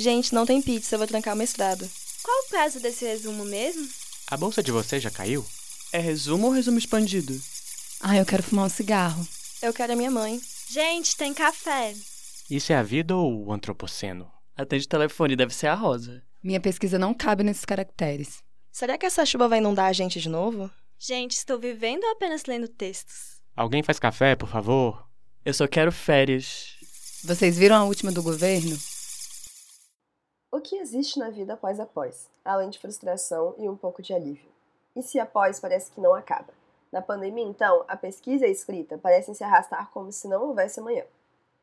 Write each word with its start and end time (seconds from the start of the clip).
Gente, 0.00 0.34
não 0.34 0.46
tem 0.46 0.62
pizza, 0.62 0.94
eu 0.94 0.98
vou 0.98 1.06
trancar 1.06 1.34
o 1.34 1.36
mestrado. 1.36 1.86
Qual 2.22 2.34
o 2.38 2.48
prazo 2.48 2.80
desse 2.80 3.04
resumo 3.04 3.44
mesmo? 3.44 3.86
A 4.28 4.34
bolsa 4.34 4.62
de 4.62 4.72
vocês 4.72 5.02
já 5.02 5.10
caiu? 5.10 5.44
É 5.92 5.98
resumo 5.98 6.46
ou 6.46 6.52
resumo 6.54 6.78
expandido? 6.78 7.38
Ah, 8.00 8.16
eu 8.16 8.24
quero 8.24 8.42
fumar 8.42 8.64
um 8.64 8.70
cigarro. 8.70 9.28
Eu 9.60 9.74
quero 9.74 9.92
a 9.92 9.96
minha 9.96 10.10
mãe. 10.10 10.40
Gente, 10.70 11.14
tem 11.18 11.34
café. 11.34 11.94
Isso 12.50 12.72
é 12.72 12.76
a 12.76 12.82
vida 12.82 13.14
ou 13.14 13.44
o 13.44 13.52
antropoceno? 13.52 14.26
Atende 14.56 14.86
o 14.86 14.88
telefone, 14.88 15.36
deve 15.36 15.54
ser 15.54 15.66
a 15.66 15.74
Rosa. 15.74 16.22
Minha 16.42 16.60
pesquisa 16.60 16.98
não 16.98 17.12
cabe 17.12 17.44
nesses 17.44 17.66
caracteres. 17.66 18.38
Será 18.72 18.96
que 18.96 19.04
essa 19.04 19.26
chuva 19.26 19.48
vai 19.48 19.58
inundar 19.58 19.90
a 19.90 19.92
gente 19.92 20.18
de 20.18 20.30
novo? 20.30 20.70
Gente, 20.98 21.32
estou 21.32 21.58
vivendo 21.58 22.04
ou 22.04 22.12
apenas 22.12 22.46
lendo 22.46 22.68
textos? 22.68 23.42
Alguém 23.54 23.82
faz 23.82 23.98
café, 23.98 24.34
por 24.34 24.48
favor? 24.48 25.06
Eu 25.44 25.52
só 25.52 25.68
quero 25.68 25.92
férias. 25.92 26.70
Vocês 27.22 27.58
viram 27.58 27.76
a 27.76 27.84
última 27.84 28.10
do 28.10 28.22
governo? 28.22 28.78
O 30.52 30.60
que 30.60 30.76
existe 30.78 31.16
na 31.16 31.30
vida 31.30 31.54
após 31.54 31.78
após, 31.78 32.28
além 32.44 32.70
de 32.70 32.78
frustração 32.80 33.54
e 33.56 33.68
um 33.68 33.76
pouco 33.76 34.02
de 34.02 34.12
alívio? 34.12 34.50
E 34.96 35.02
se 35.02 35.20
após 35.20 35.60
parece 35.60 35.92
que 35.92 36.00
não 36.00 36.12
acaba? 36.12 36.52
Na 36.90 37.00
pandemia, 37.00 37.44
então, 37.44 37.84
a 37.86 37.96
pesquisa 37.96 38.44
e 38.44 38.48
a 38.48 38.50
escrita 38.50 38.98
parecem 38.98 39.32
se 39.32 39.44
arrastar 39.44 39.88
como 39.92 40.10
se 40.10 40.26
não 40.26 40.42
houvesse 40.42 40.80
amanhã. 40.80 41.04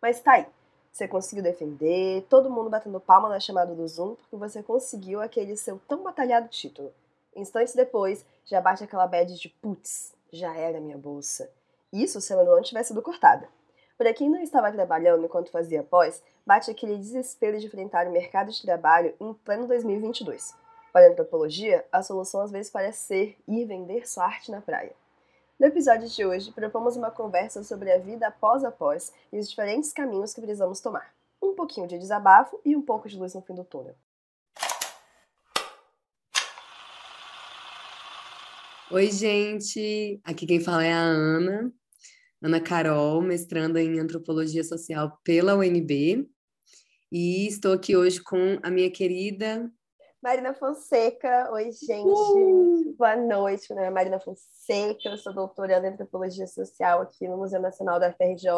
Mas 0.01 0.21
tá 0.21 0.35
aí. 0.35 0.47
Você 0.89 1.05
conseguiu 1.05 1.43
defender, 1.43 2.25
todo 2.29 2.49
mundo 2.49 2.69
batendo 2.69 2.97
palma 3.01 3.27
na 3.27 3.41
chamada 3.41 3.75
do 3.75 3.85
Zoom 3.85 4.15
porque 4.15 4.37
você 4.37 4.63
conseguiu 4.63 5.21
aquele 5.21 5.57
seu 5.57 5.81
tão 5.85 6.01
batalhado 6.01 6.47
título. 6.47 6.93
Instantes 7.35 7.75
depois, 7.75 8.25
já 8.45 8.61
bate 8.61 8.85
aquela 8.85 9.05
bad 9.05 9.37
de 9.37 9.49
putz, 9.49 10.13
já 10.31 10.55
era 10.55 10.79
minha 10.79 10.97
bolsa. 10.97 11.51
Isso 11.91 12.21
se 12.21 12.31
ela 12.31 12.45
não 12.45 12.61
tivesse 12.61 12.87
sido 12.87 13.01
cortada. 13.01 13.49
Para 13.97 14.13
quem 14.13 14.29
não 14.29 14.39
estava 14.39 14.71
trabalhando 14.71 15.25
enquanto 15.25 15.49
fazia 15.49 15.81
pós, 15.81 16.21
bate 16.45 16.69
aquele 16.69 16.97
desespero 16.97 17.59
de 17.59 17.65
enfrentar 17.65 18.05
o 18.05 18.11
mercado 18.11 18.51
de 18.51 18.61
trabalho 18.61 19.15
em 19.19 19.33
pleno 19.33 19.67
2022. 19.67 20.53
Para 20.93 21.07
a 21.07 21.09
antropologia, 21.09 21.83
a 21.91 22.03
solução 22.03 22.41
às 22.41 22.51
vezes 22.51 22.71
parece 22.71 22.99
ser 23.07 23.37
ir 23.47 23.65
vender 23.65 24.07
sua 24.07 24.25
arte 24.25 24.51
na 24.51 24.61
praia. 24.61 24.93
No 25.59 25.65
episódio 25.65 26.07
de 26.07 26.23
hoje, 26.23 26.51
propomos 26.51 26.95
uma 26.95 27.09
conversa 27.09 27.63
sobre 27.63 27.91
a 27.91 27.97
vida 27.97 28.27
após 28.27 28.63
após 28.63 29.11
e 29.33 29.39
os 29.39 29.49
diferentes 29.49 29.91
caminhos 29.91 30.31
que 30.31 30.41
precisamos 30.41 30.79
tomar. 30.79 31.11
Um 31.41 31.55
pouquinho 31.55 31.87
de 31.87 31.97
desabafo 31.97 32.61
e 32.63 32.75
um 32.75 32.83
pouco 32.83 33.09
de 33.09 33.17
luz 33.17 33.33
no 33.33 33.41
fim 33.41 33.55
do 33.55 33.63
túnel. 33.63 33.95
Oi, 38.91 39.11
gente! 39.11 40.21
Aqui 40.23 40.45
quem 40.45 40.59
fala 40.59 40.85
é 40.85 40.93
a 40.93 41.01
Ana, 41.01 41.73
Ana 42.41 42.61
Carol, 42.61 43.21
mestranda 43.21 43.81
em 43.81 43.99
Antropologia 43.99 44.63
Social 44.63 45.19
pela 45.23 45.55
UNB. 45.55 46.29
E 47.11 47.47
estou 47.47 47.73
aqui 47.73 47.95
hoje 47.95 48.21
com 48.21 48.59
a 48.61 48.69
minha 48.69 48.91
querida 48.91 49.71
Marina 50.21 50.53
Fonseca. 50.53 51.49
Oi, 51.53 51.71
gente. 51.71 52.05
Uh! 52.05 52.95
Boa 52.97 53.15
noite. 53.15 53.67
Meu 53.69 53.77
nome 53.77 53.87
é 53.87 53.91
Marina 53.91 54.19
Fonseca. 54.19 55.09
Eu 55.09 55.17
sou 55.17 55.33
doutora 55.33 55.77
em 55.77 55.87
Antropologia 55.87 56.45
Social 56.47 57.01
aqui 57.01 57.27
no 57.27 57.37
Museu 57.37 57.61
Nacional 57.61 57.99
da 57.99 58.11
FRJ. 58.11 58.49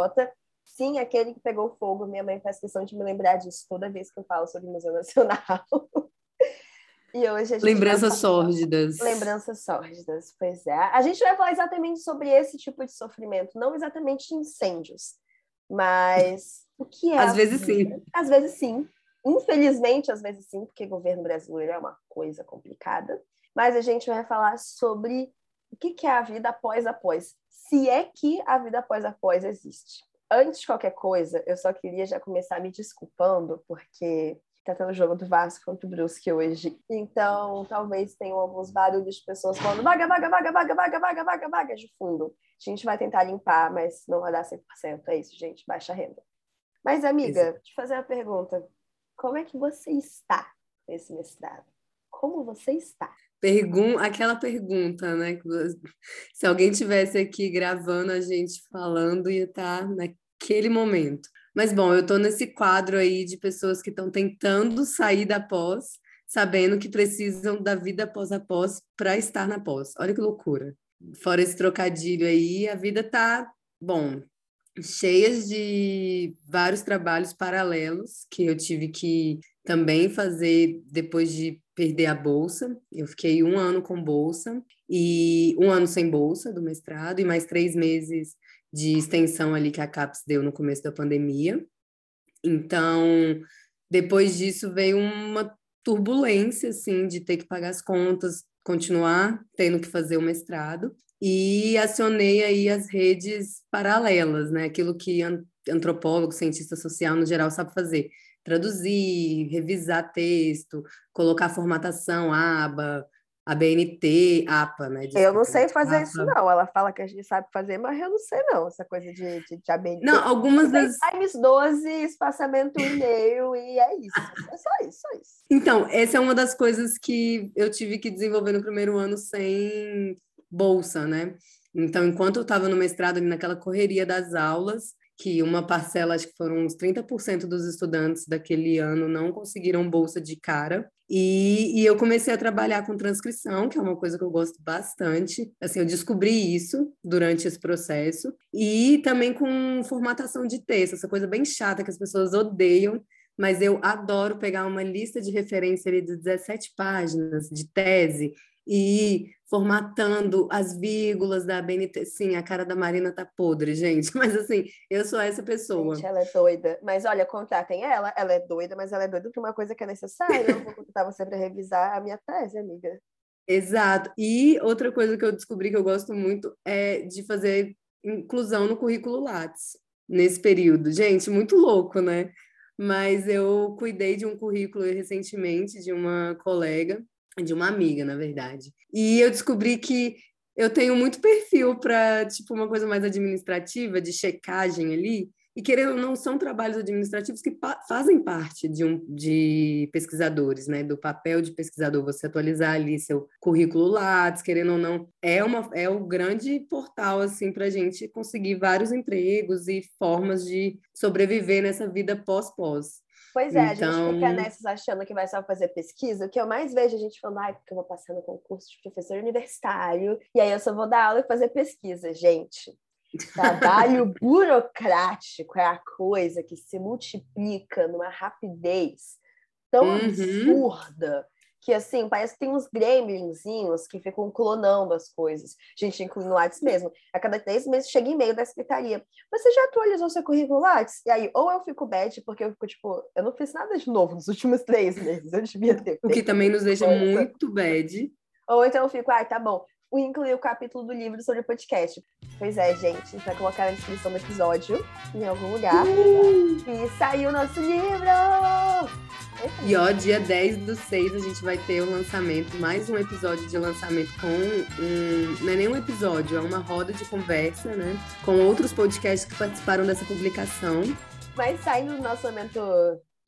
Sim, 0.65 0.99
aquele 0.99 1.33
que 1.33 1.39
pegou 1.39 1.75
fogo. 1.77 2.07
Minha 2.07 2.23
mãe 2.23 2.39
faz 2.39 2.59
questão 2.59 2.85
de 2.85 2.95
me 2.95 3.03
lembrar 3.03 3.35
disso 3.35 3.65
toda 3.69 3.89
vez 3.89 4.09
que 4.09 4.19
eu 4.19 4.23
falo 4.23 4.47
sobre 4.47 4.67
o 4.67 4.71
Museu 4.71 4.93
Nacional. 4.93 5.39
E 6.41 6.41
hoje 6.41 6.47
a 6.47 6.97
gente 6.97 6.98
Lembranças 7.63 8.15
sórdidas. 8.15 8.99
Lembranças 8.99 9.63
sórdidas, 9.63 10.35
pois 10.39 10.65
é. 10.67 10.73
A 10.73 11.01
gente 11.01 11.19
vai 11.19 11.35
falar 11.35 11.51
exatamente 11.51 11.99
sobre 11.99 12.29
esse 12.29 12.57
tipo 12.57 12.85
de 12.85 12.91
sofrimento, 12.91 13.57
não 13.57 13.75
exatamente 13.75 14.33
incêndios, 14.33 15.15
mas 15.69 16.65
o 16.77 16.85
que 16.85 17.11
é. 17.11 17.17
Às 17.17 17.35
vezes 17.35 17.61
vida? 17.61 17.95
sim. 17.95 18.03
Às 18.13 18.29
vezes 18.29 18.51
sim. 18.53 18.87
Infelizmente, 19.25 20.11
às 20.11 20.21
vezes 20.21 20.47
sim, 20.47 20.65
porque 20.65 20.85
o 20.85 20.89
governo 20.89 21.23
brasileiro 21.23 21.73
é 21.73 21.77
uma 21.77 21.97
coisa 22.07 22.43
complicada. 22.43 23.21
Mas 23.55 23.75
a 23.75 23.81
gente 23.81 24.09
vai 24.09 24.25
falar 24.25 24.57
sobre 24.57 25.31
o 25.71 25.75
que 25.75 26.07
é 26.07 26.09
a 26.09 26.21
vida 26.21 26.49
após 26.49 26.85
após. 26.85 27.35
Se 27.49 27.89
é 27.89 28.05
que 28.05 28.41
a 28.45 28.57
vida 28.57 28.79
após 28.79 29.03
após 29.03 29.43
existe. 29.43 30.03
Antes 30.31 30.61
de 30.61 30.67
qualquer 30.67 30.91
coisa, 30.91 31.43
eu 31.45 31.57
só 31.57 31.73
queria 31.73 32.05
já 32.05 32.19
começar 32.19 32.59
me 32.59 32.71
desculpando, 32.71 33.63
porque 33.67 34.39
tá 34.63 34.75
tendo 34.75 34.89
o 34.89 34.93
jogo 34.93 35.15
do 35.15 35.25
Vasco 35.25 35.65
contra 35.65 35.87
o 35.87 35.89
Brusque 35.89 36.31
hoje. 36.31 36.79
Então, 36.89 37.65
talvez 37.65 38.15
tenham 38.15 38.37
alguns 38.37 38.71
barulhos 38.71 39.15
de 39.15 39.25
pessoas 39.25 39.57
falando 39.57 39.83
vaga, 39.83 40.07
vaga, 40.07 40.29
vaga, 40.29 40.51
vaga, 40.51 40.75
vaga, 40.75 40.99
vaga, 40.99 41.23
vaga, 41.23 41.49
vaga 41.49 41.75
de 41.75 41.91
fundo. 41.97 42.35
A 42.59 42.69
gente 42.69 42.85
vai 42.85 42.97
tentar 42.97 43.23
limpar, 43.23 43.71
mas 43.73 44.03
não 44.07 44.19
vai 44.19 44.31
dar 44.31 44.43
100%. 44.43 44.59
É 45.07 45.15
isso, 45.17 45.37
gente, 45.37 45.63
baixa 45.65 45.93
renda. 45.93 46.21
Mas, 46.83 47.03
amiga, 47.03 47.41
Exato. 47.41 47.61
te 47.61 47.73
fazer 47.73 47.93
uma 47.93 48.03
pergunta. 48.03 48.67
Como 49.15 49.37
é 49.37 49.43
que 49.43 49.57
você 49.57 49.91
está 49.91 50.49
nesse 50.87 51.13
mestrado? 51.13 51.65
Como 52.09 52.43
você 52.43 52.73
está? 52.73 53.13
Pergun 53.39 53.97
aquela 53.97 54.35
pergunta, 54.35 55.15
né? 55.15 55.39
Se 56.33 56.45
alguém 56.45 56.71
tivesse 56.71 57.17
aqui 57.17 57.49
gravando 57.49 58.11
a 58.11 58.19
gente 58.19 58.61
falando, 58.69 59.29
ia 59.29 59.45
estar 59.45 59.81
tá 59.81 59.87
naquele 59.87 60.69
momento. 60.69 61.29
Mas, 61.59 61.73
bom, 61.73 61.93
eu 61.93 61.99
estou 61.99 62.17
nesse 62.17 62.47
quadro 62.47 62.95
aí 62.95 63.25
de 63.25 63.35
pessoas 63.35 63.81
que 63.81 63.89
estão 63.89 64.09
tentando 64.09 64.85
sair 64.85 65.25
da 65.25 65.41
pós, 65.41 65.99
sabendo 66.25 66.79
que 66.79 66.87
precisam 66.87 67.61
da 67.61 67.75
vida 67.75 68.05
após 68.05 68.31
a 68.31 68.39
pós 68.39 68.81
para 68.95 69.17
estar 69.17 69.45
na 69.45 69.59
pós. 69.59 69.91
Olha 69.99 70.13
que 70.13 70.21
loucura. 70.21 70.73
Fora 71.21 71.41
esse 71.41 71.57
trocadilho 71.57 72.25
aí, 72.25 72.65
a 72.69 72.75
vida 72.75 73.03
tá, 73.03 73.45
bom, 73.81 74.21
cheias 74.81 75.49
de 75.49 76.33
vários 76.47 76.81
trabalhos 76.81 77.33
paralelos 77.33 78.25
que 78.31 78.45
eu 78.45 78.55
tive 78.55 78.87
que 78.87 79.41
também 79.65 80.07
fazer 80.07 80.81
depois 80.89 81.29
de 81.29 81.61
perder 81.75 82.05
a 82.05 82.15
bolsa. 82.15 82.73
Eu 82.89 83.05
fiquei 83.05 83.43
um 83.43 83.59
ano 83.59 83.81
com 83.81 84.01
bolsa 84.01 84.63
e 84.89 85.57
um 85.59 85.69
ano 85.69 85.87
sem 85.87 86.09
bolsa 86.09 86.53
do 86.53 86.61
mestrado 86.61 87.19
e 87.19 87.25
mais 87.25 87.45
três 87.45 87.75
meses 87.75 88.37
de 88.71 88.97
extensão 88.97 89.53
ali 89.53 89.71
que 89.71 89.81
a 89.81 89.87
CAPES 89.87 90.23
deu 90.25 90.43
no 90.43 90.51
começo 90.51 90.83
da 90.83 90.91
pandemia. 90.91 91.65
Então, 92.43 93.41
depois 93.89 94.37
disso 94.37 94.73
veio 94.73 94.97
uma 94.97 95.53
turbulência 95.83 96.69
assim 96.69 97.07
de 97.07 97.21
ter 97.21 97.37
que 97.37 97.47
pagar 97.47 97.69
as 97.69 97.81
contas, 97.81 98.43
continuar 98.63 99.43
tendo 99.55 99.79
que 99.79 99.87
fazer 99.87 100.17
o 100.17 100.21
mestrado 100.21 100.95
e 101.21 101.77
acionei 101.77 102.43
aí 102.43 102.69
as 102.69 102.89
redes 102.89 103.61
paralelas, 103.71 104.51
né? 104.51 104.65
Aquilo 104.65 104.95
que 104.95 105.21
antropólogo, 105.69 106.31
cientista 106.31 106.75
social 106.75 107.15
no 107.15 107.25
geral 107.25 107.51
sabe 107.51 107.73
fazer, 107.73 108.09
traduzir, 108.43 109.47
revisar 109.49 110.11
texto, 110.13 110.83
colocar 111.11 111.49
formatação, 111.49 112.31
aba, 112.33 113.05
a 113.49 113.55
BNT, 113.55 114.45
APA, 114.47 114.89
né? 114.89 114.99
Desculpa, 115.07 115.19
eu 115.27 115.33
não 115.33 115.43
sei 115.43 115.67
fazer 115.69 115.95
APA. 115.95 116.03
isso, 116.03 116.23
não. 116.23 116.51
Ela 116.51 116.67
fala 116.67 116.93
que 116.93 117.01
a 117.01 117.07
gente 117.07 117.23
sabe 117.23 117.47
fazer, 117.51 117.79
mas 117.79 117.99
eu 117.99 118.07
não 118.07 118.19
sei, 118.19 118.39
não, 118.43 118.67
essa 118.67 118.85
coisa 118.85 119.11
de, 119.11 119.39
de, 119.39 119.57
de 119.57 119.71
ABNT. 119.71 120.05
Não, 120.05 120.23
algumas 120.23 120.71
das. 120.71 120.95
Times 121.09 121.33
12, 121.33 121.89
espaçamento 122.03 122.79
e-mail, 122.79 123.55
e 123.55 123.79
é 123.79 123.95
isso. 123.97 124.19
É 124.51 124.57
só 124.57 124.69
isso, 124.87 124.99
só 125.01 125.19
isso. 125.19 125.31
Então, 125.49 125.87
essa 125.89 126.17
é 126.17 126.19
uma 126.19 126.35
das 126.35 126.53
coisas 126.53 126.99
que 126.99 127.51
eu 127.55 127.71
tive 127.71 127.97
que 127.97 128.11
desenvolver 128.11 128.51
no 128.51 128.61
primeiro 128.61 128.95
ano 128.97 129.17
sem 129.17 130.15
bolsa, 130.51 131.07
né? 131.07 131.33
Então, 131.73 132.05
enquanto 132.05 132.35
eu 132.35 132.43
estava 132.43 132.69
no 132.69 132.75
mestrado, 132.75 133.17
ali 133.17 133.25
naquela 133.25 133.55
correria 133.55 134.05
das 134.05 134.35
aulas, 134.35 134.93
que 135.19 135.43
uma 135.43 135.61
parcela, 135.61 136.15
acho 136.15 136.29
que 136.29 136.37
foram 136.37 136.59
uns 136.59 136.77
30% 136.77 137.45
dos 137.45 137.65
estudantes 137.65 138.25
daquele 138.25 138.79
ano 138.79 139.09
não 139.09 139.33
conseguiram 139.33 139.89
bolsa 139.89 140.21
de 140.21 140.37
cara. 140.37 140.89
E, 141.09 141.81
e, 141.81 141.85
eu 141.85 141.97
comecei 141.97 142.33
a 142.33 142.37
trabalhar 142.37 142.85
com 142.85 142.95
transcrição, 142.95 143.67
que 143.67 143.77
é 143.77 143.81
uma 143.81 143.97
coisa 143.97 144.17
que 144.17 144.23
eu 144.23 144.29
gosto 144.29 144.61
bastante. 144.61 145.51
Assim, 145.59 145.79
eu 145.79 145.85
descobri 145.85 146.55
isso 146.55 146.93
durante 147.03 147.45
esse 147.45 147.59
processo. 147.59 148.33
E 148.53 149.01
também 149.03 149.33
com 149.33 149.83
formatação 149.83 150.47
de 150.47 150.63
texto, 150.63 150.93
essa 150.93 151.09
coisa 151.09 151.27
bem 151.27 151.43
chata 151.43 151.83
que 151.83 151.89
as 151.89 151.97
pessoas 151.97 152.33
odeiam, 152.33 153.03
mas 153.37 153.61
eu 153.61 153.79
adoro 153.81 154.37
pegar 154.37 154.65
uma 154.67 154.83
lista 154.83 155.19
de 155.19 155.31
referência 155.31 155.89
ali 155.89 156.01
de 156.01 156.15
17 156.15 156.73
páginas 156.77 157.49
de 157.49 157.67
tese 157.69 158.33
e 158.65 159.31
formatando 159.49 160.47
as 160.51 160.77
vírgulas 160.77 161.43
da 161.43 161.61
BNT. 161.61 162.05
Sim, 162.05 162.35
a 162.35 162.43
cara 162.43 162.63
da 162.63 162.75
Marina 162.75 163.11
tá 163.11 163.25
podre, 163.25 163.73
gente. 163.73 164.11
Mas 164.15 164.35
assim, 164.35 164.65
eu 164.89 165.03
sou 165.03 165.19
essa 165.19 165.41
pessoa. 165.41 165.95
Gente, 165.95 166.05
ela 166.05 166.21
é 166.21 166.31
doida. 166.31 166.79
Mas 166.83 167.03
olha, 167.05 167.25
contratem 167.25 167.83
ela. 167.83 168.13
Ela 168.15 168.33
é 168.33 168.39
doida, 168.39 168.75
mas 168.75 168.91
ela 168.91 169.05
é 169.05 169.07
doida 169.07 169.31
por 169.31 169.39
uma 169.39 169.53
coisa 169.53 169.73
que 169.73 169.83
é 169.83 169.87
necessária. 169.87 170.51
Eu 170.51 170.63
vou 170.63 170.73
contratar 170.73 171.05
você 171.05 171.25
para 171.25 171.37
revisar 171.37 171.97
a 171.97 172.01
minha 172.01 172.19
tese, 172.25 172.59
amiga. 172.59 172.99
Exato. 173.47 174.11
E 174.15 174.59
outra 174.61 174.91
coisa 174.91 175.17
que 175.17 175.25
eu 175.25 175.31
descobri 175.31 175.71
que 175.71 175.77
eu 175.77 175.83
gosto 175.83 176.13
muito 176.13 176.55
é 176.63 177.01
de 177.01 177.25
fazer 177.25 177.75
inclusão 178.03 178.67
no 178.67 178.77
currículo 178.77 179.19
Lattes 179.19 179.77
nesse 180.07 180.39
período. 180.39 180.91
Gente, 180.91 181.29
muito 181.29 181.55
louco, 181.55 181.99
né? 181.99 182.31
Mas 182.77 183.27
eu 183.27 183.75
cuidei 183.79 184.15
de 184.15 184.25
um 184.25 184.37
currículo 184.37 184.85
recentemente 184.85 185.83
de 185.83 185.91
uma 185.91 186.35
colega 186.43 187.03
de 187.43 187.53
uma 187.53 187.67
amiga, 187.67 188.03
na 188.03 188.15
verdade. 188.15 188.73
E 188.93 189.19
eu 189.19 189.29
descobri 189.29 189.77
que 189.77 190.15
eu 190.57 190.69
tenho 190.69 190.95
muito 190.95 191.21
perfil 191.21 191.79
para, 191.79 192.25
tipo, 192.25 192.53
uma 192.53 192.67
coisa 192.67 192.85
mais 192.85 193.03
administrativa, 193.03 194.01
de 194.01 194.11
checagem 194.11 194.93
ali, 194.93 195.29
E 195.59 195.61
querendo 195.61 195.91
ou 195.91 195.97
não, 195.97 196.15
são 196.15 196.37
trabalhos 196.37 196.77
administrativos 196.77 197.41
que 197.41 197.51
pa 197.51 197.77
fazem 197.85 198.23
parte 198.23 198.65
de, 198.67 198.85
um, 198.85 199.03
de 199.09 199.89
pesquisadores, 199.91 200.67
né? 200.67 200.83
Do 200.83 200.97
papel 200.97 201.41
de 201.41 201.51
pesquisador, 201.51 202.01
você 202.01 202.27
atualizar 202.27 202.75
ali 202.75 202.97
seu 202.97 203.27
currículo 203.41 203.87
Lattes, 203.87 204.41
querendo 204.41 204.73
ou 204.73 204.77
não, 204.77 205.09
é, 205.21 205.43
uma, 205.43 205.69
é 205.73 205.89
o 205.89 206.05
grande 206.05 206.61
portal, 206.69 207.19
assim, 207.19 207.51
para 207.51 207.65
a 207.65 207.69
gente 207.69 208.07
conseguir 208.07 208.55
vários 208.55 208.93
empregos 208.93 209.67
e 209.67 209.81
formas 209.97 210.45
de 210.45 210.79
sobreviver 210.93 211.61
nessa 211.61 211.89
vida 211.89 212.15
pós-pós. 212.15 213.01
Pois 213.33 213.55
é, 213.55 213.73
então... 213.73 213.89
a 213.89 213.91
gente 213.91 214.13
fica 214.13 214.29
então 214.31 214.43
nessas 214.43 214.65
achando 214.65 215.05
que 215.05 215.13
vai 215.13 215.27
só 215.27 215.43
fazer 215.43 215.69
pesquisa. 215.69 216.25
O 216.25 216.29
que 216.29 216.39
eu 216.39 216.47
mais 216.47 216.73
vejo 216.73 216.95
a 216.95 216.99
gente 216.99 217.19
falando, 217.19 217.39
ai, 217.39 217.53
porque 217.53 217.73
eu 217.73 217.75
vou 217.75 217.85
passar 217.85 218.13
no 218.13 218.21
concurso 218.21 218.69
de 218.69 218.81
professor 218.81 219.17
universitário, 219.17 220.19
e 220.33 220.39
aí 220.39 220.51
eu 220.51 220.59
só 220.59 220.73
vou 220.73 220.87
dar 220.87 221.05
aula 221.05 221.19
e 221.19 221.27
fazer 221.27 221.49
pesquisa. 221.49 222.13
Gente, 222.13 222.77
trabalho 223.33 224.13
burocrático 224.19 225.59
é 225.59 225.65
a 225.65 225.79
coisa 225.97 226.43
que 226.43 226.55
se 226.55 226.79
multiplica 226.79 227.87
numa 227.87 228.09
rapidez 228.09 229.17
tão 229.71 229.85
uhum. 229.85 229.95
absurda 229.95 231.27
que 231.61 231.73
assim, 231.73 232.07
parece 232.07 232.33
que 232.33 232.39
tem 232.39 232.49
uns 232.49 232.67
gremlinzinhos 232.67 233.87
que 233.87 233.99
ficam 233.99 234.31
clonando 234.31 234.93
as 234.93 235.09
coisas. 235.09 235.55
Gente, 235.77 236.03
incluindo 236.03 236.29
no 236.29 236.35
Lattes 236.35 236.61
mesmo. 236.61 236.91
A 237.13 237.19
cada 237.19 237.39
três 237.39 237.65
meses 237.67 237.89
chega 237.89 238.09
e-mail 238.09 238.35
da 238.35 238.45
secretaria. 238.45 239.03
Você 239.31 239.51
já 239.51 239.65
atualizou 239.65 240.09
seu 240.09 240.23
currículo 240.23 240.59
Lattes? 240.59 241.01
E 241.05 241.11
aí, 241.11 241.29
ou 241.33 241.51
eu 241.51 241.61
fico 241.63 241.85
bad, 241.85 242.21
porque 242.21 242.43
eu 242.43 242.51
fico 242.51 242.67
tipo, 242.67 243.03
eu 243.15 243.23
não 243.23 243.33
fiz 243.33 243.53
nada 243.53 243.77
de 243.77 243.87
novo 243.87 244.15
nos 244.15 244.27
últimos 244.27 244.63
três 244.63 245.01
meses, 245.01 245.33
eu 245.33 245.41
devia 245.41 245.75
ter. 245.75 245.99
O 246.03 246.09
que 246.09 246.23
também 246.23 246.49
nos 246.49 246.63
deixa 246.63 246.85
coisa. 246.85 247.05
muito 247.05 247.53
bad. 247.53 248.11
Ou 248.47 248.65
então 248.65 248.83
eu 248.83 248.89
fico, 248.89 249.11
ai, 249.11 249.27
tá 249.27 249.37
bom, 249.37 249.63
vou 249.91 249.99
incluir 249.99 250.33
o 250.33 250.39
capítulo 250.39 250.85
do 250.85 250.93
livro 250.93 251.21
sobre 251.21 251.41
o 251.41 251.43
podcast. 251.43 252.01
Pois 252.37 252.57
é, 252.57 252.75
gente, 252.75 253.01
a 253.01 253.05
gente 253.05 253.25
vai 253.25 253.35
colocar 253.35 253.65
na 253.65 253.71
descrição 253.71 254.11
do 254.11 254.17
episódio, 254.17 254.77
em 255.13 255.27
algum 255.27 255.51
lugar. 255.51 255.85
Uh! 255.85 256.57
E 256.67 256.89
saiu 256.97 257.29
o 257.29 257.33
nosso 257.33 257.59
livro! 257.59 259.08
E 259.65 259.75
ó, 259.75 259.91
dia 259.91 260.19
10 260.19 260.57
do 260.57 260.75
6 260.75 261.15
a 261.15 261.19
gente 261.19 261.41
vai 261.41 261.57
ter 261.57 261.81
o 261.81 261.89
lançamento, 261.89 262.57
mais 262.57 262.89
um 262.89 262.97
episódio 262.97 263.47
de 263.47 263.57
lançamento 263.57 264.11
com 264.19 264.27
um. 264.27 265.43
Não 265.43 265.53
é 265.53 265.55
nem 265.55 265.67
um 265.69 265.77
episódio, 265.77 266.37
é 266.37 266.41
uma 266.41 266.57
roda 266.57 266.91
de 266.91 267.05
conversa, 267.05 267.73
né? 267.73 267.95
Com 268.25 268.37
outros 268.39 268.73
podcasts 268.73 269.31
que 269.31 269.37
participaram 269.37 269.85
dessa 269.85 270.03
publicação. 270.03 270.83
Vai 271.35 271.57
sair 271.57 271.83
no 271.83 272.01
nosso 272.01 272.27
lançamento 272.27 272.59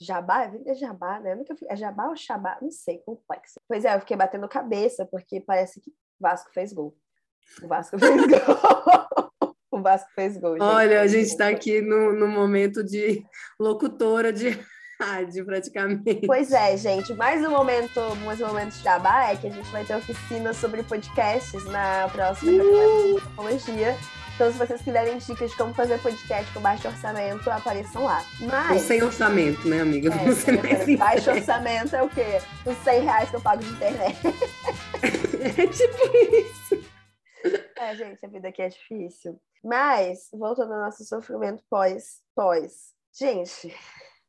Jabá? 0.01 0.51
É 0.65 0.75
Jabá, 0.75 1.19
né? 1.21 1.37
É 1.69 1.75
Jabá 1.77 2.09
ou 2.09 2.17
Xabá? 2.17 2.57
Não 2.61 2.71
sei, 2.71 2.97
complexo. 3.05 3.61
Pois 3.65 3.85
é, 3.85 3.95
eu 3.95 3.99
fiquei 4.01 4.17
batendo 4.17 4.49
cabeça, 4.49 5.05
porque 5.05 5.39
parece 5.39 5.79
que 5.79 5.91
o 5.91 5.93
Vasco 6.19 6.51
fez 6.53 6.73
gol. 6.73 6.93
O 7.63 7.67
Vasco 7.69 7.97
fez 7.99 8.27
gol. 8.27 9.51
o 9.71 9.81
Vasco 9.81 10.09
fez 10.13 10.37
gol. 10.37 10.53
Gente. 10.53 10.63
Olha, 10.63 11.01
a 11.01 11.07
gente 11.07 11.27
está 11.27 11.47
aqui 11.47 11.81
no, 11.81 12.11
no 12.11 12.27
momento 12.27 12.83
de 12.83 13.23
locutora 13.57 14.33
de 14.33 14.59
rádio, 15.01 15.43
praticamente. 15.45 16.27
Pois 16.27 16.51
é, 16.51 16.77
gente. 16.77 17.13
Mais 17.15 17.43
um 17.45 17.49
momento, 17.49 17.99
mais 18.23 18.39
um 18.39 18.47
momento 18.47 18.73
de 18.73 18.83
jabá 18.83 19.31
é 19.31 19.35
que 19.35 19.47
a 19.47 19.49
gente 19.49 19.69
vai 19.71 19.83
ter 19.83 19.95
oficina 19.95 20.53
sobre 20.53 20.83
podcasts 20.83 21.65
na 21.65 22.07
próxima 22.11 22.63
uh! 22.63 23.15
Tecnologia. 23.15 23.97
Então, 24.35 24.51
se 24.51 24.57
vocês 24.57 24.81
quiserem 24.81 25.17
dicas 25.17 25.51
de 25.51 25.57
como 25.57 25.73
fazer 25.73 25.99
podcast 25.99 26.51
com 26.53 26.61
baixo 26.61 26.87
orçamento, 26.87 27.49
apareçam 27.49 28.03
lá. 28.03 28.23
Mas... 28.39 28.71
Ou 28.71 28.79
sem 28.79 29.03
orçamento, 29.03 29.67
né, 29.67 29.81
amiga? 29.81 30.13
É, 30.13 30.17
Vamos 30.17 30.37
ser 30.37 30.63
mais 30.63 30.97
baixo 30.97 31.31
orçamento 31.31 31.95
é 31.95 32.01
o 32.01 32.09
quê? 32.09 32.39
Os 32.65 32.77
100 32.77 33.01
reais 33.01 33.29
que 33.29 33.35
eu 33.35 33.41
pago 33.41 33.61
de 33.61 33.69
internet. 33.69 34.17
é 34.23 35.67
tipo 35.67 36.17
isso. 36.35 36.91
É, 37.77 37.95
gente, 37.95 38.25
a 38.25 38.29
vida 38.29 38.47
aqui 38.47 38.61
é 38.61 38.69
difícil. 38.69 39.39
Mas, 39.63 40.29
voltando 40.31 40.73
ao 40.73 40.79
nosso 40.79 41.03
sofrimento 41.03 41.63
pós, 41.69 42.21
pós. 42.35 42.93
Gente, 43.13 43.75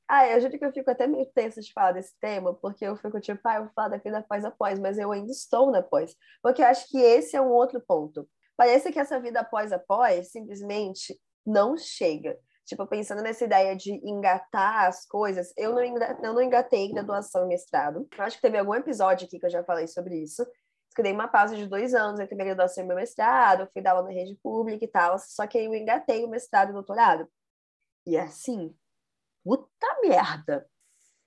ah, 0.09 0.29
eu 0.29 0.41
juro 0.41 0.59
que 0.59 0.65
eu 0.65 0.73
fico 0.73 0.91
até 0.91 1.07
meio 1.07 1.27
tensa 1.35 1.61
de 1.61 1.73
falar 1.73 1.93
desse 1.93 2.19
tema, 2.21 2.55
porque 2.55 2.85
eu 2.85 2.97
fico 2.97 3.21
tipo, 3.21 3.41
ah, 3.45 3.57
eu 3.57 3.65
vou 3.65 3.73
falar 3.75 3.89
da 3.89 3.97
vida 3.97 4.19
após 4.19 4.79
mas 4.79 4.99
eu 4.99 5.11
ainda 5.13 5.31
estou 5.31 5.71
na 5.71 5.83
pós. 5.83 6.15
Porque 6.43 6.63
eu 6.63 6.67
acho 6.67 6.89
que 6.89 6.99
esse 6.99 7.37
é 7.37 7.41
um 7.41 7.51
outro 7.51 7.81
ponto. 7.81 8.29
Parece 8.57 8.93
que 8.93 8.99
essa 8.99 9.19
vida 9.21 9.41
após 9.41 9.73
após 9.73 10.31
simplesmente 10.31 11.19
não 11.47 11.77
chega. 11.77 12.39
Tipo, 12.65 12.87
pensando 12.87 13.23
nessa 13.23 13.45
ideia 13.45 13.75
de 13.75 13.93
engatar 14.09 14.87
as 14.87 15.05
coisas, 15.07 15.53
eu 15.57 15.73
não, 15.73 15.83
engatei, 15.83 16.29
eu 16.29 16.33
não 16.33 16.43
engatei 16.43 16.93
graduação 16.93 17.45
e 17.45 17.49
mestrado. 17.49 18.07
Eu 18.17 18.25
acho 18.25 18.37
que 18.37 18.43
teve 18.43 18.59
algum 18.59 18.75
episódio 18.75 19.27
aqui 19.27 19.39
que 19.39 19.47
eu 19.47 19.51
já 19.51 19.65
falei 19.65 19.89
sobre 19.89 20.17
isso. 20.23 20.47
Eu 20.97 21.03
dei 21.03 21.13
uma 21.13 21.27
pausa 21.27 21.57
de 21.57 21.67
dois 21.67 21.95
anos 21.95 22.21
entre 22.21 22.35
minha 22.35 22.47
graduação 22.47 22.85
e 22.85 22.87
meu 22.87 22.97
mestrado, 22.97 23.69
fui 23.73 23.83
dar 23.83 23.93
aula 23.93 24.05
na 24.05 24.11
rede 24.11 24.39
pública 24.43 24.85
e 24.85 24.89
tal, 24.89 25.19
só 25.19 25.47
que 25.47 25.59
eu 25.59 25.75
engatei 25.75 26.25
o 26.25 26.29
mestrado 26.29 26.69
e 26.69 26.71
o 26.71 26.75
doutorado. 26.75 27.27
E 28.07 28.17
é 28.17 28.21
assim, 28.23 28.75
puta 29.45 29.87
merda. 30.03 30.67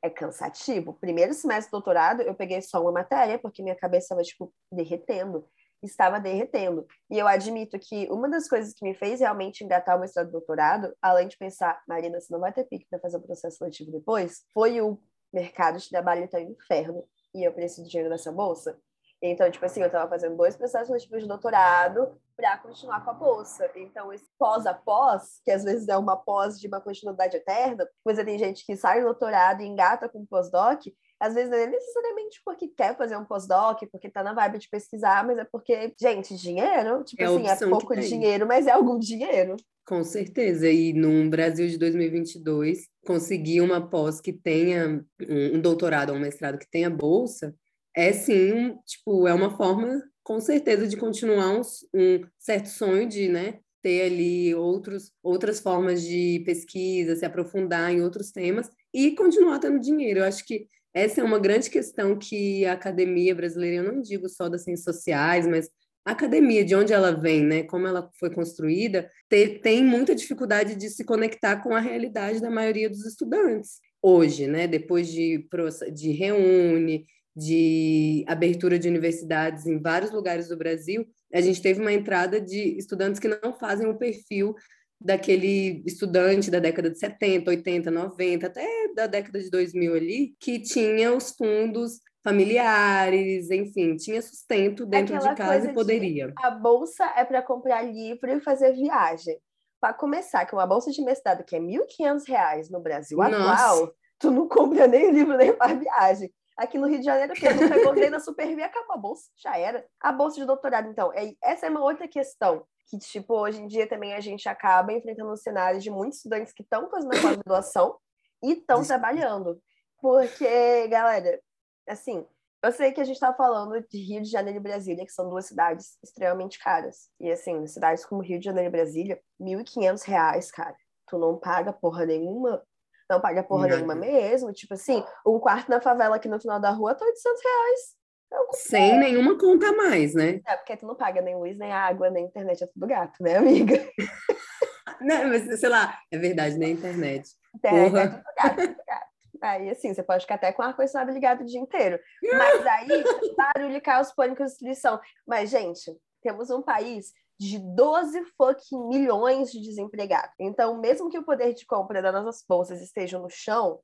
É 0.01 0.09
cansativo. 0.09 0.93
Primeiro 0.93 1.33
semestre 1.33 1.69
do 1.69 1.71
doutorado, 1.71 2.21
eu 2.21 2.35
peguei 2.35 2.61
só 2.61 2.81
uma 2.81 2.91
matéria, 2.91 3.39
porque 3.39 3.63
minha 3.63 3.75
cabeça 3.75 4.05
estava, 4.05 4.21
tipo, 4.21 4.53
derretendo. 4.71 5.47
Estava 5.81 6.19
derretendo. 6.19 6.85
E 7.09 7.17
eu 7.17 7.27
admito 7.27 7.77
que 7.79 8.07
uma 8.11 8.29
das 8.29 8.47
coisas 8.47 8.73
que 8.73 8.83
me 8.83 8.93
fez 8.93 9.19
realmente 9.19 9.63
engatar 9.63 9.97
o 9.97 9.99
mestrado 9.99 10.29
e 10.29 10.31
doutorado, 10.31 10.95
além 11.01 11.27
de 11.27 11.37
pensar, 11.37 11.81
Marina, 11.87 12.19
você 12.19 12.31
não 12.31 12.39
vai 12.39 12.53
ter 12.53 12.65
pique 12.65 12.85
para 12.89 12.99
fazer 12.99 13.17
o 13.17 13.21
processo 13.21 13.57
seletivo 13.57 13.91
depois, 13.91 14.43
foi 14.53 14.79
o 14.81 14.99
mercado 15.33 15.77
de 15.77 15.89
trabalho 15.89 16.27
tá 16.29 16.37
um 16.37 16.51
inferno 16.51 17.03
e 17.33 17.43
eu 17.43 17.51
preciso 17.51 17.83
de 17.83 17.89
dinheiro 17.89 18.09
nessa 18.09 18.31
bolsa. 18.31 18.79
Então, 19.21 19.49
tipo 19.49 19.65
assim, 19.65 19.81
eu 19.81 19.87
estava 19.87 20.09
fazendo 20.09 20.37
dois 20.37 20.55
processos 20.55 20.87
seletivos 20.87 21.23
de 21.23 21.27
doutorado 21.27 22.19
para 22.35 22.57
continuar 22.57 23.03
com 23.03 23.11
a 23.11 23.13
bolsa. 23.13 23.69
Então, 23.75 24.11
esse 24.11 24.25
pós 24.37 24.65
a 24.65 24.73
pós, 24.73 25.41
que 25.43 25.51
às 25.51 25.63
vezes 25.63 25.87
é 25.87 25.97
uma 25.97 26.17
pós 26.17 26.59
de 26.59 26.67
uma 26.67 26.81
continuidade 26.81 27.37
eterna, 27.37 27.87
pois 28.03 28.17
tem 28.17 28.37
gente 28.37 28.65
que 28.65 28.75
sai 28.75 28.99
do 28.99 29.05
doutorado 29.05 29.61
e 29.61 29.65
engata 29.65 30.09
com 30.09 30.25
pós-doc, 30.25 30.81
às 31.19 31.33
vezes 31.33 31.49
não 31.49 31.57
é 31.57 31.67
necessariamente 31.67 32.41
porque 32.43 32.67
quer 32.67 32.97
fazer 32.97 33.15
um 33.17 33.25
pós-doc, 33.25 33.79
porque 33.91 34.09
tá 34.09 34.21
na 34.21 34.33
vibe 34.33 34.59
de 34.59 34.69
pesquisar, 34.69 35.25
mas 35.25 35.37
é 35.37 35.45
porque, 35.45 35.93
gente, 35.99 36.35
dinheiro, 36.35 37.03
tipo 37.03 37.23
é 37.23 37.25
assim, 37.25 37.47
é 37.47 37.69
pouco 37.69 37.95
dinheiro, 37.95 38.45
mas 38.45 38.67
é 38.67 38.71
algum 38.71 38.99
dinheiro. 38.99 39.55
Com 39.85 40.03
certeza. 40.03 40.67
E 40.67 40.93
no 40.93 41.29
Brasil 41.29 41.67
de 41.67 41.77
2022, 41.77 42.87
conseguir 43.05 43.61
uma 43.61 43.87
pós 43.87 44.19
que 44.19 44.33
tenha 44.33 45.05
um 45.29 45.61
doutorado 45.61 46.09
ou 46.09 46.15
um 46.17 46.19
mestrado 46.19 46.57
que 46.57 46.69
tenha 46.69 46.89
bolsa, 46.89 47.55
é 47.95 48.11
sim, 48.11 48.77
tipo, 48.85 49.27
é 49.27 49.33
uma 49.33 49.55
forma, 49.55 50.03
com 50.25 50.41
certeza, 50.41 50.87
de 50.87 50.97
continuar 50.97 51.51
um, 51.51 51.61
um 51.93 52.21
certo 52.39 52.67
sonho 52.67 53.07
de, 53.07 53.29
né, 53.29 53.59
ter 53.83 54.01
ali 54.01 54.55
outros, 54.55 55.11
outras 55.21 55.59
formas 55.59 56.01
de 56.03 56.41
pesquisa, 56.43 57.15
se 57.15 57.23
aprofundar 57.23 57.93
em 57.93 58.01
outros 58.01 58.31
temas 58.31 58.67
e 58.91 59.11
continuar 59.11 59.59
tendo 59.59 59.79
dinheiro. 59.79 60.21
Eu 60.21 60.23
acho 60.23 60.43
que 60.43 60.67
essa 60.91 61.21
é 61.21 61.23
uma 61.23 61.37
grande 61.37 61.69
questão 61.69 62.17
que 62.17 62.65
a 62.65 62.73
academia 62.73 63.35
brasileira, 63.35 63.85
eu 63.85 63.93
não 63.93 64.01
digo 64.01 64.27
só 64.27 64.49
das 64.49 64.63
ciências 64.63 64.95
sociais, 64.95 65.45
mas 65.45 65.69
a 66.03 66.11
academia, 66.11 66.65
de 66.65 66.75
onde 66.75 66.91
ela 66.91 67.11
vem, 67.11 67.43
né, 67.43 67.61
como 67.61 67.85
ela 67.85 68.09
foi 68.19 68.33
construída, 68.33 69.07
te, 69.29 69.59
tem 69.59 69.83
muita 69.83 70.15
dificuldade 70.15 70.75
de 70.75 70.89
se 70.89 71.03
conectar 71.03 71.61
com 71.61 71.75
a 71.75 71.79
realidade 71.79 72.41
da 72.41 72.49
maioria 72.49 72.89
dos 72.89 73.05
estudantes 73.05 73.79
hoje, 74.01 74.47
né, 74.47 74.67
depois 74.67 75.07
de, 75.07 75.47
de 75.93 76.11
reúne, 76.11 77.05
de 77.35 78.23
abertura 78.27 78.79
de 78.79 78.87
universidades 78.87 79.65
em 79.65 79.79
vários 79.79 80.11
lugares 80.11 80.47
do 80.47 80.55
Brasil, 80.55 81.05
a 81.33 81.41
gente 81.41 81.61
teve 81.61 81.81
uma 81.81 81.91
entrada 81.91 82.39
de 82.39 82.77
estudantes 82.77 83.19
que 83.19 83.27
não 83.27 83.53
fazem 83.53 83.87
o 83.87 83.97
perfil 83.97 84.55
daquele 84.99 85.83
estudante 85.85 86.49
da 86.49 86.59
década 86.59 86.89
de 86.89 86.97
70, 86.97 87.49
80, 87.51 87.91
90, 87.91 88.47
até 88.47 88.65
da 88.95 89.07
década 89.07 89.39
de 89.39 89.49
2000 89.49 89.93
ali, 89.93 90.35
que 90.39 90.59
tinha 90.59 91.13
os 91.13 91.31
fundos 91.31 91.99
familiares, 92.23 93.51
enfim, 93.51 93.95
tinha 93.97 94.21
sustento 94.21 94.85
dentro 94.85 95.15
Aquela 95.15 95.33
de 95.33 95.37
casa 95.37 95.69
e 95.69 95.73
poderia. 95.73 96.27
De, 96.27 96.33
a 96.41 96.49
bolsa 96.49 97.05
é 97.15 97.23
para 97.23 97.41
comprar 97.41 97.83
livro 97.83 98.31
e 98.31 98.39
fazer 98.39 98.73
viagem. 98.73 99.37
Para 99.79 99.93
começar, 99.93 100.45
que 100.45 100.55
uma 100.55 100.65
bolsa 100.65 100.89
de 100.89 101.03
mestrado 101.03 101.43
que 101.43 101.55
é 101.55 101.59
R$ 101.59 101.65
1.500 101.65 102.71
no 102.71 102.79
Brasil 102.79 103.17
Nossa. 103.17 103.35
atual, 103.35 103.93
tu 104.17 104.31
não 104.31 104.47
compra 104.47 104.87
nem 104.87 105.11
livro 105.11 105.37
nem 105.37 105.53
para 105.53 105.75
viagem. 105.75 106.31
Aqui 106.57 106.77
no 106.77 106.87
Rio 106.87 106.99
de 106.99 107.05
Janeiro, 107.05 107.33
que 107.33 107.45
eu 107.45 107.55
nunca 107.55 107.75
encontrei 107.79 108.09
na 108.09 108.19
Supervia, 108.19 108.65
acabou 108.65 108.95
a 108.95 108.97
bolsa, 108.97 109.29
já 109.35 109.57
era. 109.57 109.85
A 109.99 110.11
bolsa 110.11 110.37
de 110.37 110.45
doutorado, 110.45 110.89
então, 110.89 111.11
é, 111.13 111.33
essa 111.43 111.65
é 111.65 111.69
uma 111.69 111.83
outra 111.83 112.07
questão 112.07 112.65
que, 112.87 112.97
tipo, 112.97 113.33
hoje 113.35 113.61
em 113.61 113.67
dia 113.67 113.87
também 113.87 114.13
a 114.13 114.19
gente 114.19 114.47
acaba 114.47 114.93
enfrentando 114.93 115.31
um 115.31 115.37
cenário 115.37 115.79
de 115.79 115.89
muitos 115.89 116.17
estudantes 116.17 116.53
que 116.53 116.63
estão 116.63 116.89
fazendo 116.89 117.13
a 117.15 117.21
pós-graduação 117.21 117.97
e 118.43 118.53
estão 118.53 118.83
trabalhando. 118.83 119.59
Porque, 119.99 120.87
galera, 120.87 121.41
assim, 121.87 122.25
eu 122.63 122.71
sei 122.71 122.91
que 122.91 123.01
a 123.01 123.03
gente 123.03 123.15
está 123.15 123.33
falando 123.33 123.79
de 123.89 123.97
Rio 123.97 124.21
de 124.21 124.29
Janeiro 124.29 124.59
e 124.59 124.61
Brasília, 124.61 125.05
que 125.05 125.11
são 125.11 125.29
duas 125.29 125.47
cidades 125.47 125.97
extremamente 126.03 126.59
caras. 126.59 127.09
E, 127.19 127.31
assim, 127.31 127.65
cidades 127.67 128.05
como 128.05 128.21
Rio 128.21 128.39
de 128.39 128.45
Janeiro 128.45 128.69
e 128.69 128.71
Brasília, 128.71 129.19
R$ 129.39 129.45
1.500, 129.45 130.51
cara. 130.51 130.75
Tu 131.07 131.17
não 131.17 131.39
paga 131.39 131.71
porra 131.73 132.05
nenhuma 132.05 132.63
não 133.09 133.21
paga 133.21 133.43
porra 133.43 133.63
Nada. 133.63 133.75
nenhuma 133.75 133.95
mesmo. 133.95 134.51
Tipo 134.51 134.73
assim, 134.73 135.03
um 135.25 135.39
quarto 135.39 135.69
na 135.69 135.79
favela 135.81 136.15
aqui 136.15 136.27
no 136.27 136.39
final 136.39 136.59
da 136.59 136.71
rua 136.71 136.95
tá 136.95 137.05
800 137.05 137.41
reais. 137.43 138.05
É 138.33 138.37
Sem 138.53 138.99
nenhuma 138.99 139.37
conta 139.37 139.69
a 139.69 139.73
mais, 139.73 140.13
né? 140.13 140.41
É, 140.45 140.57
porque 140.57 140.75
tu 140.75 140.85
não 140.85 140.95
paga 140.95 141.21
nem 141.21 141.35
luz, 141.35 141.57
nem 141.57 141.71
água, 141.71 142.09
nem 142.09 142.25
internet, 142.25 142.63
é 142.63 142.67
tudo 142.67 142.87
gato, 142.87 143.21
né, 143.21 143.37
amiga? 143.37 143.75
Não, 145.01 145.27
mas 145.27 145.59
sei 145.59 145.69
lá, 145.69 145.99
é 146.09 146.17
verdade, 146.17 146.57
na 146.57 146.67
internet. 146.67 147.29
É, 147.63 147.69
Porra. 147.69 147.99
é 147.99 148.07
tudo 148.07 148.23
gato, 148.35 148.55
tudo 148.55 148.83
gato. 148.87 149.05
Aí, 149.41 149.69
assim, 149.69 149.93
você 149.93 150.01
pode 150.01 150.21
ficar 150.23 150.35
até 150.35 150.51
com 150.51 150.63
o 150.63 150.65
ar-condicionado 150.65 151.11
ligado 151.11 151.41
o 151.41 151.45
dia 151.45 151.59
inteiro. 151.59 151.99
Mas 152.23 152.65
aí, 152.65 153.03
barulho, 153.35 153.81
caos, 153.81 154.11
pânico, 154.13 154.43
destruição. 154.43 154.99
Mas, 155.27 155.49
gente, 155.49 155.91
temos 156.21 156.49
um 156.49 156.61
país 156.61 157.11
de 157.39 157.59
12 157.59 158.23
fucking 158.37 158.87
milhões 158.87 159.51
de 159.51 159.61
desempregados. 159.61 160.33
Então, 160.39 160.79
mesmo 160.79 161.09
que 161.09 161.17
o 161.17 161.25
poder 161.25 161.53
de 161.53 161.65
compra 161.65 162.01
das 162.01 162.13
nossas 162.13 162.43
bolsas 162.47 162.81
esteja 162.81 163.19
no 163.19 163.29
chão, 163.29 163.79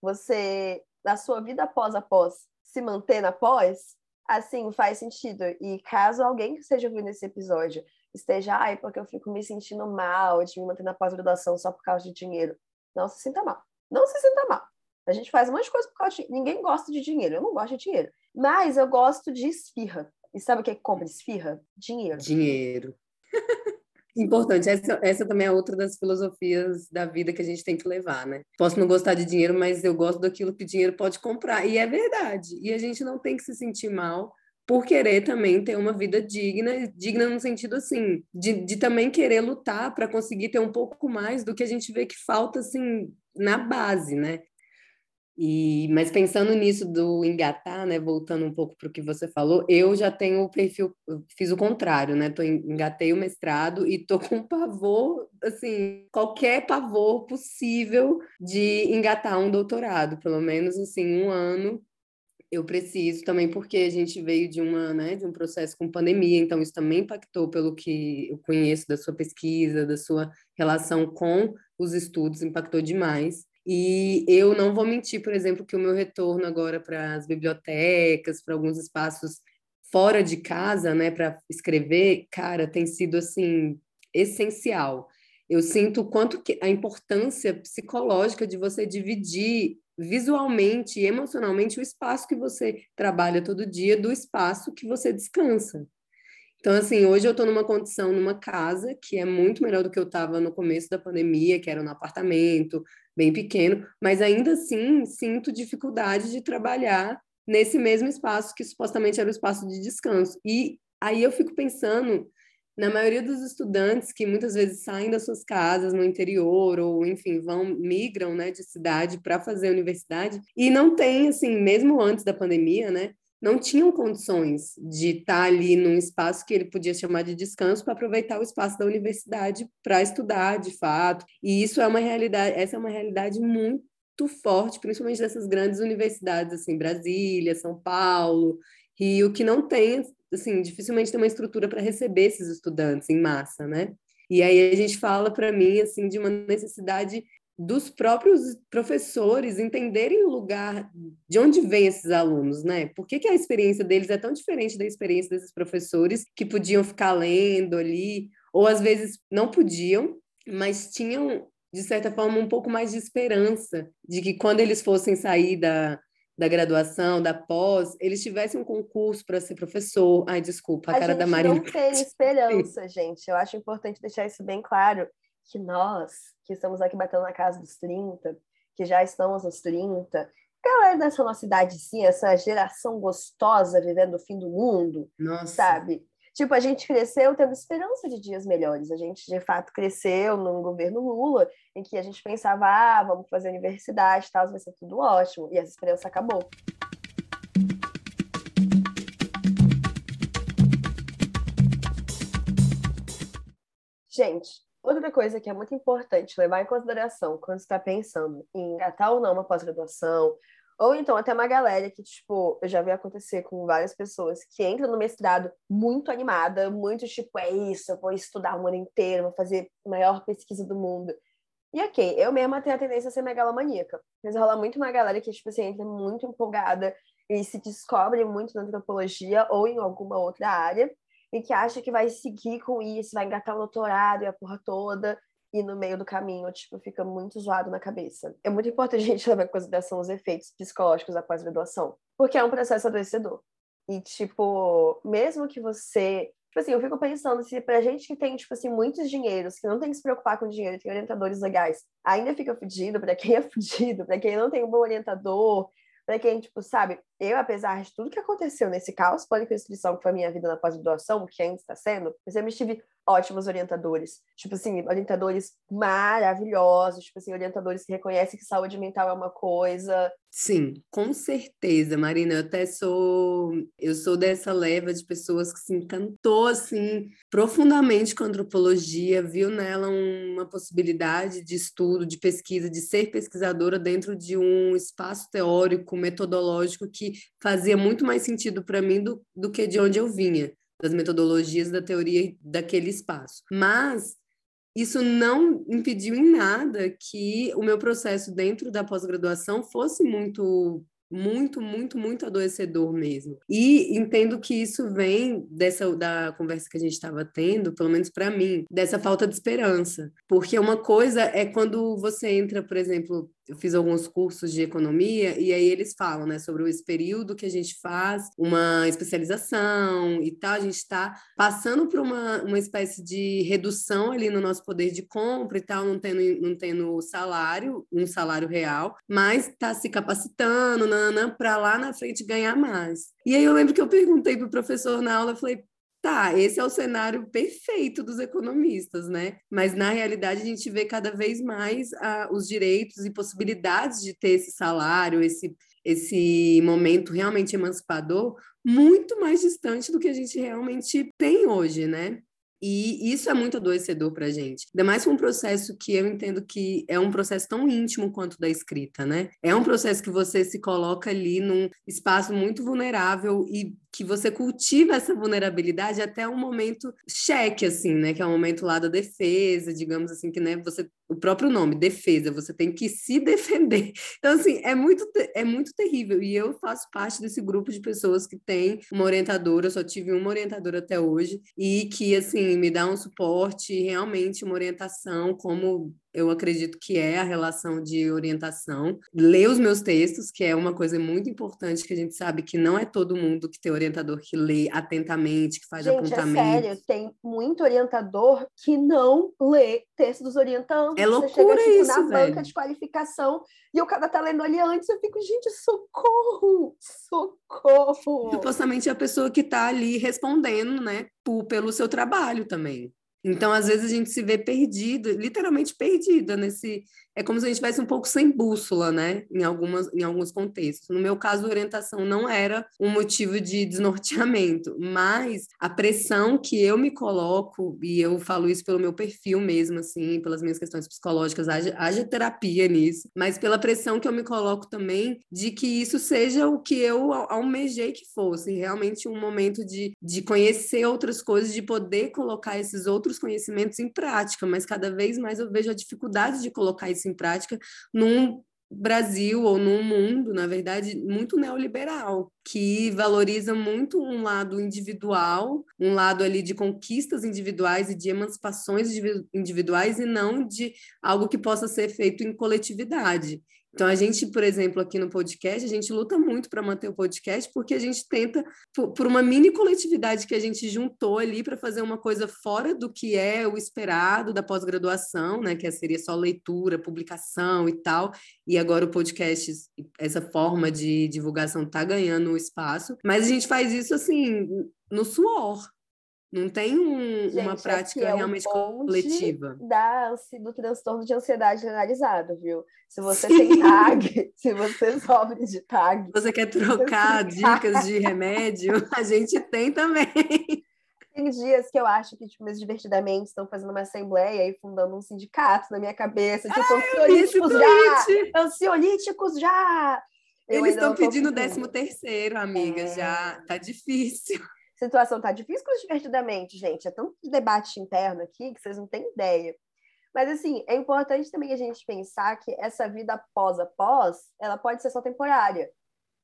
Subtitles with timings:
[0.00, 3.96] você, na sua vida após após, se manter na pós,
[4.28, 5.44] assim, faz sentido.
[5.60, 7.84] E caso alguém que esteja ouvindo esse episódio
[8.14, 11.82] esteja, ai, porque eu fico me sentindo mal de me manter na pós-graduação só por
[11.82, 12.56] causa de dinheiro.
[12.94, 13.62] Não se sinta mal.
[13.90, 14.62] Não se sinta mal.
[15.06, 17.36] A gente faz um monte de coisa por causa de Ninguém gosta de dinheiro.
[17.36, 18.10] Eu não gosto de dinheiro.
[18.34, 20.12] Mas eu gosto de esfirra.
[20.34, 21.60] E sabe o que é que compra esfirra?
[21.76, 22.18] Dinheiro.
[22.18, 22.94] Dinheiro.
[24.16, 27.88] Importante, essa, essa também é outra das filosofias da vida que a gente tem que
[27.88, 28.42] levar, né?
[28.56, 31.66] Posso não gostar de dinheiro, mas eu gosto daquilo que o dinheiro pode comprar.
[31.66, 32.56] E é verdade.
[32.60, 34.32] E a gente não tem que se sentir mal
[34.66, 39.40] por querer também ter uma vida digna, digna no sentido assim, de, de também querer
[39.40, 43.12] lutar para conseguir ter um pouco mais do que a gente vê que falta assim
[43.36, 44.40] na base, né?
[45.36, 49.64] E, mas pensando nisso do engatar, né, voltando um pouco para o que você falou,
[49.68, 50.94] eu já tenho o perfil,
[51.36, 52.30] fiz o contrário, né?
[52.30, 59.50] Tô, engatei o mestrado e tô com pavor, assim, qualquer pavor possível de engatar um
[59.50, 61.82] doutorado, pelo menos assim, um ano
[62.50, 66.38] eu preciso também porque a gente veio de uma, né, de um processo com pandemia,
[66.38, 71.52] então isso também impactou pelo que eu conheço da sua pesquisa, da sua relação com
[71.78, 73.44] os estudos, impactou demais.
[73.66, 78.42] E eu não vou mentir, por exemplo, que o meu retorno agora para as bibliotecas,
[78.42, 79.40] para alguns espaços
[79.90, 83.78] fora de casa, né, para escrever, cara, tem sido assim
[84.12, 85.08] essencial.
[85.48, 91.82] Eu sinto o quanto que a importância psicológica de você dividir visualmente e emocionalmente o
[91.82, 95.86] espaço que você trabalha todo dia do espaço que você descansa.
[96.58, 99.98] Então, assim, hoje eu estou numa condição, numa casa, que é muito melhor do que
[99.98, 102.82] eu estava no começo da pandemia, que era no apartamento,
[103.16, 109.28] bem pequeno, mas ainda assim sinto dificuldade de trabalhar nesse mesmo espaço que supostamente era
[109.28, 110.38] o espaço de descanso.
[110.44, 112.28] E aí eu fico pensando
[112.76, 117.40] na maioria dos estudantes que muitas vezes saem das suas casas no interior ou enfim
[117.40, 122.34] vão migram né de cidade para fazer universidade e não tem assim mesmo antes da
[122.34, 127.34] pandemia né não tinham condições de estar ali num espaço que ele podia chamar de
[127.34, 131.98] descanso para aproveitar o espaço da universidade para estudar de fato e isso é uma
[131.98, 138.58] realidade essa é uma realidade muito forte principalmente dessas grandes universidades assim Brasília São Paulo
[138.98, 140.02] Rio que não tem
[140.34, 143.94] assim, dificilmente tem uma estrutura para receber esses estudantes em massa, né?
[144.28, 147.22] E aí a gente fala para mim assim de uma necessidade
[147.58, 150.90] dos próprios professores entenderem o lugar
[151.28, 152.90] de onde vêm esses alunos, né?
[152.96, 156.82] Por que, que a experiência deles é tão diferente da experiência desses professores que podiam
[156.82, 162.68] ficar lendo ali, ou às vezes não podiam, mas tinham, de certa forma, um pouco
[162.68, 166.00] mais de esperança de que quando eles fossem sair da,
[166.36, 170.24] da graduação, da pós, eles tivessem um concurso para ser professor.
[170.28, 171.54] Ai, desculpa, a, a cara da Marina.
[171.54, 173.28] não tem esperança, gente.
[173.28, 175.08] Eu acho importante deixar isso bem claro,
[175.50, 176.12] que nós,
[176.44, 178.36] que estamos aqui batendo na casa dos 30,
[178.76, 180.30] que já estamos nos 30,
[180.64, 185.46] galera dessa nossa idade, sim, essa geração gostosa vivendo o fim do mundo, Nossa.
[185.46, 186.06] sabe?
[186.32, 188.90] Tipo, a gente cresceu tendo esperança de dias melhores.
[188.90, 193.28] A gente, de fato, cresceu num governo Lula, em que a gente pensava, ah, vamos
[193.28, 195.48] fazer universidade, tal, vai ser tudo ótimo.
[195.52, 196.40] E essa esperança acabou.
[204.10, 209.12] Gente, outra coisa que é muito importante levar em consideração quando está pensando em engatar
[209.12, 210.36] ou não uma pós-graduação,
[210.78, 214.66] ou então até uma galera que, tipo, eu já vi acontecer com várias pessoas que
[214.66, 219.24] entram no mestrado muito animada, muito tipo, é isso, eu vou estudar o ano inteiro,
[219.24, 221.14] vou fazer a maior pesquisa do mundo.
[221.72, 224.00] E ok, eu mesma tenho a tendência a ser megalomaníaca.
[224.22, 226.94] Mas rola muito uma galera que, tipo assim, entra muito empolgada
[227.28, 230.88] e se descobre muito na antropologia ou em alguma outra área
[231.34, 234.60] e que acha que vai seguir com isso, vai engatar o doutorado e a porra
[234.64, 235.18] toda
[235.52, 238.36] e no meio do caminho, tipo, fica muito zoado na cabeça.
[238.44, 242.44] É muito importante a gente levar em consideração os efeitos psicológicos da pós-graduação, porque é
[242.44, 243.40] um processo adoecedor.
[243.88, 246.30] E, tipo, mesmo que você.
[246.48, 249.66] Tipo assim, eu fico pensando se pra gente que tem, tipo assim, muitos dinheiros, que
[249.66, 253.34] não tem que se preocupar com dinheiro, tem orientadores legais, ainda fica fudido, pra quem
[253.34, 255.68] é fudido, pra quem não tem um bom orientador,
[256.06, 259.96] pra quem, tipo, sabe, eu, apesar de tudo que aconteceu nesse caos pânico e restrição
[259.96, 263.46] que foi a minha vida na pós-graduação, que ainda está sendo, eu sempre estive ótimos
[263.46, 264.20] orientadores.
[264.36, 270.10] Tipo assim, orientadores maravilhosos, tipo assim, orientadores que reconhecem que saúde mental é uma coisa.
[270.30, 272.34] Sim, com certeza, Marina.
[272.34, 278.24] Eu até sou, eu sou dessa leva de pessoas que se encantou assim profundamente com
[278.24, 284.36] a antropologia, viu nela uma possibilidade de estudo, de pesquisa, de ser pesquisadora dentro de
[284.36, 289.78] um espaço teórico, metodológico que fazia muito mais sentido para mim do, do que de
[289.78, 290.52] onde eu vinha
[290.84, 293.42] das metodologias da teoria daquele espaço.
[293.50, 294.16] Mas
[294.76, 301.60] isso não impediu em nada que o meu processo dentro da pós-graduação fosse muito muito,
[301.60, 303.38] muito, muito adoecedor mesmo.
[303.48, 308.10] E entendo que isso vem dessa da conversa que a gente estava tendo, pelo menos
[308.10, 310.10] para mim, dessa falta de esperança.
[310.28, 315.38] Porque uma coisa é quando você entra, por exemplo, eu fiz alguns cursos de economia
[315.38, 320.30] e aí eles falam, né, sobre esse período que a gente faz uma especialização e
[320.30, 324.90] tal, a gente está passando por uma, uma espécie de redução ali no nosso poder
[324.90, 329.88] de compra e tal, não tendo, não tendo salário, um salário real, mas está se
[329.88, 330.84] capacitando,
[331.36, 333.12] para lá na frente ganhar mais.
[333.26, 335.64] E aí eu lembro que eu perguntei para o professor na aula, falei,
[336.04, 339.38] Tá, esse é o cenário perfeito dos economistas, né?
[339.50, 344.12] Mas na realidade a gente vê cada vez mais ah, os direitos e possibilidades de
[344.12, 350.38] ter esse salário, esse, esse momento realmente emancipador, muito mais distante do que a gente
[350.38, 352.18] realmente tem hoje, né?
[352.60, 354.66] E isso é muito adoecedor para a gente.
[354.74, 358.38] Ainda mais com um processo que eu entendo que é um processo tão íntimo quanto
[358.38, 359.30] da escrita, né?
[359.42, 364.28] É um processo que você se coloca ali num espaço muito vulnerável e que você
[364.28, 368.12] cultiva essa vulnerabilidade até um momento cheque, assim, né?
[368.12, 371.48] Que é o um momento lá da defesa, digamos assim, que né, você, o próprio
[371.48, 373.92] nome, defesa, você tem que se defender.
[374.18, 376.20] Então, assim, é muito, é muito terrível.
[376.20, 380.10] E eu faço parte desse grupo de pessoas que tem uma orientadora, eu só tive
[380.12, 385.94] uma orientadora até hoje, e que, assim, me dá um suporte, realmente uma orientação, como
[386.14, 388.98] eu acredito que é a relação de orientação.
[389.12, 392.56] Ler os meus textos, que é uma coisa muito importante, que a gente sabe que
[392.56, 396.38] não é todo mundo que tem orientador que lê atentamente, que faz gente, apontamento.
[396.38, 400.94] É sério, tem muito orientador que não lê texto dos orientandos.
[400.96, 402.28] É loucura Você chega, tipo, isso, na velho.
[402.30, 403.42] banca de qualificação
[403.74, 406.76] e o cara tá lendo ali antes, eu fico, gente, socorro!
[406.78, 408.30] Socorro!
[408.30, 412.92] Supostamente é a pessoa que tá ali respondendo, né, por, pelo seu trabalho também.
[413.24, 416.84] Então, às vezes, a gente se vê perdido, literalmente perdida nesse.
[417.16, 419.24] É como se a gente estivesse um pouco sem bússola, né?
[419.32, 420.88] Em, algumas, em alguns contextos.
[420.88, 426.76] No meu caso, orientação não era um motivo de desnorteamento, mas a pressão que eu
[426.76, 431.48] me coloco, e eu falo isso pelo meu perfil mesmo, assim, pelas minhas questões psicológicas,
[431.48, 435.98] haja, haja terapia nisso, mas pela pressão que eu me coloco também de que isso
[435.98, 441.54] seja o que eu almejei que fosse, realmente um momento de, de conhecer outras coisas,
[441.54, 445.70] de poder colocar esses outros outros conhecimentos em prática, mas cada vez mais eu vejo
[445.70, 447.58] a dificuldade de colocar isso em prática
[447.92, 455.64] num Brasil ou num mundo, na verdade, muito neoliberal, que valoriza muito um lado individual,
[455.78, 458.90] um lado ali de conquistas individuais e de emancipações
[459.32, 463.40] individuais e não de algo que possa ser feito em coletividade.
[463.74, 466.94] Então, a gente, por exemplo, aqui no podcast, a gente luta muito para manter o
[466.94, 471.56] podcast, porque a gente tenta, por uma mini coletividade que a gente juntou ali para
[471.56, 475.56] fazer uma coisa fora do que é o esperado da pós-graduação, né?
[475.56, 478.12] Que seria só leitura, publicação e tal.
[478.46, 479.52] E agora o podcast,
[479.98, 482.96] essa forma de divulgação está ganhando espaço.
[483.04, 484.46] Mas a gente faz isso assim,
[484.88, 485.68] no suor,
[486.34, 489.56] não tem um, Gente, uma prática é realmente coletiva.
[489.60, 492.64] Da, do transtorno de ansiedade generalizado, viu?
[492.88, 493.38] Se você Sim.
[493.38, 496.10] tem TAG, se você sofre de TAG.
[496.12, 498.72] Você quer trocar dicas de remédio?
[498.92, 500.12] A gente tem também.
[501.14, 504.96] Tem dias que eu acho que, tipo, meus divertidamente estão fazendo uma assembleia e fundando
[504.96, 508.40] um sindicato na minha cabeça, tipo, ah, ansiolíticos já!
[508.40, 510.02] Ansiolíticos já!
[510.48, 512.94] Eu Eles estão pedindo décimo terceiro, amiga, é...
[512.96, 514.40] já tá difícil
[514.84, 516.86] situação tá difícil com divertidamente, gente.
[516.86, 519.54] É tanto debate interno aqui que vocês não têm ideia.
[520.14, 524.80] Mas, assim, é importante também a gente pensar que essa vida após após, ela pode
[524.80, 525.68] ser só temporária.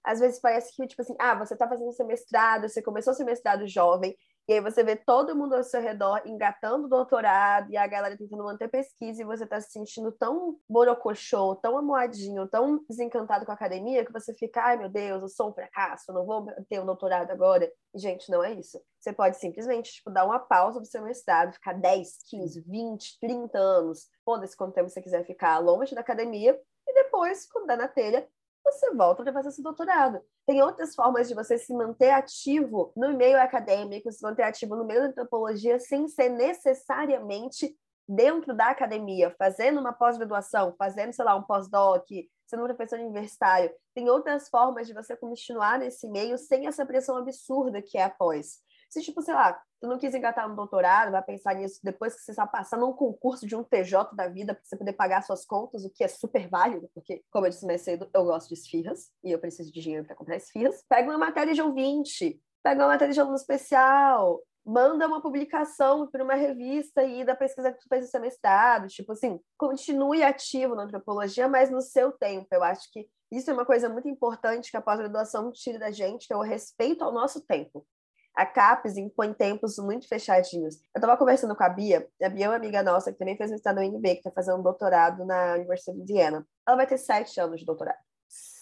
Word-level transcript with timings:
Às 0.05 0.21
vezes 0.21 0.41
parece 0.41 0.75
que, 0.75 0.87
tipo 0.87 1.03
assim, 1.03 1.15
ah, 1.19 1.35
você 1.35 1.57
tá 1.57 1.69
fazendo 1.69 1.93
seu 1.93 2.07
mestrado, 2.07 2.69
você 2.69 2.81
começou 2.81 3.13
seu 3.13 3.27
mestrado 3.27 3.67
jovem, 3.67 4.17
e 4.51 4.55
aí 4.55 4.61
você 4.61 4.83
vê 4.83 4.97
todo 4.97 5.37
mundo 5.37 5.55
ao 5.55 5.63
seu 5.63 5.81
redor 5.81 6.23
engatando 6.27 6.87
o 6.87 6.89
doutorado 6.89 7.71
e 7.71 7.77
a 7.77 7.87
galera 7.87 8.19
tentando 8.19 8.43
manter 8.43 8.67
pesquisa 8.67 9.23
e 9.23 9.25
você 9.25 9.45
está 9.45 9.61
se 9.61 9.71
sentindo 9.71 10.11
tão 10.11 10.59
borocochô, 10.69 11.55
tão 11.55 11.79
amoadinho, 11.79 12.49
tão 12.49 12.85
desencantado 12.89 13.47
com 13.47 13.53
a 13.53 13.55
academia 13.55 14.05
que 14.05 14.13
você 14.13 14.35
fica, 14.35 14.61
ai 14.61 14.77
meu 14.77 14.89
Deus, 14.89 15.23
eu 15.23 15.29
sou 15.29 15.51
um 15.51 15.55
fracasso, 15.55 16.13
não 16.13 16.27
vou 16.27 16.47
ter 16.69 16.81
um 16.81 16.85
doutorado 16.85 17.31
agora. 17.31 17.73
E, 17.95 17.99
gente, 18.01 18.29
não 18.29 18.43
é 18.43 18.53
isso. 18.53 18.83
Você 18.99 19.13
pode 19.13 19.37
simplesmente 19.37 19.93
tipo, 19.93 20.11
dar 20.11 20.25
uma 20.25 20.41
pausa 20.41 20.81
do 20.81 20.87
seu 20.87 21.03
mestrado, 21.03 21.53
ficar 21.53 21.75
10, 21.75 22.19
15, 22.29 22.65
20, 22.67 23.21
30 23.21 23.57
anos, 23.57 24.09
foda-se 24.25 24.57
quanto 24.57 24.75
tempo 24.75 24.89
você 24.89 25.01
quiser 25.01 25.25
ficar 25.25 25.59
longe 25.59 25.95
da 25.95 26.01
academia, 26.01 26.61
e 26.89 26.93
depois, 26.93 27.47
quando 27.47 27.69
dá 27.69 27.77
na 27.77 27.87
telha, 27.87 28.29
você 28.73 28.95
volta 28.95 29.23
para 29.23 29.33
fazer 29.33 29.51
seu 29.53 29.65
doutorado. 29.65 30.21
Tem 30.47 30.63
outras 30.63 30.95
formas 30.95 31.29
de 31.29 31.35
você 31.35 31.59
se 31.59 31.73
manter 31.73 32.11
ativo 32.11 32.93
no 32.97 33.17
meio 33.17 33.41
acadêmico, 33.41 34.11
se 34.11 34.23
manter 34.23 34.43
ativo 34.43 34.77
no 34.77 34.85
meio 34.85 35.01
da 35.01 35.07
antropologia, 35.09 35.79
sem 35.79 36.09
ser 36.09 36.29
necessariamente 36.29 37.77
dentro 38.09 38.55
da 38.55 38.71
academia, 38.71 39.35
fazendo 39.39 39.81
uma 39.81 39.93
pós-graduação, 39.93 40.75
fazendo, 40.77 41.13
sei 41.13 41.25
lá, 41.25 41.37
um 41.37 41.43
pós-doc, 41.43 42.05
sendo 42.47 42.65
um 42.65 42.67
professor 42.67 42.99
universitário. 42.99 43.71
Tem 43.95 44.11
outras 44.11 44.49
formas 44.49 44.89
de 44.89 44.93
você 44.93 45.17
continuar 45.17 45.79
nesse 45.79 46.09
meio 46.09 46.37
sem 46.37 46.67
essa 46.67 46.85
pressão 46.85 47.17
absurda 47.17 47.81
que 47.81 47.97
é 47.97 48.03
a 48.03 48.11
pós. 48.11 48.59
Se, 48.91 49.01
tipo, 49.01 49.23
sei 49.23 49.35
lá, 49.35 49.53
tu 49.81 49.87
não 49.87 49.99
quis 49.99 50.13
engatar 50.13 50.49
no 50.49 50.57
doutorado, 50.57 51.13
vai 51.13 51.23
pensar 51.23 51.55
nisso 51.55 51.79
depois 51.81 52.13
que 52.13 52.23
você 52.23 52.33
está 52.33 52.45
passando 52.45 52.89
um 52.89 52.93
concurso 52.93 53.47
de 53.47 53.55
um 53.55 53.63
TJ 53.63 54.17
da 54.17 54.27
vida 54.27 54.53
para 54.53 54.65
você 54.65 54.77
poder 54.77 54.95
pagar 54.95 55.23
suas 55.23 55.47
contas, 55.47 55.85
o 55.85 55.91
que 55.91 56.03
é 56.03 56.09
super 56.09 56.49
válido, 56.49 56.91
porque, 56.93 57.23
como 57.31 57.47
eu 57.47 57.51
disse 57.51 57.65
mais 57.65 57.83
cedo, 57.83 58.11
eu 58.13 58.25
gosto 58.25 58.49
de 58.49 58.55
esfirras 58.55 59.13
e 59.23 59.31
eu 59.31 59.39
preciso 59.39 59.73
de 59.73 59.81
dinheiro 59.81 60.05
para 60.05 60.17
comprar 60.17 60.37
esfirras. 60.37 60.85
Pega 60.89 61.09
uma 61.09 61.19
matéria 61.19 61.55
de 61.55 61.63
ouvinte, 61.63 62.43
pega 62.65 62.83
uma 62.83 62.89
matéria 62.89 63.15
de 63.15 63.21
aluno 63.21 63.37
especial, 63.37 64.43
manda 64.67 65.07
uma 65.07 65.23
publicação 65.23 66.09
para 66.11 66.25
uma 66.25 66.35
revista 66.35 67.05
e 67.05 67.25
da 67.25 67.37
pesquisa 67.37 67.73
que 67.73 67.79
tu 67.79 67.89
fez 67.89 68.03
no 68.07 68.11
seu 68.11 68.21
mestrado, 68.21 68.89
tipo 68.89 69.13
assim, 69.13 69.39
continue 69.57 70.25
ativo 70.25 70.75
na 70.75 70.83
antropologia, 70.83 71.47
mas 71.47 71.71
no 71.71 71.81
seu 71.81 72.11
tempo. 72.11 72.49
Eu 72.51 72.65
acho 72.65 72.91
que 72.91 73.09
isso 73.31 73.49
é 73.49 73.55
uma 73.55 73.65
coisa 73.65 73.89
muito 73.89 74.09
importante 74.09 74.69
que 74.69 74.77
a 74.77 74.83
pós-graduação 74.83 75.53
tira 75.53 75.79
da 75.79 75.93
gente, 75.93 76.27
que 76.27 76.33
é 76.33 76.37
o 76.37 76.43
respeito 76.43 77.05
ao 77.05 77.13
nosso 77.13 77.41
tempo 77.47 77.87
a 78.35 78.47
CAPES 78.47 78.97
impõe 78.97 79.33
tempos 79.33 79.77
muito 79.79 80.09
fechadinhos. 80.09 80.77
Eu 80.95 80.99
estava 80.99 81.17
conversando 81.17 81.55
com 81.55 81.65
a 81.65 81.69
Bia, 81.69 82.09
a 82.23 82.29
Bia 82.29 82.47
é 82.47 82.49
uma 82.49 82.57
amiga 82.57 82.83
nossa 82.83 83.13
que 83.13 83.19
também 83.19 83.37
fez 83.37 83.51
mestrado 83.51 83.77
no 83.77 83.83
UNB, 83.83 84.13
que 84.13 84.19
está 84.19 84.31
fazendo 84.31 84.59
um 84.59 84.63
doutorado 84.63 85.25
na 85.25 85.55
Universidade 85.55 85.99
de 85.99 86.13
Viena. 86.13 86.47
Ela 86.67 86.77
vai 86.77 86.87
ter 86.87 86.99
sete 86.99 87.41
anos 87.41 87.61
de 87.61 87.67
doutorado. 87.67 87.99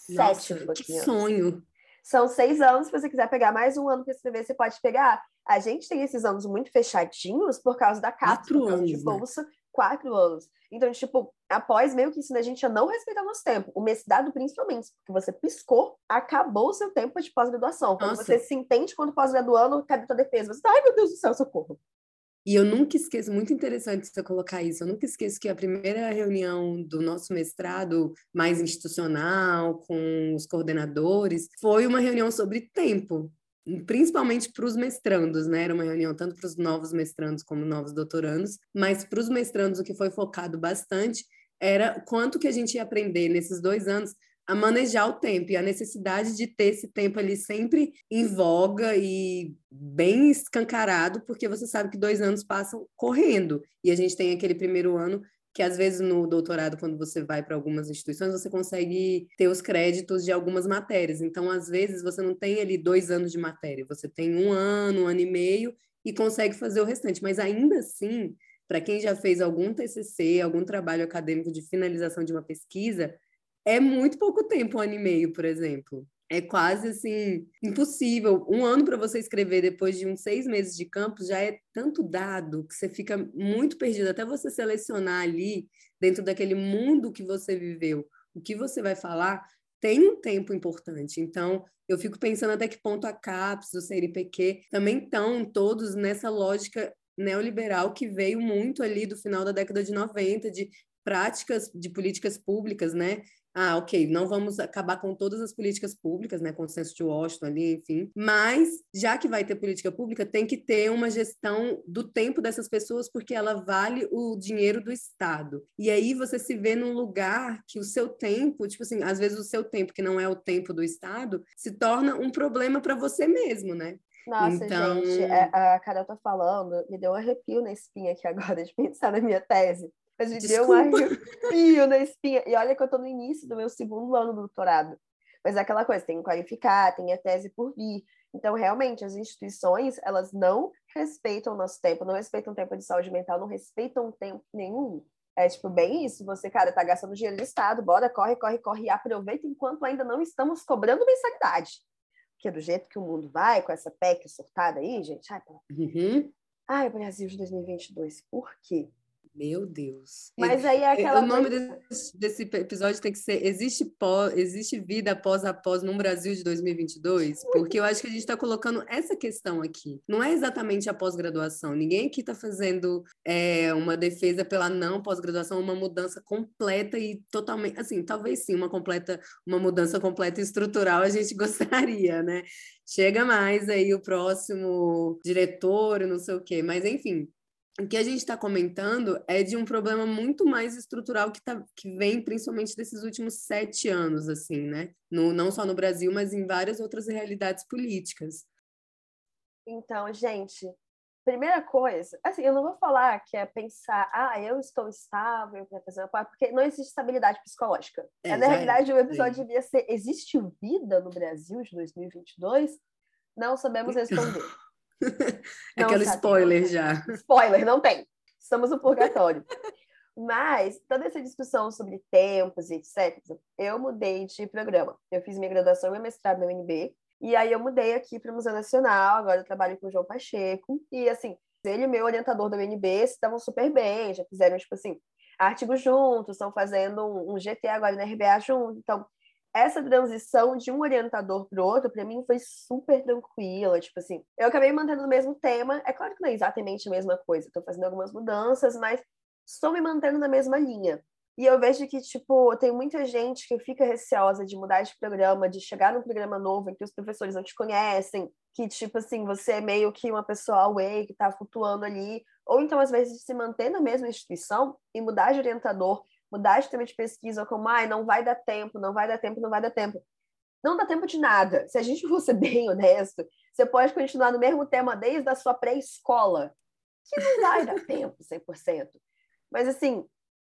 Nossa, 0.09 0.41
sete 0.41 0.83
que 0.83 0.99
sonho! 0.99 1.63
São 2.03 2.27
seis 2.27 2.59
anos, 2.61 2.87
se 2.87 2.91
você 2.91 3.09
quiser 3.09 3.29
pegar 3.29 3.51
mais 3.51 3.77
um 3.77 3.87
ano 3.87 4.03
para 4.03 4.13
escrever, 4.13 4.43
você 4.43 4.53
pode 4.53 4.79
pegar. 4.81 5.21
A 5.47 5.59
gente 5.59 5.87
tem 5.87 6.01
esses 6.01 6.25
anos 6.25 6.45
muito 6.45 6.71
fechadinhos 6.71 7.59
por 7.59 7.77
causa 7.77 8.01
da 8.01 8.11
CAPES, 8.11 8.47
por 8.47 8.59
causa 8.59 8.75
anos, 8.75 8.89
de 8.89 8.97
né? 8.97 9.03
Quatro 9.71 10.13
anos. 10.13 10.49
Então, 10.71 10.91
tipo, 10.91 11.33
após 11.49 11.95
meio 11.95 12.11
que 12.11 12.19
ensina 12.19 12.39
a 12.39 12.43
gente 12.43 12.65
a 12.65 12.69
não 12.69 12.87
respeitar 12.87 13.23
nosso 13.23 13.43
tempo. 13.43 13.71
O 13.73 13.81
mestrado, 13.81 14.31
principalmente, 14.31 14.89
porque 14.97 15.11
você 15.11 15.31
piscou, 15.31 15.97
acabou 16.07 16.69
o 16.69 16.73
seu 16.73 16.91
tempo 16.91 17.19
de 17.19 17.31
pós-graduação. 17.31 17.97
Quando 17.97 18.11
Nossa. 18.11 18.23
você 18.23 18.39
se 18.39 18.53
entende 18.53 18.95
quando 18.95 19.13
pós-graduando, 19.13 19.83
cadê 19.85 20.05
tua 20.05 20.15
defesa? 20.15 20.53
Você 20.53 20.61
tá, 20.61 20.69
ai 20.71 20.81
meu 20.83 20.95
Deus 20.95 21.11
do 21.11 21.17
céu, 21.17 21.33
socorro. 21.33 21.79
E 22.45 22.55
eu 22.55 22.63
nunca 22.63 22.95
esqueço, 22.95 23.31
muito 23.31 23.53
interessante 23.53 24.07
você 24.07 24.23
colocar 24.23 24.63
isso, 24.63 24.83
eu 24.83 24.87
nunca 24.87 25.05
esqueço 25.05 25.39
que 25.39 25.49
a 25.49 25.55
primeira 25.55 26.09
reunião 26.09 26.81
do 26.81 27.01
nosso 27.01 27.33
mestrado 27.33 28.13
mais 28.33 28.61
institucional, 28.61 29.79
com 29.79 30.33
os 30.33 30.47
coordenadores, 30.47 31.47
foi 31.59 31.85
uma 31.85 31.99
reunião 31.99 32.31
sobre 32.31 32.61
tempo, 32.73 33.31
principalmente 33.85 34.51
para 34.51 34.65
os 34.65 34.75
mestrandos, 34.75 35.47
né? 35.47 35.63
Era 35.63 35.73
uma 35.73 35.83
reunião 35.83 36.15
tanto 36.15 36.35
para 36.35 36.47
os 36.47 36.55
novos 36.55 36.93
mestrandos 36.93 37.43
como 37.43 37.65
novos 37.65 37.93
doutorandos, 37.93 38.57
mas 38.73 39.03
para 39.03 39.19
os 39.19 39.29
mestrandos 39.29 39.79
o 39.79 39.83
que 39.83 39.93
foi 39.93 40.09
focado 40.09 40.57
bastante 40.57 41.25
era 41.59 41.99
quanto 42.01 42.39
que 42.39 42.47
a 42.47 42.51
gente 42.51 42.75
ia 42.75 42.83
aprender 42.83 43.29
nesses 43.29 43.61
dois 43.61 43.87
anos 43.87 44.15
a 44.47 44.55
manejar 44.55 45.07
o 45.07 45.19
tempo 45.19 45.51
e 45.51 45.55
a 45.55 45.61
necessidade 45.61 46.35
de 46.35 46.47
ter 46.47 46.73
esse 46.73 46.87
tempo 46.87 47.19
ali 47.19 47.37
sempre 47.37 47.93
em 48.09 48.25
voga 48.25 48.95
e 48.97 49.53
bem 49.69 50.31
escancarado, 50.31 51.21
porque 51.21 51.47
você 51.47 51.67
sabe 51.67 51.91
que 51.91 51.97
dois 51.99 52.19
anos 52.19 52.43
passam 52.43 52.87
correndo 52.95 53.61
e 53.83 53.91
a 53.91 53.95
gente 53.95 54.15
tem 54.15 54.33
aquele 54.33 54.55
primeiro 54.55 54.97
ano 54.97 55.21
que 55.53 55.61
às 55.61 55.77
vezes 55.77 55.99
no 55.99 56.27
doutorado, 56.27 56.77
quando 56.77 56.97
você 56.97 57.23
vai 57.23 57.43
para 57.43 57.55
algumas 57.55 57.89
instituições, 57.89 58.31
você 58.31 58.49
consegue 58.49 59.27
ter 59.37 59.47
os 59.47 59.61
créditos 59.61 60.23
de 60.23 60.31
algumas 60.31 60.67
matérias. 60.67 61.21
Então, 61.21 61.49
às 61.49 61.67
vezes, 61.67 62.03
você 62.03 62.21
não 62.21 62.35
tem 62.35 62.61
ali 62.61 62.77
dois 62.77 63.09
anos 63.11 63.31
de 63.31 63.37
matéria, 63.37 63.85
você 63.87 64.07
tem 64.07 64.35
um 64.35 64.51
ano, 64.51 65.03
um 65.03 65.07
ano 65.07 65.19
e 65.19 65.25
meio 65.25 65.75
e 66.05 66.13
consegue 66.13 66.55
fazer 66.55 66.81
o 66.81 66.85
restante. 66.85 67.21
Mas 67.23 67.39
ainda 67.39 67.79
assim, 67.79 68.35
para 68.67 68.79
quem 68.79 68.99
já 68.99 69.15
fez 69.15 69.41
algum 69.41 69.73
TCC, 69.73 70.41
algum 70.41 70.63
trabalho 70.63 71.03
acadêmico 71.03 71.51
de 71.51 71.61
finalização 71.61 72.23
de 72.23 72.31
uma 72.31 72.43
pesquisa, 72.43 73.15
é 73.65 73.79
muito 73.79 74.17
pouco 74.17 74.43
tempo, 74.43 74.77
um 74.77 74.81
ano 74.81 74.93
e 74.93 74.99
meio, 74.99 75.33
por 75.33 75.45
exemplo. 75.45 76.07
É 76.29 76.41
quase 76.41 76.89
assim, 76.89 77.47
impossível. 77.63 78.45
Um 78.47 78.63
ano 78.63 78.85
para 78.85 78.97
você 78.97 79.17
escrever 79.17 79.61
depois 79.61 79.97
de 79.97 80.07
uns 80.07 80.21
seis 80.21 80.45
meses 80.45 80.75
de 80.75 80.85
campus 80.85 81.27
já 81.27 81.39
é 81.39 81.57
tanto 81.73 82.03
dado 82.03 82.67
que 82.67 82.75
você 82.75 82.87
fica 82.87 83.17
muito 83.33 83.77
perdido. 83.77 84.09
Até 84.09 84.23
você 84.23 84.49
selecionar 84.51 85.23
ali, 85.23 85.67
dentro 85.99 86.23
daquele 86.23 86.55
mundo 86.55 87.11
que 87.11 87.23
você 87.23 87.57
viveu, 87.57 88.05
o 88.33 88.41
que 88.41 88.55
você 88.55 88.81
vai 88.81 88.95
falar, 88.95 89.43
tem 89.81 89.99
um 90.07 90.21
tempo 90.21 90.53
importante. 90.53 91.19
Então, 91.19 91.65
eu 91.87 91.97
fico 91.97 92.19
pensando 92.19 92.51
até 92.51 92.67
que 92.67 92.81
ponto 92.81 93.05
a 93.07 93.13
CAPES, 93.13 93.73
o 93.73 93.81
CNPq, 93.81 94.61
também 94.69 94.99
estão 94.99 95.43
todos 95.43 95.95
nessa 95.95 96.29
lógica 96.29 96.93
neoliberal 97.17 97.93
que 97.93 98.07
veio 98.07 98.39
muito 98.39 98.83
ali 98.83 99.05
do 99.05 99.17
final 99.17 99.43
da 99.43 99.51
década 99.51 99.83
de 99.83 99.91
90, 99.91 100.51
de 100.51 100.69
práticas 101.03 101.71
de 101.73 101.89
políticas 101.89 102.37
públicas, 102.37 102.93
né? 102.93 103.21
Ah, 103.53 103.77
ok, 103.77 104.07
não 104.07 104.27
vamos 104.27 104.59
acabar 104.59 104.97
com 105.01 105.15
todas 105.15 105.41
as 105.41 105.51
políticas 105.53 105.95
públicas, 105.95 106.39
né? 106.39 106.51
Consenso 106.53 106.95
de 106.95 107.03
Washington 107.03 107.45
ali, 107.47 107.75
enfim. 107.75 108.11
Mas, 108.15 108.69
já 108.93 109.17
que 109.17 109.27
vai 109.27 109.43
ter 109.43 109.55
política 109.55 109.91
pública, 109.91 110.25
tem 110.25 110.45
que 110.45 110.55
ter 110.55 110.91
uma 110.91 111.09
gestão 111.09 111.81
do 111.87 112.07
tempo 112.07 112.41
dessas 112.41 112.69
pessoas, 112.69 113.11
porque 113.11 113.33
ela 113.33 113.55
vale 113.55 114.07
o 114.11 114.37
dinheiro 114.37 114.83
do 114.83 114.91
Estado. 114.91 115.63
E 115.77 115.89
aí 115.89 116.13
você 116.13 116.37
se 116.37 116.55
vê 116.55 116.75
num 116.75 116.93
lugar 116.93 117.63
que 117.67 117.79
o 117.79 117.83
seu 117.83 118.07
tempo, 118.07 118.67
tipo 118.67 118.83
assim, 118.83 119.01
às 119.03 119.17
vezes 119.17 119.39
o 119.39 119.43
seu 119.43 119.63
tempo, 119.63 119.93
que 119.93 120.01
não 120.01 120.19
é 120.19 120.27
o 120.27 120.35
tempo 120.35 120.71
do 120.73 120.83
Estado, 120.83 121.43
se 121.57 121.71
torna 121.71 122.15
um 122.15 122.29
problema 122.29 122.79
para 122.79 122.95
você 122.95 123.27
mesmo, 123.27 123.73
né? 123.73 123.97
Nossa, 124.27 124.63
Então- 124.63 125.03
gente, 125.03 125.23
a, 125.23 125.75
a 125.75 125.79
Carol 125.79 126.05
tá 126.05 126.15
falando, 126.17 126.85
me 126.87 126.99
deu 126.99 127.11
um 127.11 127.15
arrepio 127.15 127.61
na 127.63 127.73
espinha 127.73 128.11
aqui 128.11 128.27
agora 128.27 128.63
de 128.63 128.73
pensar 128.77 129.11
na 129.11 129.19
minha 129.19 129.41
tese. 129.41 129.91
Mas 130.19 130.31
me 130.31 130.39
deu 130.39 130.69
um 130.69 130.75
Desculpa. 130.75 131.15
arrepio 131.47 131.87
na 131.87 131.97
espinha. 131.99 132.43
E 132.45 132.53
olha 132.55 132.75
que 132.75 132.83
eu 132.83 132.87
tô 132.89 132.97
no 132.97 133.07
início 133.07 133.47
do 133.47 133.55
meu 133.55 133.69
segundo 133.69 134.13
ano 134.15 134.33
do 134.33 134.39
doutorado. 134.41 134.99
Mas 135.43 135.55
é 135.55 135.61
aquela 135.61 135.85
coisa, 135.85 136.05
tem 136.05 136.17
que 136.17 136.23
qualificar, 136.23 136.93
tem 136.95 137.13
a 137.13 137.17
tese 137.17 137.49
por 137.49 137.73
vir. 137.73 138.03
Então, 138.33 138.53
realmente, 138.53 139.05
as 139.05 139.15
instituições, 139.15 139.97
elas 140.03 140.33
não 140.33 140.71
respeitam 140.93 141.53
o 141.53 141.57
nosso 141.57 141.81
tempo, 141.81 142.03
não 142.05 142.13
respeitam 142.13 142.51
o 142.53 142.55
tempo 142.55 142.75
de 142.75 142.83
saúde 142.83 143.09
mental, 143.09 143.39
não 143.39 143.47
respeitam 143.47 144.11
tempo 144.11 144.43
nenhum. 144.53 145.03
É 145.35 145.47
tipo 145.47 145.69
bem 145.69 146.05
isso, 146.05 146.25
você, 146.25 146.49
cara, 146.49 146.71
tá 146.73 146.83
gastando 146.83 147.15
dinheiro 147.15 147.37
do 147.37 147.43
Estado, 147.43 147.81
bora, 147.81 148.09
corre, 148.09 148.35
corre, 148.35 148.57
corre 148.57 148.83
e 148.83 148.89
aproveita 148.89 149.47
enquanto 149.47 149.83
ainda 149.85 150.03
não 150.03 150.21
estamos 150.21 150.63
cobrando 150.63 151.05
mensalidade. 151.05 151.79
Porque 152.35 152.51
do 152.51 152.59
jeito 152.59 152.89
que 152.89 152.99
o 152.99 153.01
mundo 153.01 153.29
vai, 153.29 153.61
com 153.61 153.71
essa 153.71 153.89
PEC 153.89 154.27
surtada 154.27 154.79
aí, 154.81 155.01
gente, 155.01 155.31
ai, 155.31 155.41
Uhum. 155.71 156.31
ai 156.67 156.89
Brasil 156.89 157.27
de 157.29 157.37
2022, 157.37 158.21
por 158.29 158.51
quê? 158.63 158.89
Meu 159.33 159.65
Deus. 159.65 160.31
Mas 160.37 160.65
aí 160.65 160.81
é 160.81 160.91
aquela 160.91 161.21
o 161.21 161.25
nome 161.25 161.49
coisa- 161.49 161.79
desse, 161.89 162.17
desse 162.17 162.41
episódio 162.43 163.01
tem 163.01 163.11
que 163.11 163.19
ser 163.19 163.45
existe, 163.45 163.85
pós, 163.85 164.33
existe 164.35 164.79
vida 164.79 165.11
após 165.11 165.45
após 165.45 165.81
num 165.81 165.95
Brasil 165.97 166.33
de 166.33 166.43
2022? 166.43 167.41
Porque 167.53 167.79
eu 167.79 167.83
acho 167.83 168.01
que 168.01 168.07
a 168.07 168.09
gente 168.09 168.19
está 168.19 168.35
colocando 168.35 168.83
essa 168.87 169.15
questão 169.15 169.61
aqui. 169.61 170.01
Não 170.07 170.21
é 170.21 170.33
exatamente 170.33 170.89
a 170.89 170.93
pós-graduação. 170.93 171.73
Ninguém 171.75 172.07
aqui 172.07 172.19
está 172.21 172.35
fazendo 172.35 173.03
é, 173.23 173.73
uma 173.73 173.95
defesa 173.95 174.43
pela 174.43 174.67
não 174.69 175.01
pós-graduação, 175.01 175.59
uma 175.59 175.75
mudança 175.75 176.21
completa 176.25 176.97
e 176.97 177.21
totalmente, 177.31 177.79
assim, 177.79 178.03
talvez 178.03 178.45
sim, 178.45 178.55
uma 178.55 178.69
completa, 178.69 179.19
uma 179.45 179.59
mudança 179.59 179.99
completa 179.99 180.41
e 180.41 180.43
estrutural 180.43 181.01
a 181.01 181.09
gente 181.09 181.33
gostaria, 181.87 182.21
né? 182.23 182.43
Chega 182.85 183.23
mais 183.23 183.69
aí 183.69 183.93
o 183.93 184.01
próximo 184.01 185.19
diretor, 185.23 186.01
não 186.07 186.17
sei 186.17 186.35
o 186.35 186.43
quê. 186.43 186.63
Mas 186.63 186.83
enfim, 186.83 187.29
o 187.79 187.87
que 187.87 187.97
a 187.97 188.03
gente 188.03 188.17
está 188.17 188.35
comentando 188.35 189.23
é 189.27 189.41
de 189.41 189.55
um 189.55 189.63
problema 189.63 190.05
muito 190.05 190.45
mais 190.45 190.75
estrutural 190.75 191.31
que, 191.31 191.41
tá, 191.41 191.63
que 191.75 191.95
vem 191.95 192.21
principalmente 192.21 192.75
desses 192.75 193.03
últimos 193.03 193.45
sete 193.45 193.87
anos, 193.87 194.27
assim, 194.27 194.67
né? 194.67 194.93
No, 195.09 195.31
não 195.31 195.49
só 195.49 195.65
no 195.65 195.73
Brasil, 195.73 196.11
mas 196.11 196.33
em 196.33 196.45
várias 196.45 196.79
outras 196.79 197.07
realidades 197.07 197.65
políticas. 197.65 198.45
Então, 199.65 200.11
gente, 200.13 200.67
primeira 201.23 201.61
coisa, 201.61 202.19
assim, 202.23 202.41
eu 202.41 202.53
não 202.53 202.63
vou 202.63 202.77
falar 202.77 203.19
que 203.19 203.37
é 203.37 203.45
pensar, 203.45 204.09
ah, 204.13 204.41
eu 204.41 204.59
estou 204.59 204.89
estável 204.89 205.65
para 205.67 205.81
fazer 205.81 206.01
uma 206.01 206.07
parte, 206.07 206.29
porque 206.29 206.51
não 206.51 206.63
existe 206.63 206.89
estabilidade 206.89 207.39
psicológica. 207.43 208.07
É, 208.23 208.31
É, 208.31 208.37
na 208.37 208.45
já 208.45 208.51
realidade, 208.51 208.91
o 208.91 208.97
episódio 208.97 209.35
sim. 209.35 209.41
devia 209.43 209.61
ser: 209.61 209.85
existe 209.87 210.39
vida 210.61 210.99
no 210.99 211.09
Brasil 211.09 211.61
de 211.61 211.75
2022? 211.75 212.71
Não 213.37 213.55
sabemos 213.55 213.95
responder. 213.95 214.43
Não 215.77 215.85
Aquele 215.85 216.05
sabemos. 216.05 216.15
spoiler 216.15 216.65
já. 216.67 216.93
Spoiler, 217.09 217.65
não 217.65 217.79
tem. 217.79 218.07
Estamos 218.39 218.69
no 218.69 218.79
purgatório. 218.79 219.45
Mas 220.17 220.79
toda 220.89 221.05
essa 221.05 221.21
discussão 221.21 221.71
sobre 221.71 222.03
tempos 222.11 222.69
e 222.69 222.75
etc., 222.75 223.17
eu 223.57 223.79
mudei 223.79 224.25
de 224.25 224.47
programa. 224.47 224.97
Eu 225.09 225.21
fiz 225.21 225.37
minha 225.37 225.49
graduação 225.49 225.89
e 225.89 225.93
meu 225.93 226.01
mestrado 226.01 226.39
na 226.39 226.47
UNB, 226.47 226.93
e 227.21 227.35
aí 227.35 227.51
eu 227.51 227.59
mudei 227.59 227.93
aqui 227.93 228.19
para 228.19 228.31
o 228.31 228.35
Museu 228.35 228.51
Nacional, 228.53 229.17
agora 229.17 229.41
eu 229.41 229.45
trabalho 229.45 229.77
com 229.77 229.87
o 229.87 229.91
João 229.91 230.03
Pacheco, 230.05 230.81
e 230.91 231.09
assim, 231.09 231.37
ele 231.63 231.83
e 231.83 231.87
meu 231.87 232.05
orientador 232.05 232.49
da 232.49 232.57
UNB 232.57 233.07
se 233.07 233.17
davam 233.21 233.39
super 233.39 233.71
bem, 233.71 234.13
já 234.13 234.25
fizeram, 234.25 234.57
tipo 234.57 234.73
assim, 234.75 234.99
artigos 235.37 235.81
juntos, 235.81 236.35
estão 236.35 236.51
fazendo 236.51 237.05
um, 237.05 237.35
um 237.35 237.39
GT 237.39 237.67
agora 237.67 237.95
na 237.95 238.03
RBA 238.03 238.39
junto, 238.39 238.77
então 238.79 239.05
essa 239.53 239.83
transição 239.83 240.55
de 240.55 240.71
um 240.71 240.81
orientador 240.81 241.47
para 241.47 241.61
o 241.61 241.65
outro, 241.65 241.89
para 241.89 242.05
mim, 242.05 242.23
foi 242.25 242.37
super 242.39 243.03
tranquila. 243.03 243.79
Tipo 243.79 243.99
assim, 243.99 244.23
eu 244.37 244.47
acabei 244.47 244.71
mantendo 244.71 245.03
o 245.03 245.07
mesmo 245.07 245.35
tema. 245.35 245.81
É 245.85 245.93
claro 245.93 246.15
que 246.15 246.21
não 246.21 246.29
é 246.29 246.33
exatamente 246.33 246.87
a 246.87 246.91
mesma 246.91 247.17
coisa, 247.17 247.47
estou 247.47 247.63
fazendo 247.63 247.85
algumas 247.85 248.13
mudanças, 248.13 248.75
mas 248.75 249.01
estou 249.45 249.71
me 249.71 249.81
mantendo 249.81 250.19
na 250.19 250.27
mesma 250.27 250.57
linha. 250.57 251.03
E 251.39 251.45
eu 251.45 251.57
vejo 251.57 251.87
que, 251.87 252.01
tipo, 252.01 252.53
tem 252.57 252.69
muita 252.69 253.05
gente 253.05 253.47
que 253.47 253.57
fica 253.59 253.85
receosa 253.85 254.45
de 254.45 254.57
mudar 254.57 254.81
de 254.81 254.93
programa, 254.99 255.47
de 255.47 255.61
chegar 255.61 255.93
num 255.93 256.01
programa 256.01 256.37
novo 256.37 256.69
em 256.69 256.75
que 256.75 256.83
os 256.83 256.91
professores 256.91 257.33
não 257.33 257.41
te 257.41 257.55
conhecem, 257.55 258.29
que, 258.53 258.67
tipo 258.67 258.97
assim, 258.97 259.23
você 259.23 259.53
é 259.53 259.61
meio 259.61 259.89
que 259.93 260.11
uma 260.11 260.21
pessoa 260.21 260.63
away, 260.63 261.05
que 261.05 261.13
está 261.13 261.31
flutuando 261.31 261.85
ali. 261.85 262.21
Ou 262.45 262.59
então, 262.59 262.77
às 262.77 262.91
vezes, 262.91 263.23
se 263.23 263.33
manter 263.33 263.69
na 263.69 263.79
mesma 263.79 264.09
instituição 264.09 264.75
e 264.93 264.99
mudar 264.99 265.31
de 265.31 265.39
orientador, 265.39 266.03
mudar 266.31 266.59
de 266.59 266.69
tema 266.69 266.85
de 266.85 266.95
pesquisa, 266.95 267.45
como, 267.45 267.67
ai, 267.67 267.87
não 267.87 268.05
vai 268.05 268.23
dar 268.23 268.35
tempo, 268.35 268.79
não 268.79 268.93
vai 268.93 269.07
dar 269.07 269.17
tempo, 269.17 269.41
não 269.41 269.49
vai 269.49 269.61
dar 269.61 269.71
tempo. 269.71 270.03
Não 270.63 270.75
dá 270.75 270.85
tempo 270.85 271.07
de 271.07 271.17
nada. 271.17 271.67
Se 271.67 271.77
a 271.77 271.81
gente 271.81 272.05
for 272.07 272.19
ser 272.19 272.33
bem 272.33 272.69
honesto, 272.69 273.25
você 273.53 273.65
pode 273.65 273.93
continuar 273.93 274.31
no 274.31 274.39
mesmo 274.39 274.65
tema 274.65 274.95
desde 274.95 275.29
a 275.29 275.35
sua 275.35 275.53
pré-escola, 275.53 276.53
que 277.05 277.19
não 277.19 277.41
vai 277.41 277.65
dar 277.65 277.85
tempo 277.85 278.17
100%. 278.23 278.89
Mas, 279.51 279.67
assim, 279.67 280.05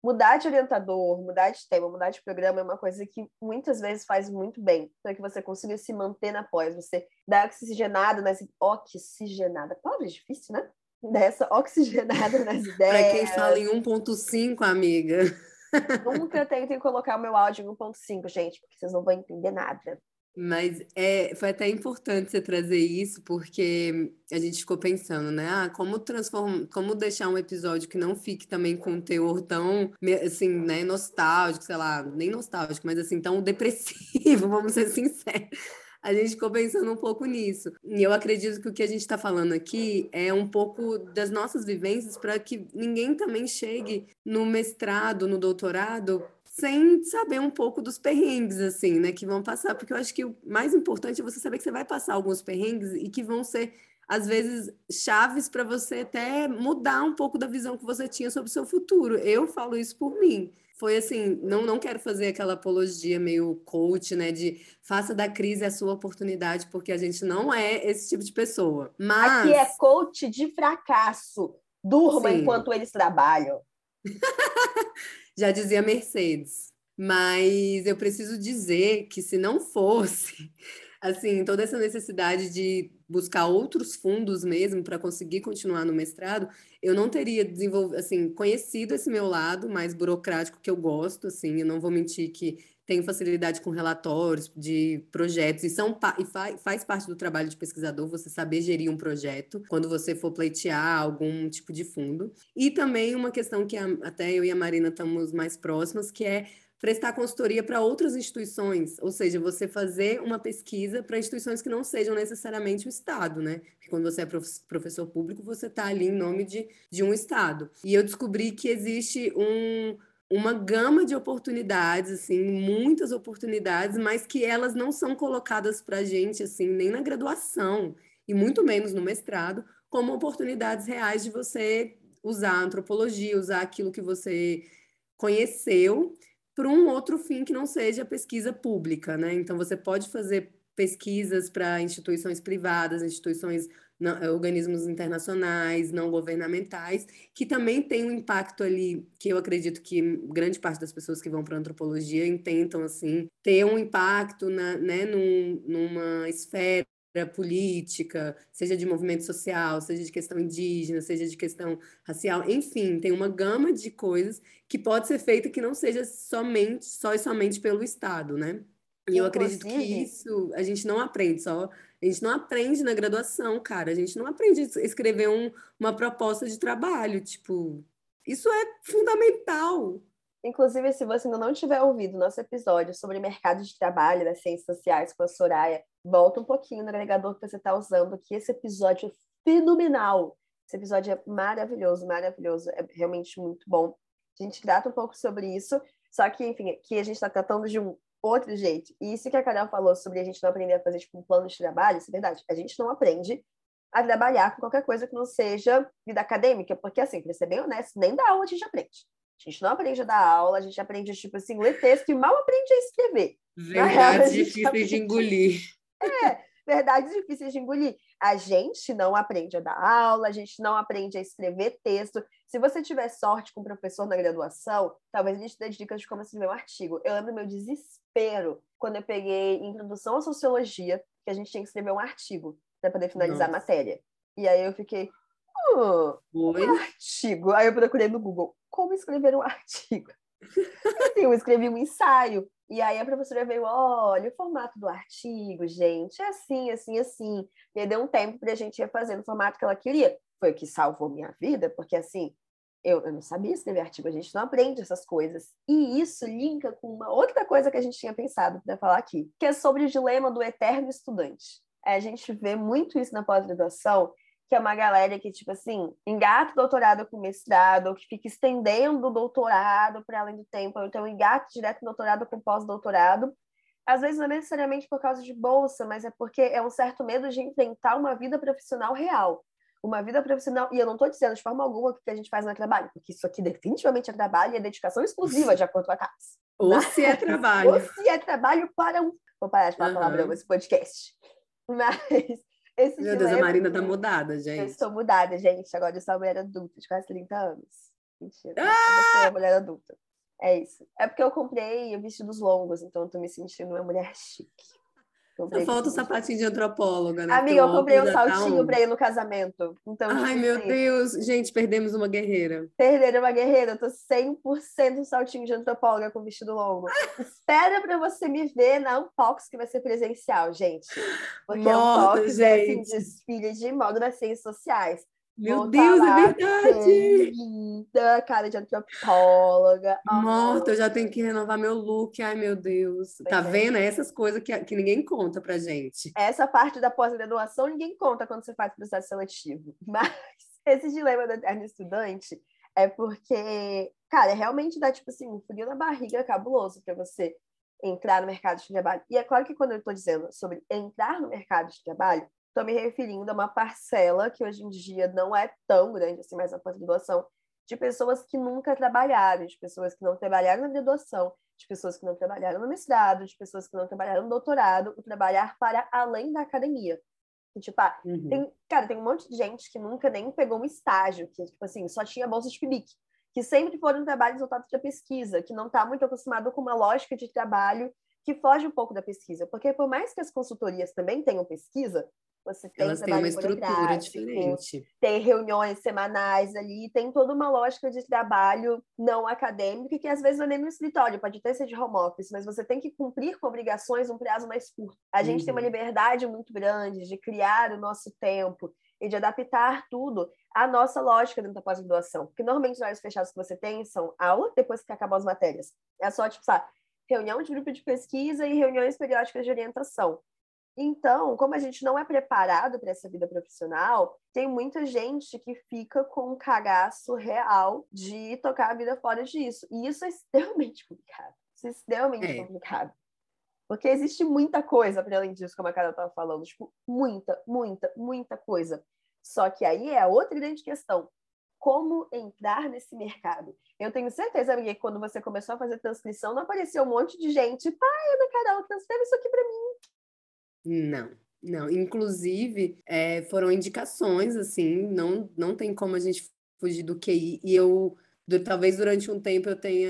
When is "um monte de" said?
368.98-369.36, 436.82-437.30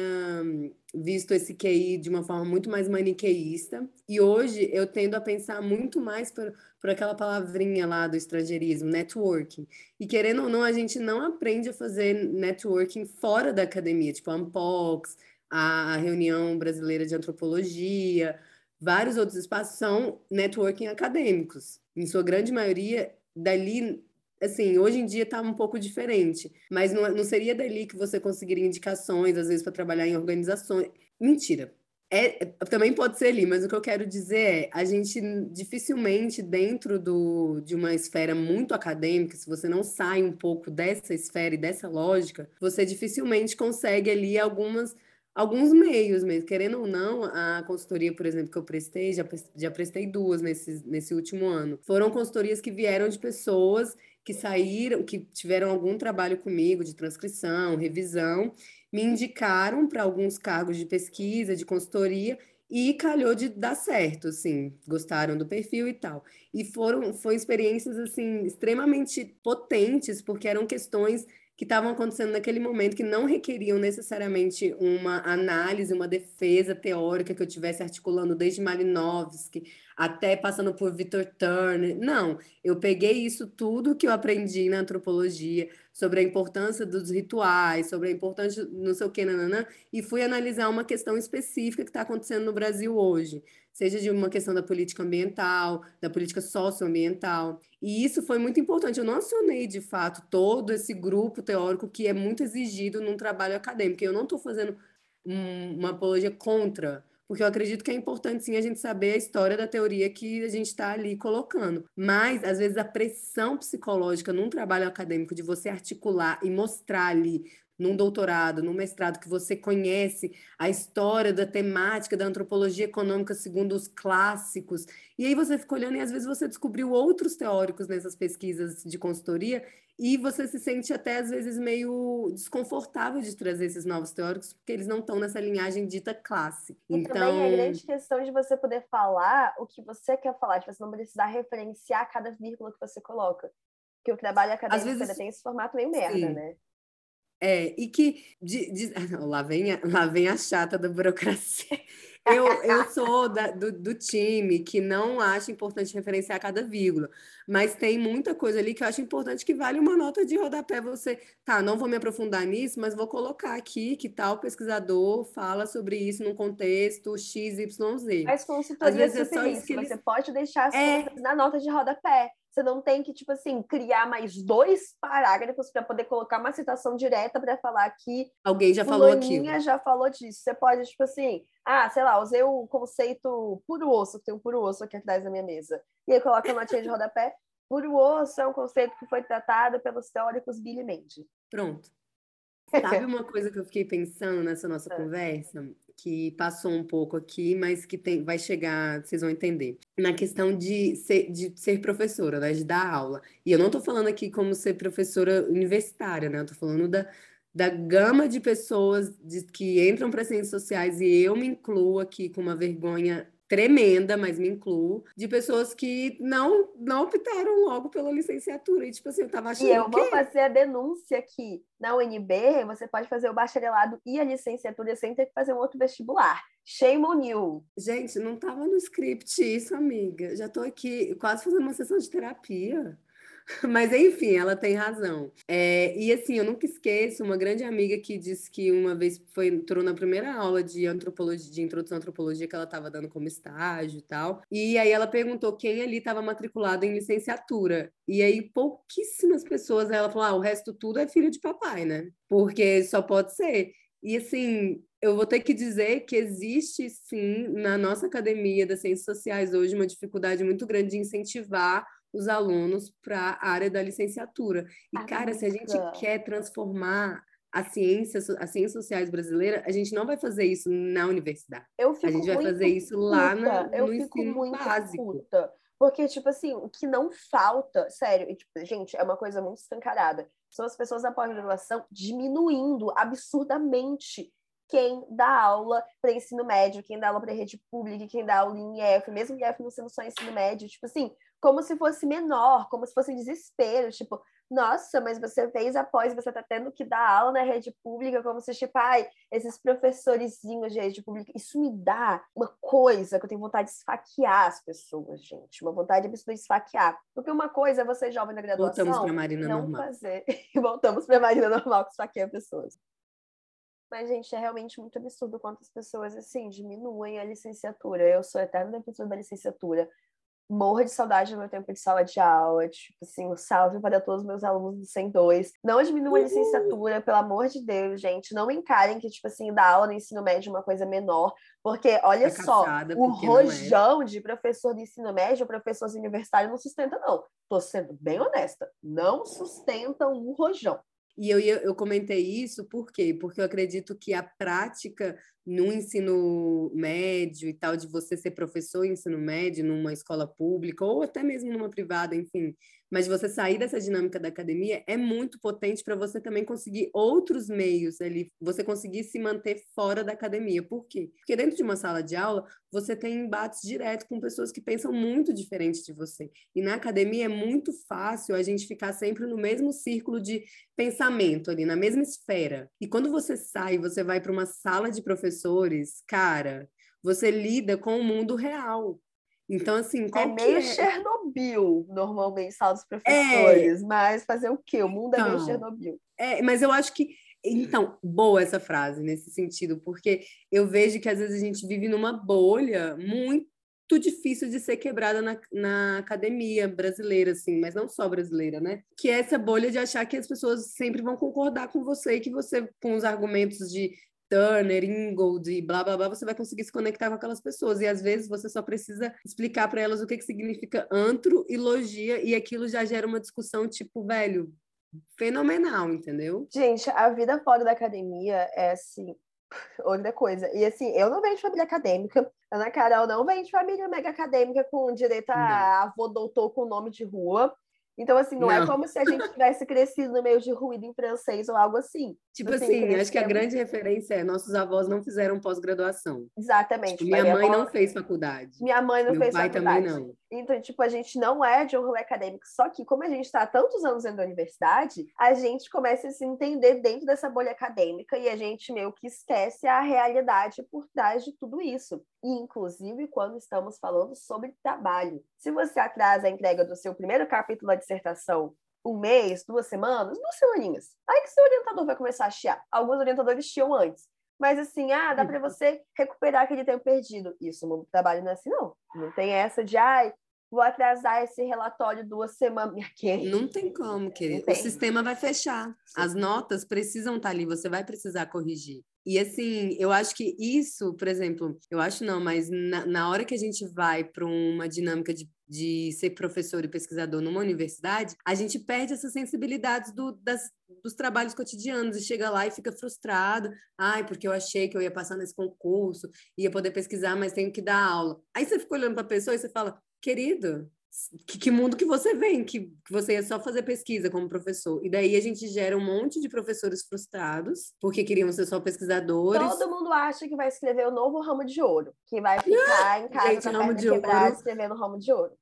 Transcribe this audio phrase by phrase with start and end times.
[0.95, 3.89] visto esse QI de uma forma muito mais maniqueísta.
[4.09, 8.91] E hoje eu tendo a pensar muito mais por, por aquela palavrinha lá do estrangeirismo,
[8.91, 9.67] networking.
[9.99, 14.31] E querendo ou não, a gente não aprende a fazer networking fora da academia, tipo
[14.31, 15.17] a Ampox,
[15.51, 18.39] a reunião brasileira de antropologia
[18.85, 21.81] Vários outros espaços são networking acadêmicos.
[21.97, 24.05] Em sua grande maioria, dali,
[24.43, 28.21] assim, hoje em dia está um pouco diferente, mas não, não seria dali que você
[28.21, 30.89] conseguiria indicações, às vezes, para trabalhar em organizações.
[31.19, 31.73] Mentira.
[32.11, 35.19] É, também pode ser ali, mas o que eu quero dizer é, a gente
[35.51, 41.15] dificilmente dentro do, de uma esfera muito acadêmica, se você não sai um pouco dessa
[41.15, 44.95] esfera e dessa lógica, você dificilmente consegue ali algumas
[45.35, 46.47] alguns meios mesmo.
[46.47, 50.83] Querendo ou não, a consultoria, por exemplo, que eu prestei, já, já prestei duas nesse,
[50.87, 51.79] nesse último ano.
[51.83, 57.77] Foram consultorias que vieram de pessoas que saíram, que tiveram algum trabalho comigo de transcrição,
[57.77, 58.55] revisão,
[58.91, 62.39] me indicaram para alguns cargos de pesquisa, de consultoria,
[62.71, 66.25] e calhou de dar certo, assim, gostaram do perfil e tal.
[66.53, 72.97] E foram, foram experiências, assim, extremamente potentes, porque eram questões que estavam acontecendo naquele momento
[72.97, 79.63] que não requeriam necessariamente uma análise, uma defesa teórica que eu tivesse articulando desde Malinowski
[79.97, 81.97] até passando por Victor Turner.
[81.97, 87.89] Não, eu peguei isso tudo que eu aprendi na antropologia, sobre a importância dos rituais,
[87.89, 91.91] sobre a importância não sei o que, nananã, e fui analisar uma questão específica que
[91.91, 93.41] está acontecendo no Brasil hoje,
[93.75, 97.61] seja de uma questão da política ambiental, da política socioambiental.
[97.83, 98.99] E isso foi muito importante.
[98.99, 103.57] Eu não acionei, de fato, todo esse grupo teórico que é muito exigido num trabalho
[103.57, 104.03] acadêmico.
[104.03, 104.77] Eu não estou fazendo
[105.27, 109.17] um, uma apologia contra porque eu acredito que é importante sim a gente saber a
[109.17, 111.85] história da teoria que a gente está ali colocando.
[111.97, 117.51] Mas, às vezes, a pressão psicológica num trabalho acadêmico de você articular e mostrar ali
[117.79, 123.73] num doutorado, num mestrado, que você conhece a história da temática da antropologia econômica segundo
[123.75, 124.87] os clássicos,
[125.19, 128.99] e aí você fica olhando e às vezes você descobriu outros teóricos nessas pesquisas de
[128.99, 129.65] consultoria
[129.99, 134.73] e você se sente até às vezes meio desconfortável de trazer esses novos teóricos, porque
[134.73, 136.77] eles não estão nessa linhagem dita classe.
[136.89, 137.15] E então...
[137.15, 140.67] também é a grande questão de você poder falar o que você quer falar, de
[140.67, 143.51] você não precisar referenciar cada vírgula que você coloca.
[143.99, 145.03] Porque o trabalho acadêmico vezes...
[145.03, 146.35] ainda tem esse formato meio merda, Sim.
[146.35, 146.57] né?
[147.41, 151.81] É, e que de, de, lá, vem a, lá vem a chata da burocracia.
[152.27, 157.11] Eu, eu sou da, do, do, time que não acha importante referenciar cada vírgula,
[157.47, 160.81] mas tem muita coisa ali que eu acho importante que vale uma nota de rodapé.
[160.81, 165.67] Você, tá, não vou me aprofundar nisso, mas vou colocar aqui que tal pesquisador fala
[165.67, 167.77] sobre isso num contexto XYZ.
[168.25, 169.89] Mas consultoria Às vezes é só isso que eles...
[169.89, 171.03] você pode deixar as é...
[171.03, 172.31] coisas na nota de rodapé.
[172.55, 176.95] Você não tem que, tipo assim, criar mais dois parágrafos para poder colocar uma citação
[176.95, 179.61] direta para falar que alguém já falou aquilo.
[179.61, 180.41] já falou disso.
[180.41, 184.39] Você pode, tipo assim, ah, sei lá, usei o conceito puro osso, que tem um
[184.39, 185.83] puro osso aqui atrás da minha mesa.
[186.07, 187.35] E aí coloca a notinha de rodapé.
[187.67, 191.25] Puro osso é um conceito que foi tratado pelos teóricos Billy Mendes.
[191.51, 191.89] Pronto.
[192.71, 194.97] Sabe uma coisa que eu fiquei pensando nessa nossa é.
[194.97, 195.67] conversa?
[195.97, 199.79] Que passou um pouco aqui, mas que tem, vai chegar, vocês vão entender.
[199.99, 203.23] Na questão de ser, de ser professora, né, de dar aula.
[203.45, 206.39] E eu não estou falando aqui como ser professora universitária, né?
[206.39, 207.09] Eu estou falando da,
[207.55, 212.29] da gama de pessoas de, que entram para ciências sociais e eu me incluo aqui
[212.29, 218.11] com uma vergonha tremenda, mas me incluo, de pessoas que não não optaram logo pela
[218.11, 218.85] licenciatura.
[218.85, 219.69] E, tipo assim, eu tava achando.
[219.69, 224.19] E eu vou fazer a denúncia que na UNB você pode fazer o bacharelado e
[224.19, 226.43] a licenciatura sem ter que fazer um outro vestibular.
[226.65, 227.65] Shame on you.
[227.79, 230.35] Gente, não tava no script isso, amiga.
[230.35, 232.99] Já tô aqui quase fazendo uma sessão de terapia.
[233.69, 235.31] Mas enfim, ela tem razão.
[235.47, 239.49] É, e assim, eu nunca esqueço uma grande amiga que disse que uma vez foi,
[239.49, 243.29] entrou na primeira aula de antropologia, de introdução à antropologia que ela estava dando como
[243.29, 244.43] estágio e tal.
[244.51, 247.93] E aí ela perguntou quem ali estava matriculado em licenciatura.
[248.09, 252.09] E aí pouquíssimas pessoas, ela falou: ah, o resto tudo é filho de papai, né?
[252.29, 253.73] Porque só pode ser.
[254.03, 259.05] E assim, eu vou ter que dizer que existe sim na nossa academia das ciências
[259.05, 264.65] sociais hoje uma dificuldade muito grande de incentivar os alunos para a área da licenciatura.
[264.93, 269.71] E, ah, cara, se a gente quer transformar a ciência, as ciências sociais brasileiras, a
[269.71, 271.65] gente não vai fazer isso na universidade.
[271.79, 275.13] a gente vai fazer isso lá no, no eu fico ensino muito básico.
[275.13, 275.53] Puta.
[275.79, 280.29] Porque, tipo assim, o que não falta, sério, tipo, gente, é uma coisa muito escancarada,
[280.51, 284.33] são as pessoas da pós-graduação diminuindo absurdamente
[284.69, 288.59] quem dá aula para ensino médio, quem dá aula para rede pública, quem dá aula
[288.59, 292.71] em IF, mesmo IF não sendo só ensino médio, tipo assim, como se fosse menor,
[292.71, 294.19] como se fosse desespero, tipo,
[294.51, 298.41] nossa, mas você fez após, você tá tendo que dar aula na rede pública, como
[298.41, 303.29] se, tipo, ai, esses professorizinhos de rede pública, isso me dá uma coisa que eu
[303.29, 306.99] tenho vontade de esfaquear as pessoas, gente, uma vontade de esfaquear.
[307.15, 309.83] Porque uma coisa é você jovem na graduação, Voltamos pra Marina não normal.
[309.83, 310.25] fazer,
[310.57, 312.79] voltamos pra Marina normal que esfaqueia pessoas.
[313.91, 318.03] Mas, gente, é realmente muito absurdo quantas pessoas, assim, diminuem a licenciatura.
[318.03, 319.89] Eu sou eterna defensora da licenciatura
[320.49, 324.01] morro de saudade do meu tempo de sala de aula, tipo assim, um salve para
[324.01, 325.53] todos os meus alunos do 102.
[325.63, 329.75] Não diminua a licenciatura, pelo amor de Deus, gente, não encarem que, tipo assim, dar
[329.75, 332.65] aula no ensino médio é uma coisa menor, porque, olha é só,
[332.97, 334.05] o rojão é.
[334.05, 337.25] de professor de ensino médio, professor universitário não sustenta, não.
[337.49, 340.79] Tô sendo bem honesta, não sustenta um rojão.
[341.17, 343.17] E eu, eu comentei isso por quê?
[343.19, 348.85] Porque eu acredito que a prática no ensino médio e tal, de você ser professor
[348.85, 352.57] em ensino médio numa escola pública ou até mesmo numa privada, enfim,
[352.91, 357.49] mas você sair dessa dinâmica da academia é muito potente para você também conseguir outros
[357.49, 360.63] meios ali, você conseguir se manter fora da academia.
[360.63, 361.11] Por quê?
[361.19, 364.93] Porque dentro de uma sala de aula, você tem embates direto com pessoas que pensam
[364.93, 366.31] muito diferente de você.
[366.55, 370.45] E na academia é muito fácil a gente ficar sempre no mesmo círculo de
[370.77, 372.71] pensamento ali, na mesma esfera.
[372.81, 376.69] E quando você sai, você vai para uma sala de professores, cara,
[377.03, 378.99] você lida com o mundo real.
[379.49, 380.63] Então, assim, É meio é?
[380.63, 383.83] Chernobyl, normalmente, sala dos professores.
[383.83, 384.83] Mas fazer o quê?
[384.83, 385.47] O mundo é meio Então.
[385.47, 386.01] Chernobyl.
[386.19, 387.11] É, mas eu acho que.
[387.45, 391.89] Então, boa essa frase nesse sentido, porque eu vejo que às vezes a gente vive
[391.89, 398.09] numa bolha muito difícil de ser quebrada na, na academia brasileira, assim, mas não só
[398.09, 398.83] brasileira, né?
[398.97, 402.21] Que é essa bolha de achar que as pessoas sempre vão concordar com você e
[402.21, 403.93] que você, com os argumentos de
[404.29, 407.81] Turner, Ingold e blá blá blá, você vai conseguir se conectar com aquelas pessoas.
[407.81, 411.57] E às vezes você só precisa explicar para elas o que, que significa antro e
[411.57, 414.53] logia, e aquilo já gera uma discussão, tipo, velho,
[415.19, 416.49] fenomenal, entendeu?
[416.53, 419.15] Gente, a vida fora da academia é assim,
[419.85, 420.51] outra coisa.
[420.55, 422.31] E assim, eu não venho de família acadêmica.
[422.51, 426.91] Ana Carol não vem de família mega acadêmica com direito a avô doutor com nome
[426.91, 427.55] de rua.
[427.97, 428.67] Então, assim, não, é Não.
[428.67, 432.17] como se a gente tivesse crescido no meio de ruído em francês ou algo assim.
[432.35, 436.27] Tipo Assim, assim, acho que a grande referência é nossos avós não fizeram pós-graduação.
[436.37, 436.97] Exatamente.
[436.99, 438.59] Tipo, minha mãe avó- não fez faculdade.
[438.61, 440.01] Minha mãe não Meu fez pai também faculdade.
[440.07, 440.15] não.
[440.39, 442.47] Então, tipo, a gente não é de um rolê acadêmico.
[442.47, 446.09] Só que, como a gente está há tantos anos dentro da universidade, a gente começa
[446.09, 450.63] a se entender dentro dessa bolha acadêmica e a gente meio que esquece a realidade
[450.65, 452.05] por trás de tudo isso.
[452.23, 455.25] E, inclusive, quando estamos falando sobre trabalho.
[455.39, 458.55] Se você atrasa a entrega do seu primeiro capítulo da dissertação
[458.85, 462.63] um mês, duas semanas, duas semaninhas, aí que seu orientador vai começar a chiar.
[462.71, 464.07] Alguns orientadores chiam antes.
[464.39, 467.37] Mas assim, ah, dá para você recuperar aquele tempo perdido.
[467.41, 468.77] Isso no mundo do trabalho não é assim, não.
[468.95, 470.13] Não tem essa de, ai,
[470.51, 472.75] vou atrasar esse relatório duas semanas.
[473.31, 474.39] Não tem como, querido.
[474.39, 474.63] Não O tem.
[474.63, 475.75] sistema vai fechar.
[475.97, 478.83] As notas precisam estar ali, você vai precisar corrigir.
[479.07, 483.25] E assim, eu acho que isso, por exemplo, eu acho não, mas na, na hora
[483.25, 488.17] que a gente vai para uma dinâmica de, de ser professor e pesquisador numa universidade,
[488.27, 490.51] a gente perde essas sensibilidades do, das,
[490.83, 493.51] dos trabalhos cotidianos e chega lá e fica frustrado.
[493.79, 497.53] Ai, porque eu achei que eu ia passar nesse concurso, ia poder pesquisar, mas tenho
[497.53, 498.19] que dar aula.
[498.35, 500.71] Aí você fica olhando para a pessoa e você fala, querido,
[501.27, 504.85] que, que mundo que você vem, que, que você ia só fazer pesquisa como professor.
[504.85, 509.49] E daí a gente gera um monte de professores frustrados, porque queriam ser só pesquisadores.
[509.59, 513.09] Todo mundo acha que vai escrever o novo ramo de ouro, que vai ficar em
[513.09, 514.35] casa Gente, ramo de quebrada ouro.
[514.37, 515.33] escrevendo ramo de ouro.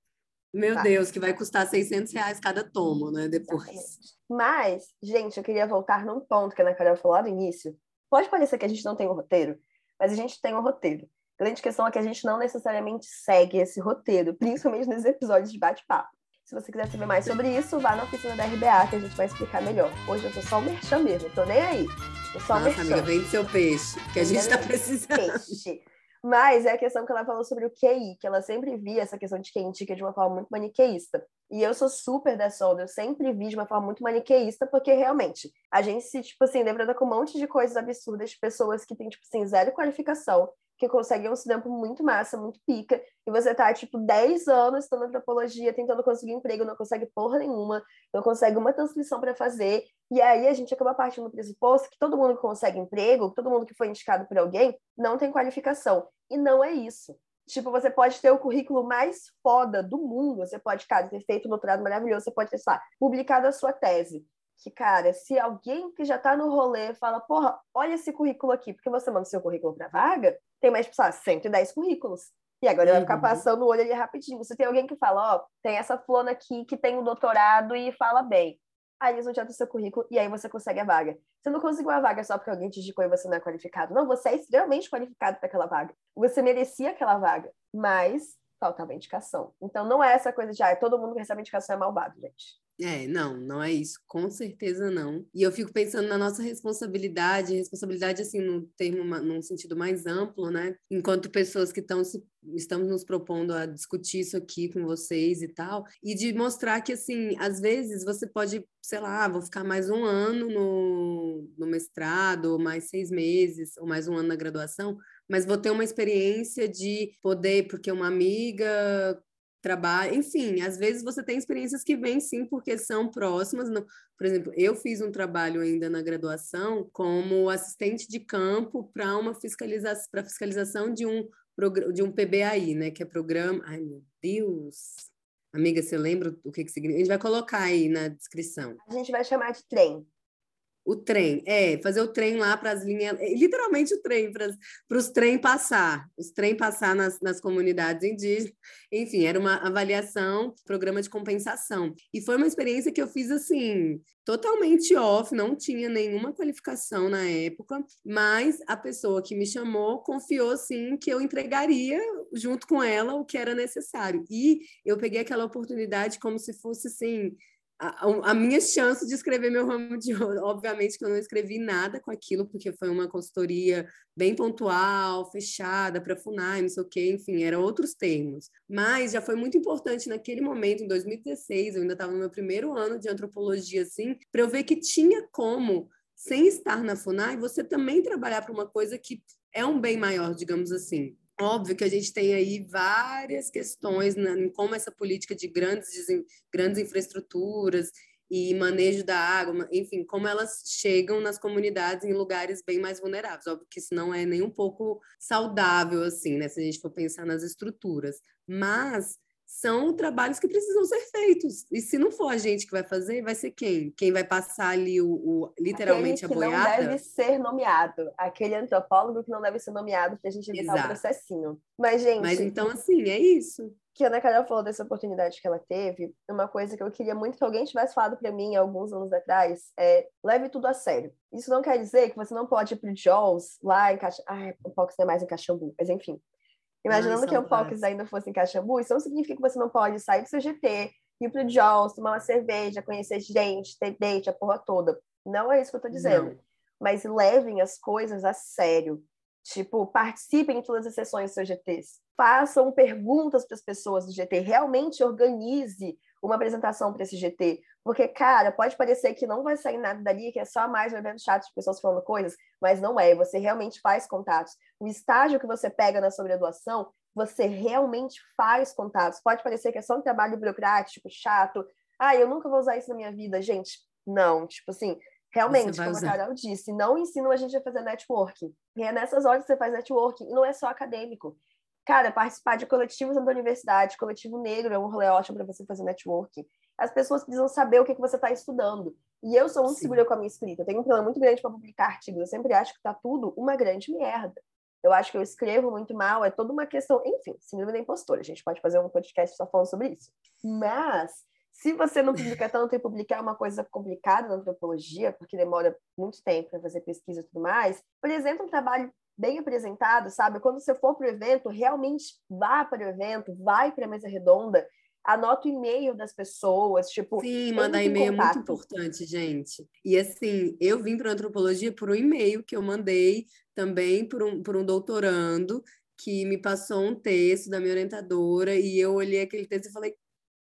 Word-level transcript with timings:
Meu 0.55 0.75
Tá. 0.75 0.83
Deus, 0.83 1.11
que 1.11 1.19
vai 1.19 1.35
custar 1.35 1.67
600 1.67 2.13
reais 2.13 2.39
cada 2.39 2.63
tomo, 2.63 3.11
né? 3.11 3.27
Depois. 3.27 3.69
Exatamente. 3.69 4.13
Mas, 4.31 4.85
gente, 5.03 5.37
eu 5.39 5.43
queria 5.43 5.67
voltar 5.67 6.07
num 6.07 6.21
ponto 6.21 6.55
que 6.55 6.63
a 6.63 6.65
Ana 6.65 6.75
Carol 6.75 6.97
falou 6.97 7.17
lá 7.17 7.23
no 7.23 7.29
início. 7.29 7.77
Pode 8.09 8.29
parecer 8.29 8.59
que 8.59 8.65
a 8.65 8.69
gente 8.69 8.85
não 8.85 8.95
tem 8.95 9.09
um 9.09 9.15
roteiro, 9.15 9.59
mas 9.99 10.13
a 10.13 10.15
gente 10.15 10.41
tem 10.41 10.55
um 10.55 10.63
roteiro. 10.63 11.09
A 11.43 11.45
grande 11.45 11.61
questão 11.61 11.85
é 11.85 11.91
que 11.91 11.99
a 11.99 12.03
gente 12.03 12.25
não 12.25 12.39
necessariamente 12.39 13.05
segue 13.05 13.59
esse 13.59 13.81
roteiro, 13.81 14.33
principalmente 14.33 14.87
nos 14.87 15.05
episódios 15.05 15.51
de 15.51 15.59
bate-papo. 15.59 16.09
Se 16.45 16.55
você 16.55 16.71
quiser 16.71 16.87
saber 16.87 17.05
mais 17.05 17.25
sobre 17.25 17.49
isso, 17.49 17.81
vá 17.81 17.97
na 17.97 18.05
oficina 18.05 18.37
da 18.37 18.45
RBA 18.45 18.87
que 18.89 18.95
a 18.95 18.99
gente 19.01 19.17
vai 19.17 19.27
explicar 19.27 19.61
melhor. 19.61 19.91
Hoje 20.09 20.25
eu 20.25 20.33
tô 20.33 20.41
só 20.41 20.61
o 20.61 20.63
merchan 20.63 21.01
mesmo, 21.01 21.29
tô 21.31 21.45
nem 21.45 21.61
aí. 21.61 21.87
Tô 22.33 22.39
só 22.39 22.53
o 22.53 22.61
Nossa, 22.61 22.67
merchan. 22.67 22.83
amiga, 22.83 23.03
vende 23.03 23.27
seu 23.27 23.45
peixe, 23.45 23.99
que 24.13 24.21
a 24.21 24.25
gente 24.25 24.49
tá 24.49 24.57
precisando. 24.57 25.17
peixe. 25.17 25.83
Mas 26.23 26.65
é 26.65 26.71
a 26.71 26.79
questão 26.79 27.05
que 27.05 27.11
ela 27.11 27.27
falou 27.27 27.43
sobre 27.43 27.67
o 27.67 27.71
QI, 27.71 28.17
que 28.21 28.27
ela 28.29 28.41
sempre 28.41 28.77
via 28.77 29.03
essa 29.03 29.19
questão 29.19 29.41
de 29.41 29.51
QI 29.51 29.63
indica 29.63 29.97
de 29.97 30.03
uma 30.05 30.13
forma 30.13 30.37
muito 30.37 30.49
maniqueísta. 30.49 31.27
E 31.51 31.61
eu 31.61 31.75
sou 31.75 31.89
super 31.89 32.39
dessa 32.39 32.69
onda, 32.69 32.83
eu 32.83 32.89
sempre 32.89 33.33
vi 33.33 33.49
de 33.49 33.57
uma 33.57 33.67
forma 33.67 33.85
muito 33.85 34.01
maniqueísta, 34.01 34.65
porque 34.65 34.93
realmente 34.93 35.53
a 35.73 35.83
gente 35.83 36.05
se, 36.05 36.23
tipo 36.23 36.45
assim, 36.45 36.63
lembra 36.63 36.95
com 36.95 37.05
um 37.05 37.09
monte 37.09 37.37
de 37.37 37.49
coisas 37.49 37.77
absurdas 37.77 38.31
de 38.31 38.39
pessoas 38.39 38.85
que 38.85 38.95
têm, 38.95 39.09
tipo 39.09 39.25
assim, 39.27 39.45
zero 39.45 39.73
qualificação, 39.73 40.49
que 40.83 40.89
conseguem 40.89 41.31
um 41.31 41.35
tempo 41.35 41.71
muito 41.71 42.03
massa, 42.03 42.37
muito 42.37 42.59
pica, 42.67 43.01
e 43.25 43.31
você 43.31 43.55
tá, 43.55 43.73
tipo, 43.73 43.99
10 43.99 44.49
anos 44.49 44.85
estudando 44.85 45.07
antropologia, 45.07 45.73
tentando 45.73 46.03
conseguir 46.03 46.33
emprego, 46.33 46.65
não 46.65 46.75
consegue 46.75 47.07
porra 47.15 47.39
nenhuma, 47.39 47.85
não 48.13 48.21
consegue 48.21 48.57
uma 48.57 48.73
transcrição 48.73 49.21
para 49.21 49.33
fazer, 49.33 49.85
e 50.11 50.21
aí 50.21 50.49
a 50.49 50.53
gente 50.53 50.75
acaba 50.75 50.93
partindo 50.93 51.25
do 51.25 51.31
pressuposto 51.31 51.89
que 51.89 51.97
todo 51.97 52.17
mundo 52.17 52.35
que 52.35 52.43
consegue 52.43 52.81
emprego, 52.81 53.31
todo 53.31 53.49
mundo 53.49 53.65
que 53.65 53.75
foi 53.75 53.87
indicado 53.87 54.27
por 54.27 54.37
alguém, 54.37 54.77
não 54.99 55.17
tem 55.17 55.31
qualificação. 55.31 56.09
E 56.29 56.37
não 56.37 56.65
é 56.65 56.73
isso. 56.73 57.17
Tipo, 57.47 57.71
você 57.71 57.89
pode 57.89 58.21
ter 58.21 58.33
o 58.33 58.39
currículo 58.39 58.83
mais 58.83 59.27
foda 59.41 59.85
do 59.85 59.99
mundo, 59.99 60.39
você 60.39 60.59
pode, 60.59 60.85
cara, 60.89 61.07
ter 61.07 61.21
feito 61.21 61.47
um 61.47 61.51
doutorado 61.51 61.83
maravilhoso, 61.83 62.25
você 62.25 62.33
pode 62.33 62.51
ter, 62.51 62.59
sei 62.59 62.73
lá, 62.73 62.83
publicado 62.99 63.47
a 63.47 63.53
sua 63.53 63.73
tese. 63.73 64.25
Que, 64.59 64.71
cara, 64.71 65.13
se 65.13 65.39
alguém 65.39 65.93
que 65.93 66.05
já 66.05 66.19
tá 66.19 66.37
no 66.37 66.49
rolê 66.51 66.95
fala, 66.95 67.21
porra, 67.21 67.59
olha 67.75 67.95
esse 67.95 68.13
currículo 68.13 68.53
aqui, 68.53 68.73
porque 68.73 68.91
você 68.91 69.11
manda 69.11 69.23
o 69.23 69.31
seu 69.31 69.41
currículo 69.41 69.75
pra 69.75 69.89
vaga, 69.89 70.39
tem 70.61 70.71
mais, 70.71 70.87
tipo, 70.87 71.01
lá, 71.03 71.11
110 71.11 71.73
currículos. 71.73 72.31
E 72.63 72.69
agora 72.69 72.85
ele 72.85 72.93
vai 72.93 73.01
ficar 73.01 73.17
Uhum. 73.17 73.21
passando 73.23 73.63
o 73.65 73.67
olho 73.69 73.81
ali 73.81 73.93
rapidinho. 73.93 74.45
Se 74.45 74.57
tem 74.57 74.67
alguém 74.67 74.87
que 74.87 74.95
fala, 74.97 75.35
ó, 75.37 75.45
tem 75.63 75.77
essa 75.77 75.99
flona 75.99 76.31
aqui 76.31 76.65
que 76.65 76.77
tem 76.77 76.97
um 76.97 77.03
doutorado 77.03 77.75
e 77.75 77.91
fala 77.93 78.23
bem. 78.23 78.57
Aí 79.01 79.15
eles 79.15 79.25
vão 79.25 79.35
tirar 79.35 79.45
do 79.47 79.53
seu 79.53 79.67
currículo 79.67 80.07
e 80.13 80.17
aí 80.17 80.29
você 80.29 80.49
consegue 80.49 80.79
a 80.79 80.85
vaga. 80.85 81.19
Você 81.43 81.51
não 81.51 81.59
conseguiu 81.59 81.91
a 81.91 81.99
vaga 81.99 82.23
só 82.23 82.39
porque 82.39 82.51
alguém 82.51 82.71
te 82.71 82.79
indicou 82.79 83.05
e 83.05 83.09
você 83.09 83.27
não 83.27 83.37
é 83.37 83.41
qualificado. 83.41 83.93
Não, 83.93 84.07
você 84.07 84.29
é 84.29 84.37
extremamente 84.37 84.89
qualificado 84.89 85.39
para 85.41 85.49
aquela 85.49 85.67
vaga. 85.67 85.93
Você 86.15 86.41
merecia 86.41 86.91
aquela 86.91 87.19
vaga, 87.19 87.51
mas 87.75 88.37
faltava 88.61 88.95
indicação. 88.95 89.53
Então 89.61 89.85
não 89.85 90.05
é 90.05 90.13
essa 90.13 90.33
coisa 90.33 90.53
de, 90.53 90.63
ah, 90.63 90.77
todo 90.77 90.97
mundo 91.01 91.15
que 91.15 91.19
recebe 91.19 91.41
indicação 91.41 91.75
é 91.75 91.79
malvado, 91.81 92.15
gente. 92.21 92.62
É, 92.81 93.07
não, 93.07 93.37
não 93.37 93.63
é 93.63 93.71
isso, 93.71 94.01
com 94.07 94.31
certeza 94.31 94.91
não. 94.91 95.25
E 95.35 95.43
eu 95.43 95.53
fico 95.53 95.73
pensando 95.73 96.09
na 96.09 96.19
nossa 96.19 96.43
responsabilidade, 96.43 97.55
responsabilidade 97.55 98.23
assim 98.23 98.41
no 98.41 98.63
termo, 98.77 99.05
num 99.21 99.43
sentido 99.43 99.77
mais 99.77 100.07
amplo, 100.07 100.51
né? 100.51 100.75
Enquanto 100.91 101.31
pessoas 101.31 101.71
que 101.71 101.81
estão 101.81 102.03
se 102.03 102.23
estamos 102.57 102.89
nos 102.89 103.05
propondo 103.05 103.53
a 103.53 103.67
discutir 103.67 104.21
isso 104.21 104.37
aqui 104.37 104.69
com 104.69 104.85
vocês 104.85 105.43
e 105.43 105.49
tal, 105.49 105.85
e 106.03 106.15
de 106.15 106.33
mostrar 106.33 106.81
que 106.81 106.93
assim, 106.93 107.37
às 107.39 107.61
vezes 107.61 108.05
você 108.05 108.27
pode, 108.27 108.65
sei 108.83 108.99
lá, 108.99 109.29
vou 109.29 109.41
ficar 109.43 109.63
mais 109.63 109.89
um 109.89 110.05
ano 110.05 110.49
no, 110.51 111.49
no 111.57 111.67
mestrado, 111.67 112.47
ou 112.47 112.59
mais 112.59 112.89
seis 112.89 113.11
meses, 113.11 113.77
ou 113.79 113.87
mais 113.87 114.09
um 114.09 114.17
ano 114.17 114.29
na 114.29 114.37
graduação, 114.37 114.99
mas 115.29 115.47
vou 115.47 115.57
ter 115.57 115.71
uma 115.71 115.85
experiência 115.85 116.69
de 116.69 117.13
poder, 117.23 117.69
porque 117.69 117.93
uma 117.93 118.09
amiga 118.09 119.23
trabalho, 119.63 120.15
enfim, 120.15 120.61
às 120.61 120.77
vezes 120.77 121.03
você 121.03 121.23
tem 121.23 121.39
experiências 121.39 121.85
que 121.85 121.97
vêm 121.97 122.21
sim 122.21 122.45
porque 122.45 122.77
são 122.77 123.09
próximas. 123.09 123.71
Não, 123.71 123.87
por 124.19 124.27
exemplo, 124.27 124.53
eu 124.57 124.75
fiz 124.75 125.01
um 125.01 125.13
trabalho 125.13 125.61
ainda 125.61 125.89
na 125.89 126.03
graduação 126.03 126.89
como 126.93 127.49
assistente 127.49 128.09
de 128.09 128.21
campo 128.21 128.91
para 128.93 129.17
uma 129.17 129.35
fiscalização, 129.35 130.09
para 130.11 130.25
fiscalização 130.25 130.93
de 130.93 131.07
um 131.07 131.29
de 131.93 132.03
um 132.03 132.11
PBAI, 132.11 132.75
né, 132.75 132.91
que 132.91 133.03
é 133.03 133.07
programa. 133.07 133.63
Ai, 133.67 133.81
meu 133.81 134.03
Deus. 134.23 135.13
Amiga, 135.53 135.83
você 135.83 135.99
lembra 135.99 136.35
o 136.43 136.51
que 136.51 136.65
que 136.65 136.73
significa? 136.73 136.97
A 136.97 136.99
gente 137.01 137.09
vai 137.09 137.19
colocar 137.19 137.63
aí 137.63 137.89
na 137.89 138.09
descrição. 138.09 138.75
A 138.89 138.93
gente 138.95 139.13
vai 139.13 139.23
chamar 139.23 139.53
de 139.53 139.63
trem. 139.69 140.07
O 140.85 140.97
trem, 140.97 141.43
é, 141.47 141.79
fazer 141.81 142.01
o 142.01 142.09
trem 142.09 142.37
lá 142.37 142.57
para 142.57 142.73
as 142.73 142.85
linhas, 142.85 143.19
é, 143.21 143.35
literalmente 143.35 143.95
o 143.95 144.03
trem, 144.03 144.33
para 144.33 144.99
os 144.99 145.09
trem 145.11 145.39
passar, 145.39 146.09
os 146.19 146.31
trem 146.31 146.57
passar 146.57 146.95
nas, 146.95 147.21
nas 147.21 147.41
comunidades 147.41 148.03
indígenas. 148.03 148.53
Enfim, 148.91 149.25
era 149.25 149.39
uma 149.39 149.57
avaliação, 149.57 150.55
programa 150.67 151.01
de 151.01 151.09
compensação. 151.09 151.95
E 152.13 152.21
foi 152.21 152.37
uma 152.37 152.47
experiência 152.47 152.93
que 152.93 153.01
eu 153.01 153.07
fiz 153.07 153.31
assim, 153.31 154.01
totalmente 154.25 154.95
off, 154.95 155.35
não 155.35 155.57
tinha 155.57 155.89
nenhuma 155.89 156.33
qualificação 156.33 157.09
na 157.09 157.25
época, 157.29 157.85
mas 158.05 158.59
a 158.67 158.77
pessoa 158.77 159.23
que 159.23 159.35
me 159.35 159.47
chamou 159.47 160.03
confiou 160.03 160.57
sim 160.57 160.97
que 160.97 161.11
eu 161.11 161.21
entregaria 161.21 162.01
junto 162.33 162.67
com 162.67 162.83
ela 162.83 163.15
o 163.15 163.25
que 163.25 163.37
era 163.37 163.55
necessário. 163.55 164.25
E 164.31 164.61
eu 164.85 164.97
peguei 164.97 165.21
aquela 165.21 165.45
oportunidade 165.45 166.19
como 166.19 166.39
se 166.39 166.53
fosse 166.53 166.89
assim, 166.89 167.37
a, 167.83 168.31
a, 168.31 168.35
minha 168.35 168.61
chance 168.61 169.05
de 169.05 169.13
escrever 169.13 169.51
meu 169.51 169.67
ramo 169.67 169.99
de 169.99 170.15
ouro. 170.15 170.39
Obviamente 170.47 170.97
que 170.97 171.05
eu 171.05 171.09
não 171.09 171.17
escrevi 171.17 171.59
nada 171.59 171.99
com 172.01 172.13
aquilo, 172.13 172.47
porque 172.47 172.73
foi 172.73 172.89
uma 172.89 173.09
consultoria 173.09 173.89
bem 174.17 174.37
pontual, 174.37 175.29
fechada, 175.33 176.01
para 176.01 176.17
FUNAI, 176.17 176.63
não 176.63 176.69
sei 176.69 176.83
o 176.83 176.89
quê, 176.89 177.11
enfim, 177.11 177.43
eram 177.43 177.61
outros 177.61 177.93
termos. 177.95 178.49
Mas 178.69 179.13
já 179.13 179.21
foi 179.21 179.35
muito 179.35 179.59
importante 179.59 180.09
naquele 180.09 180.41
momento, 180.41 180.85
em 180.85 180.87
2016, 180.87 181.75
eu 181.75 181.83
ainda 181.83 181.95
estava 181.95 182.13
no 182.13 182.19
meu 182.19 182.31
primeiro 182.31 182.73
ano 182.73 183.01
de 183.01 183.09
antropologia, 183.09 183.83
assim, 183.83 184.17
para 184.31 184.43
eu 184.43 184.49
ver 184.49 184.63
que 184.63 184.77
tinha 184.77 185.27
como, 185.33 185.89
sem 186.15 186.47
estar 186.47 186.85
na 186.85 186.95
FUNAI, 186.95 187.37
você 187.37 187.65
também 187.65 188.01
trabalhar 188.01 188.43
para 188.43 188.53
uma 188.53 188.69
coisa 188.69 188.97
que 188.97 189.21
é 189.53 189.65
um 189.65 189.81
bem 189.81 189.97
maior, 189.97 190.35
digamos 190.35 190.71
assim. 190.71 191.17
Óbvio 191.43 191.77
que 191.77 191.85
a 191.85 191.89
gente 191.89 192.13
tem 192.13 192.35
aí 192.35 192.65
várias 192.69 193.51
questões 193.51 194.15
né, 194.15 194.31
em 194.33 194.51
como 194.51 194.75
essa 194.75 194.91
política 194.91 195.35
de 195.35 195.49
grandes, 195.49 196.07
grandes 196.53 196.81
infraestruturas 196.81 197.91
e 198.31 198.55
manejo 198.55 199.05
da 199.05 199.19
água, 199.19 199.69
enfim, 199.71 200.05
como 200.05 200.27
elas 200.27 200.63
chegam 200.65 201.21
nas 201.21 201.39
comunidades 201.39 202.09
em 202.09 202.15
lugares 202.15 202.63
bem 202.67 202.81
mais 202.81 202.99
vulneráveis. 202.99 203.47
Óbvio 203.47 203.67
que 203.71 203.79
isso 203.79 203.95
não 203.95 204.15
é 204.15 204.25
nem 204.25 204.41
um 204.41 204.51
pouco 204.51 205.01
saudável, 205.19 206.03
assim, 206.03 206.39
né, 206.39 206.49
se 206.49 206.59
a 206.59 206.65
gente 206.65 206.81
for 206.81 206.91
pensar 206.91 207.27
nas 207.27 207.43
estruturas. 207.43 208.17
Mas 208.49 209.19
são 209.53 209.93
trabalhos 209.93 210.39
que 210.41 210.49
precisam 210.49 210.83
ser 210.85 211.01
feitos. 211.11 211.67
E 211.71 211.81
se 211.81 211.99
não 211.99 212.11
for 212.11 212.33
a 212.33 212.39
gente 212.39 212.65
que 212.65 212.73
vai 212.73 212.83
fazer, 212.83 213.23
vai 213.23 213.35
ser 213.35 213.51
quem? 213.51 213.91
Quem 213.91 214.11
vai 214.11 214.25
passar 214.25 214.71
ali 214.71 215.01
o, 215.01 215.13
o 215.13 215.53
literalmente 215.61 216.25
Aquele 216.25 216.45
a 216.45 216.49
boiada? 216.49 216.71
não 216.71 216.89
deve 216.89 216.99
ser 216.99 217.39
nomeado. 217.39 218.11
Aquele 218.17 218.55
antropólogo 218.55 219.23
que 219.23 219.31
não 219.31 219.43
deve 219.43 219.59
ser 219.59 219.71
nomeado 219.71 220.17
para 220.17 220.31
a 220.31 220.33
gente 220.33 220.49
evitar 220.49 220.73
Exato. 220.73 220.85
o 220.85 220.89
processinho. 220.89 221.61
Mas, 221.79 222.01
gente... 222.01 222.23
Mas 222.23 222.41
então, 222.41 222.71
assim, 222.71 223.03
é 223.03 223.19
isso. 223.19 223.71
Que 223.95 224.05
a 224.05 224.07
Ana 224.07 224.23
Carol 224.23 224.47
falou 224.47 224.65
dessa 224.65 224.85
oportunidade 224.85 225.39
que 225.39 225.47
ela 225.47 225.59
teve, 225.59 226.15
uma 226.31 226.49
coisa 226.49 226.75
que 226.75 226.83
eu 226.83 226.91
queria 226.91 227.15
muito 227.15 227.37
que 227.37 227.45
alguém 227.45 227.65
tivesse 227.67 227.93
falado 227.93 228.17
para 228.17 228.33
mim 228.33 228.57
alguns 228.57 228.91
anos 228.91 229.13
atrás 229.13 229.71
é 229.79 230.09
leve 230.25 230.49
tudo 230.49 230.67
a 230.67 230.73
sério. 230.73 231.13
Isso 231.31 231.51
não 231.51 231.61
quer 231.61 231.77
dizer 231.79 232.09
que 232.09 232.17
você 232.17 232.33
não 232.33 232.47
pode 232.47 232.73
ir 232.73 232.79
pro 232.79 232.97
Jaws 232.97 233.59
lá 233.63 233.93
em 233.93 233.99
Caixa... 233.99 234.23
Ah, 234.27 234.55
o 234.65 234.71
Fox 234.71 234.95
não 234.99 235.05
é 235.05 235.07
mais 235.07 235.23
em 235.23 235.27
Caxambu, 235.27 235.75
mas 235.79 235.91
enfim 235.91 236.19
Imaginando 236.85 237.27
que 237.27 237.37
o 237.37 237.47
Fox 237.47 237.83
ainda 237.83 238.05
fosse 238.07 238.29
em 238.29 238.33
Caxambu, 238.33 238.81
isso 238.81 238.93
não 238.93 239.01
significa 239.01 239.37
que 239.37 239.43
você 239.43 239.59
não 239.59 239.69
pode 239.69 240.01
sair 240.01 240.23
do 240.23 240.29
seu 240.29 240.41
GT, 240.41 240.91
ir 241.21 241.31
pro 241.31 241.49
Jaws, 241.49 241.95
tomar 241.95 242.13
uma 242.13 242.21
cerveja, 242.21 242.83
conhecer 242.83 243.21
gente, 243.21 243.79
ter 243.79 243.97
date, 243.99 244.29
a 244.29 244.33
porra 244.33 244.59
toda. 244.59 244.99
Não 245.25 245.53
é 245.53 245.61
isso 245.61 245.71
que 245.71 245.77
eu 245.77 245.81
tô 245.83 245.89
dizendo. 245.89 246.31
Não. 246.31 246.39
Mas 246.81 247.05
levem 247.05 247.61
as 247.61 247.79
coisas 247.79 248.25
a 248.25 248.33
sério. 248.33 249.03
Tipo, 249.45 249.87
participem 249.87 250.61
de 250.61 250.67
todas 250.67 250.87
as 250.87 250.95
sessões 250.95 251.31
do 251.31 251.35
seu 251.35 251.45
GTs. 251.45 252.01
Façam 252.17 252.73
perguntas 252.73 253.47
para 253.47 253.55
as 253.55 253.63
pessoas 253.63 254.07
do 254.07 254.13
GT. 254.13 254.41
Realmente 254.41 255.03
organize 255.03 255.97
uma 256.23 256.37
apresentação 256.37 256.93
para 256.93 257.03
esse 257.03 257.17
GT. 257.17 257.61
Porque, 257.85 258.07
cara, 258.07 258.53
pode 258.53 258.77
parecer 258.77 259.13
que 259.15 259.27
não 259.27 259.43
vai 259.43 259.57
sair 259.57 259.77
nada 259.77 260.01
dali, 260.01 260.31
que 260.31 260.39
é 260.39 260.45
só 260.45 260.69
mais 260.69 260.93
um 260.93 260.97
evento 260.97 261.21
chato 261.21 261.45
de 261.45 261.55
pessoas 261.55 261.81
falando 261.81 262.03
coisas, 262.03 262.37
mas 262.61 262.81
não 262.81 262.99
é. 262.99 263.15
Você 263.17 263.39
realmente 263.39 263.81
faz 263.81 264.07
contatos. 264.07 264.57
O 264.79 264.87
estágio 264.87 265.41
que 265.41 265.47
você 265.47 265.69
pega 265.69 266.01
na 266.01 266.11
sobredoação, 266.11 266.89
você 267.13 267.47
realmente 267.47 268.21
faz 268.37 268.73
contatos. 268.73 269.21
Pode 269.21 269.43
parecer 269.43 269.73
que 269.73 269.79
é 269.79 269.83
só 269.83 269.97
um 269.97 270.03
trabalho 270.03 270.39
burocrático, 270.39 271.09
chato. 271.11 271.67
Ah, 271.99 272.15
eu 272.15 272.29
nunca 272.29 272.49
vou 272.49 272.61
usar 272.61 272.77
isso 272.77 272.89
na 272.91 272.95
minha 272.95 273.13
vida. 273.13 273.43
Gente, 273.43 273.81
não. 274.07 274.47
Tipo 274.47 274.71
assim, 274.71 274.97
realmente, 275.35 275.77
como 275.77 275.91
usar. 275.91 276.15
a 276.15 276.19
Carol 276.19 276.35
disse, 276.35 276.73
não 276.73 276.97
ensinam 276.97 277.33
a 277.33 277.37
gente 277.37 277.57
a 277.57 277.63
fazer 277.63 277.83
networking. 277.83 278.55
E 278.77 278.83
é 278.85 278.93
nessas 278.93 279.25
horas 279.25 279.43
que 279.43 279.49
você 279.49 279.57
faz 279.57 279.73
networking. 279.73 280.31
E 280.31 280.33
não 280.33 280.45
é 280.45 280.53
só 280.53 280.69
acadêmico. 280.69 281.37
Cara, 281.85 282.13
participar 282.13 282.57
de 282.57 282.67
coletivos 282.67 283.17
da 283.17 283.23
universidade, 283.23 283.97
coletivo 283.97 284.41
negro 284.41 284.73
é 284.73 284.79
um 284.79 284.89
rolê 284.89 285.09
ótimo 285.09 285.37
para 285.37 285.47
você 285.47 285.65
fazer 285.67 285.83
networking. 285.83 286.47
As 286.79 286.93
pessoas 286.93 287.25
precisam 287.25 287.49
saber 287.49 287.81
o 287.81 287.85
que, 287.85 287.95
que 287.95 288.01
você 288.01 288.17
está 288.17 288.31
estudando. 288.31 288.97
E 289.23 289.35
eu 289.37 289.49
sou 289.49 289.65
muito 289.65 289.77
Sim. 289.77 289.83
segura 289.83 290.05
com 290.05 290.15
a 290.15 290.17
minha 290.17 290.27
escrita. 290.27 290.63
Eu 290.63 290.67
tenho 290.67 290.81
um 290.81 290.85
problema 290.85 291.05
muito 291.05 291.21
grande 291.21 291.43
para 291.43 291.51
publicar 291.51 291.87
artigos. 291.87 292.21
Eu 292.21 292.27
sempre 292.27 292.53
acho 292.53 292.73
que 292.73 292.79
está 292.79 292.95
tudo 292.95 293.33
uma 293.37 293.57
grande 293.57 293.93
merda. 293.93 294.41
Eu 294.83 294.93
acho 294.93 295.13
que 295.13 295.17
eu 295.17 295.23
escrevo 295.23 295.71
muito 295.71 295.95
mal, 295.95 296.25
é 296.25 296.31
toda 296.31 296.53
uma 296.53 296.67
questão. 296.67 297.01
Enfim, 297.05 297.37
síndrome 297.39 297.73
da 297.73 297.79
impostora. 297.79 298.21
A 298.21 298.25
gente 298.25 298.43
pode 298.43 298.61
fazer 298.61 298.81
um 298.81 298.89
podcast 298.89 299.37
só 299.37 299.47
falando 299.47 299.71
sobre 299.71 299.91
isso. 299.91 300.11
Mas, 300.43 301.25
se 301.53 301.73
você 301.73 302.03
não 302.03 302.15
publica 302.15 302.49
tanto 302.51 302.75
e 302.75 302.81
publicar 302.81 303.23
uma 303.23 303.37
coisa 303.37 303.65
complicada 303.65 304.29
na 304.29 304.35
antropologia, 304.35 305.13
porque 305.13 305.37
demora 305.37 305.77
muito 305.97 306.23
tempo 306.23 306.51
para 306.51 306.61
fazer 306.61 306.81
pesquisa 306.81 307.21
e 307.21 307.25
tudo 307.25 307.41
mais, 307.41 307.83
por 308.01 308.11
exemplo, 308.11 308.45
um 308.45 308.49
trabalho 308.49 308.93
bem 309.23 309.39
apresentado, 309.39 310.11
sabe? 310.11 310.41
Quando 310.41 310.59
você 310.59 310.75
for 310.75 310.97
para 310.97 311.07
o 311.07 311.11
evento, 311.11 311.49
realmente 311.49 312.17
vá 312.29 312.65
para 312.65 312.85
o 312.85 312.89
evento, 312.89 313.33
vai 313.37 313.71
para 313.71 313.87
a 313.87 313.89
mesa 313.89 314.09
redonda, 314.09 314.67
anota 315.05 315.47
o 315.47 315.51
e-mail 315.53 315.95
das 315.95 316.13
pessoas, 316.13 316.89
tipo. 316.89 317.21
Sim, 317.21 317.53
mandar 317.53 317.85
e-mail 317.85 318.09
é 318.09 318.17
muito 318.17 318.39
importante, 318.41 319.05
gente. 319.05 319.65
E 319.85 319.97
assim, 319.97 320.57
eu 320.61 320.83
vim 320.83 320.97
para 320.97 321.13
antropologia 321.13 321.73
por 321.73 321.91
um 321.91 321.95
e-mail 321.95 322.43
que 322.43 322.57
eu 322.57 322.63
mandei 322.63 323.27
também 323.55 324.09
por 324.09 324.25
um, 324.25 324.43
por 324.43 324.57
um 324.57 324.65
doutorando 324.65 325.63
que 325.97 326.25
me 326.25 326.37
passou 326.37 326.83
um 326.83 326.95
texto 326.97 327.49
da 327.49 327.61
minha 327.61 327.73
orientadora 327.73 328.57
e 328.57 328.77
eu 328.77 328.95
olhei 328.95 329.23
aquele 329.23 329.47
texto 329.47 329.67
e 329.67 329.73
falei. 329.73 329.95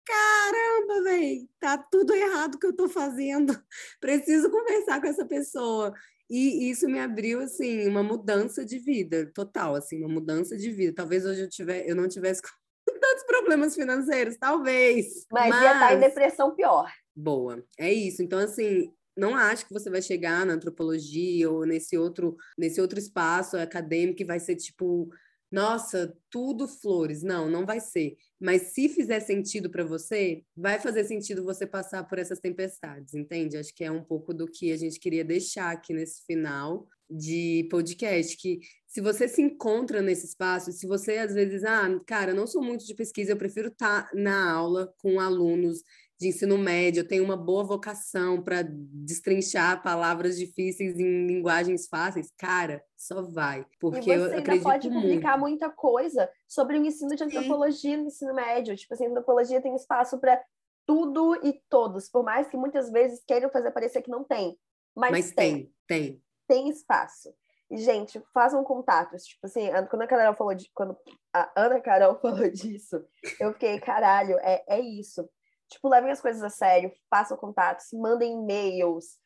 Caramba, 0.07 1.03
velho, 1.05 1.49
tá 1.61 1.79
tudo 1.79 2.15
errado 2.15 2.59
que 2.59 2.67
eu 2.67 2.75
tô 2.75 2.89
fazendo. 2.89 3.53
Preciso 4.01 4.51
conversar 4.51 5.01
com 5.01 5.07
essa 5.07 5.25
pessoa. 5.27 5.93
E 6.31 6.71
isso 6.71 6.89
me 6.89 7.01
abriu 7.01 7.41
assim 7.41 7.89
uma 7.89 8.05
mudança 8.05 8.65
de 8.65 8.79
vida 8.79 9.31
total, 9.35 9.75
assim, 9.75 9.99
uma 9.99 10.15
mudança 10.15 10.57
de 10.57 10.71
vida. 10.71 10.95
Talvez 10.95 11.27
hoje 11.27 11.41
eu 11.41 11.49
tiver, 11.49 11.89
eu 11.89 11.97
não 11.97 12.07
tivesse 12.07 12.41
tantos 12.87 13.25
problemas 13.27 13.75
financeiros, 13.75 14.37
talvez. 14.39 15.27
Mas, 15.33 15.51
mas... 15.51 15.63
ia 15.63 15.73
estar 15.73 15.89
tá 15.89 15.95
em 15.95 16.01
depressão 16.01 16.55
pior. 16.55 16.89
Boa. 17.17 17.63
É 17.77 17.93
isso. 17.93 18.23
Então 18.23 18.39
assim, 18.39 18.93
não 19.17 19.35
acho 19.35 19.67
que 19.67 19.73
você 19.73 19.91
vai 19.91 20.01
chegar 20.01 20.47
na 20.47 20.55
antropologia 20.55 21.51
ou 21.51 21.67
nesse 21.67 21.99
outro 21.99 22.37
nesse 22.57 22.81
outro 22.81 22.99
espaço 22.99 23.57
acadêmico 23.57 24.19
que 24.19 24.25
vai 24.25 24.39
ser 24.39 24.55
tipo 24.55 25.11
nossa, 25.51 26.17
tudo 26.31 26.69
flores. 26.69 27.23
Não, 27.23 27.51
não 27.51 27.67
vai 27.67 27.81
ser. 27.81 28.17
Mas 28.39 28.73
se 28.73 28.89
fizer 28.89 29.21
sentido 29.21 29.69
para 29.69 29.85
você, 29.85 30.45
vai 30.57 30.79
fazer 30.79 31.05
sentido 31.05 31.45
você 31.45 31.67
passar 31.67 32.05
por 32.05 32.19
essas 32.19 32.39
tempestades, 32.39 33.15
entende? 33.15 33.57
Acho 33.57 33.75
que 33.75 33.85
é 33.85 33.91
um 33.91 34.05
pouco 34.05 34.33
do 34.33 34.47
que 34.47 34.71
a 34.73 34.77
gente 34.77 35.01
queria 35.01 35.25
deixar 35.25 35.71
aqui 35.73 35.93
nesse 35.93 36.25
final 36.25 36.87
de 37.11 37.67
podcast, 37.69 38.37
que 38.37 38.61
se 38.87 39.01
você 39.01 39.27
se 39.27 39.43
encontra 39.43 40.01
nesse 40.01 40.27
espaço, 40.27 40.71
se 40.71 40.87
você 40.87 41.19
às 41.19 41.35
vezes, 41.35 41.65
ah, 41.65 41.89
cara, 42.07 42.31
eu 42.31 42.37
não 42.37 42.47
sou 42.47 42.63
muito 42.63 42.87
de 42.87 42.95
pesquisa, 42.95 43.33
eu 43.33 43.37
prefiro 43.37 43.69
estar 43.69 44.09
tá 44.09 44.11
na 44.15 44.53
aula 44.53 44.95
com 44.99 45.19
alunos 45.19 45.83
de 46.21 46.29
ensino 46.29 46.59
médio, 46.59 47.01
eu 47.01 47.09
tenho 47.09 47.25
uma 47.25 47.37
boa 47.37 47.65
vocação 47.65 48.43
para 48.43 48.63
destrinchar 48.63 49.83
palavras 49.83 50.37
difíceis 50.39 50.99
em 50.99 51.27
linguagens 51.27 51.89
fáceis, 51.89 52.31
cara, 52.37 52.85
só 52.95 53.23
vai. 53.23 53.65
Porque 53.81 54.13
e 54.13 54.19
você 54.19 54.35
eu 54.35 54.39
ainda 54.39 54.61
pode 54.61 54.91
publicar 54.91 55.39
muito. 55.39 55.61
muita 55.61 55.71
coisa 55.71 56.31
sobre 56.47 56.79
o 56.79 56.85
ensino 56.85 57.17
de 57.17 57.25
antropologia 57.25 57.97
Sim. 57.97 58.03
no 58.03 58.09
ensino 58.09 58.35
médio. 58.35 58.77
Tipo 58.77 58.93
assim, 58.93 59.07
a 59.07 59.09
antropologia 59.09 59.63
tem 59.63 59.75
espaço 59.75 60.19
para 60.21 60.39
tudo 60.87 61.41
e 61.43 61.59
todos, 61.71 62.11
por 62.11 62.23
mais 62.23 62.49
que 62.49 62.57
muitas 62.57 62.91
vezes 62.91 63.25
queiram 63.27 63.49
fazer 63.49 63.71
parecer 63.71 64.03
que 64.03 64.11
não 64.11 64.23
tem. 64.23 64.59
Mas, 64.95 65.13
Mas 65.13 65.33
tem, 65.33 65.73
tem. 65.87 66.23
Tem 66.47 66.69
espaço. 66.69 67.35
E, 67.71 67.79
gente, 67.79 68.21
façam 68.35 68.63
contatos. 68.63 69.25
Tipo 69.25 69.47
assim, 69.47 69.71
quando 69.89 70.03
a 70.03 70.07
Carol 70.07 70.35
falou 70.35 70.55
de, 70.55 70.71
quando 70.75 70.95
a 71.33 71.51
Ana 71.57 71.81
Carol 71.81 72.17
falou 72.21 72.51
disso, 72.51 73.03
eu 73.39 73.55
fiquei, 73.55 73.81
caralho, 73.81 74.37
é, 74.41 74.63
é 74.69 74.81
isso. 74.81 75.27
Tipo, 75.71 75.89
levem 75.89 76.11
as 76.11 76.21
coisas 76.21 76.43
a 76.43 76.51
sério, 76.51 76.93
façam 77.09 77.37
contatos, 77.37 77.87
mandem 77.93 78.33
e-mails. 78.33 79.19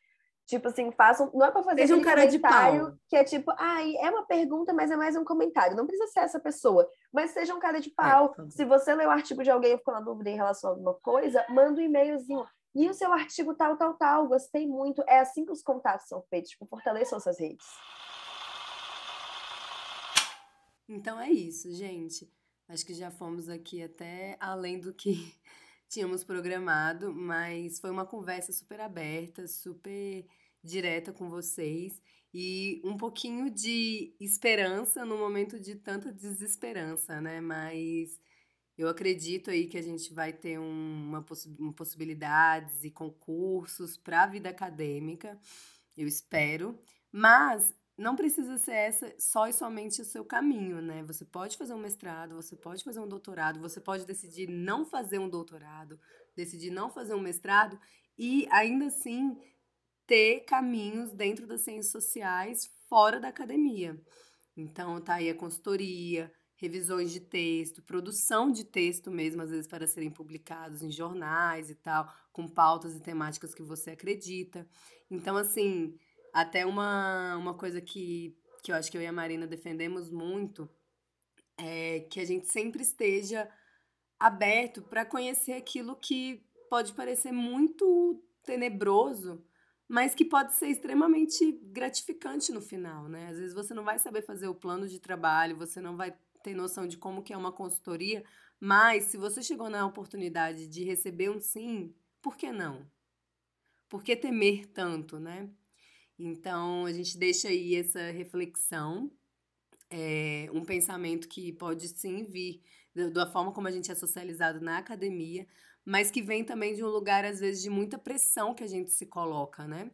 Tipo 0.45 0.67
assim, 0.67 0.91
façam. 0.91 1.31
Não 1.33 1.43
é 1.43 1.51
para 1.51 1.63
fazer 1.63 1.81
Seja 1.81 1.95
um 1.95 2.03
cara 2.03 2.25
de 2.27 2.37
pau. 2.37 2.93
que 3.09 3.15
é 3.15 3.23
tipo, 3.23 3.51
ai, 3.57 3.95
ah, 3.97 4.07
é 4.07 4.11
uma 4.11 4.27
pergunta, 4.27 4.71
mas 4.73 4.91
é 4.91 4.95
mais 4.95 5.15
um 5.15 5.25
comentário. 5.25 5.75
Não 5.75 5.87
precisa 5.87 6.07
ser 6.11 6.19
essa 6.19 6.39
pessoa. 6.39 6.87
Mas 7.11 7.31
seja 7.31 7.55
um 7.55 7.59
cara 7.59 7.79
de 7.81 7.89
pau. 7.89 8.35
É, 8.37 8.49
Se 8.51 8.63
você 8.63 8.93
lê 8.93 9.07
o 9.07 9.09
artigo 9.09 9.43
de 9.43 9.49
alguém 9.49 9.73
e 9.73 9.77
ficou 9.77 9.93
na 9.93 10.01
dúvida 10.01 10.29
em 10.29 10.35
relação 10.35 10.69
a 10.69 10.73
alguma 10.73 10.93
coisa, 10.93 11.43
manda 11.49 11.81
um 11.81 11.83
e-mailzinho. 11.83 12.45
E 12.75 12.87
o 12.87 12.93
seu 12.93 13.11
artigo 13.11 13.55
tal, 13.55 13.75
tal, 13.75 13.95
tal, 13.95 14.27
gostei 14.27 14.67
muito. 14.67 15.03
É 15.07 15.19
assim 15.19 15.45
que 15.45 15.51
os 15.51 15.63
contatos 15.63 16.07
são 16.07 16.21
feitos. 16.29 16.51
Tipo, 16.51 16.67
fortaleçam 16.67 17.19
suas 17.19 17.39
redes. 17.39 17.65
Então 20.87 21.19
é 21.19 21.31
isso, 21.31 21.71
gente. 21.71 22.31
Acho 22.67 22.85
que 22.85 22.93
já 22.93 23.09
fomos 23.09 23.49
aqui 23.49 23.81
até 23.81 24.37
além 24.39 24.79
do 24.79 24.93
que 24.93 25.33
tínhamos 25.95 26.25
programado, 26.25 27.13
mas 27.13 27.79
foi 27.79 27.89
uma 27.89 28.05
conversa 28.05 28.51
super 28.51 28.81
aberta, 28.81 29.47
super 29.47 30.25
direta 30.61 31.13
com 31.13 31.29
vocês 31.29 32.01
e 32.33 32.81
um 32.83 32.97
pouquinho 32.97 33.49
de 33.49 34.13
esperança 34.19 35.05
no 35.05 35.17
momento 35.17 35.57
de 35.57 35.73
tanta 35.75 36.11
desesperança, 36.11 37.21
né? 37.21 37.39
Mas 37.39 38.19
eu 38.77 38.89
acredito 38.89 39.49
aí 39.49 39.67
que 39.67 39.77
a 39.77 39.81
gente 39.81 40.13
vai 40.13 40.33
ter 40.33 40.59
uma, 40.59 41.21
possi 41.23 41.47
possibilidades 41.77 42.83
e 42.83 42.91
concursos 42.91 43.95
para 43.95 44.23
a 44.23 44.27
vida 44.27 44.49
acadêmica, 44.49 45.39
eu 45.95 46.05
espero. 46.05 46.77
Mas 47.09 47.73
não 47.97 48.15
precisa 48.15 48.57
ser 48.57 48.73
essa 48.73 49.15
só 49.17 49.47
e 49.47 49.53
somente 49.53 50.01
o 50.01 50.05
seu 50.05 50.25
caminho, 50.25 50.81
né? 50.81 51.03
Você 51.03 51.23
pode 51.23 51.57
fazer 51.57 51.73
um 51.73 51.79
mestrado, 51.79 52.35
você 52.35 52.55
pode 52.55 52.83
fazer 52.83 52.99
um 52.99 53.07
doutorado, 53.07 53.59
você 53.59 53.79
pode 53.79 54.05
decidir 54.05 54.49
não 54.49 54.85
fazer 54.85 55.19
um 55.19 55.29
doutorado, 55.29 55.99
decidir 56.35 56.71
não 56.71 56.89
fazer 56.89 57.13
um 57.13 57.21
mestrado 57.21 57.79
e 58.17 58.47
ainda 58.51 58.87
assim 58.87 59.37
ter 60.05 60.41
caminhos 60.41 61.13
dentro 61.13 61.47
das 61.47 61.61
ciências 61.61 61.91
sociais 61.91 62.69
fora 62.87 63.19
da 63.19 63.29
academia. 63.29 63.99
Então, 64.55 65.01
tá 65.01 65.15
aí 65.15 65.29
a 65.29 65.35
consultoria, 65.35 66.31
revisões 66.57 67.11
de 67.11 67.19
texto, 67.19 67.83
produção 67.83 68.51
de 68.51 68.63
texto 68.63 69.11
mesmo, 69.11 69.41
às 69.41 69.49
vezes 69.49 69.67
para 69.67 69.87
serem 69.87 70.09
publicados 70.09 70.81
em 70.81 70.91
jornais 70.91 71.69
e 71.69 71.75
tal, 71.75 72.11
com 72.31 72.47
pautas 72.47 72.95
e 72.95 73.01
temáticas 73.01 73.53
que 73.53 73.63
você 73.63 73.91
acredita. 73.91 74.67
Então, 75.09 75.35
assim, 75.35 75.97
até 76.35 76.65
uma, 76.65 77.37
uma 77.37 77.53
coisa 77.53 77.79
que, 77.79 78.37
que 78.61 78.69
eu 78.69 78.75
acho 78.75 78.91
que 78.91 78.97
eu 78.97 79.01
e 79.01 79.07
a 79.07 79.13
Marina 79.13 79.47
defendemos 79.47 80.09
muito 80.09 80.69
é 81.57 82.01
que 82.11 82.19
a 82.19 82.25
gente 82.25 82.49
sempre 82.49 82.81
esteja 82.81 83.49
aberto 84.19 84.81
para 84.81 85.05
conhecer 85.05 85.53
aquilo 85.53 85.95
que 85.95 86.45
pode 86.69 86.91
parecer 86.91 87.31
muito 87.31 88.21
tenebroso, 88.43 89.41
mas 89.87 90.13
que 90.13 90.25
pode 90.25 90.53
ser 90.55 90.67
extremamente 90.67 91.53
gratificante 91.71 92.51
no 92.51 92.61
final, 92.61 93.07
né? 93.07 93.29
Às 93.29 93.37
vezes 93.39 93.53
você 93.53 93.73
não 93.73 93.85
vai 93.85 93.97
saber 93.97 94.21
fazer 94.21 94.49
o 94.49 94.55
plano 94.55 94.89
de 94.89 94.99
trabalho, 94.99 95.55
você 95.55 95.79
não 95.79 95.95
vai 95.95 96.13
ter 96.43 96.53
noção 96.53 96.85
de 96.85 96.97
como 96.97 97.23
que 97.23 97.31
é 97.31 97.37
uma 97.37 97.53
consultoria, 97.53 98.25
mas 98.59 99.05
se 99.05 99.15
você 99.15 99.41
chegou 99.41 99.69
na 99.69 99.85
oportunidade 99.85 100.67
de 100.67 100.83
receber 100.83 101.29
um 101.29 101.39
sim, 101.39 101.95
por 102.21 102.35
que 102.35 102.51
não? 102.51 102.85
Por 103.87 104.03
que 104.03 104.17
temer 104.17 104.65
tanto, 104.65 105.17
né? 105.17 105.49
Então, 106.17 106.85
a 106.85 106.93
gente 106.93 107.17
deixa 107.17 107.49
aí 107.49 107.75
essa 107.75 108.11
reflexão, 108.11 109.11
é, 109.89 110.49
um 110.53 110.63
pensamento 110.63 111.27
que 111.27 111.51
pode 111.53 111.87
sim 111.89 112.23
vir 112.23 112.61
da 113.13 113.29
forma 113.29 113.51
como 113.51 113.67
a 113.67 113.71
gente 113.71 113.91
é 113.91 113.95
socializado 113.95 114.61
na 114.61 114.77
academia, 114.77 115.45
mas 115.83 116.09
que 116.09 116.21
vem 116.21 116.43
também 116.43 116.73
de 116.73 116.83
um 116.83 116.87
lugar, 116.87 117.25
às 117.25 117.39
vezes, 117.39 117.61
de 117.61 117.69
muita 117.69 117.97
pressão 117.97 118.55
que 118.55 118.63
a 118.63 118.67
gente 118.67 118.91
se 118.91 119.05
coloca, 119.05 119.67
né? 119.67 119.91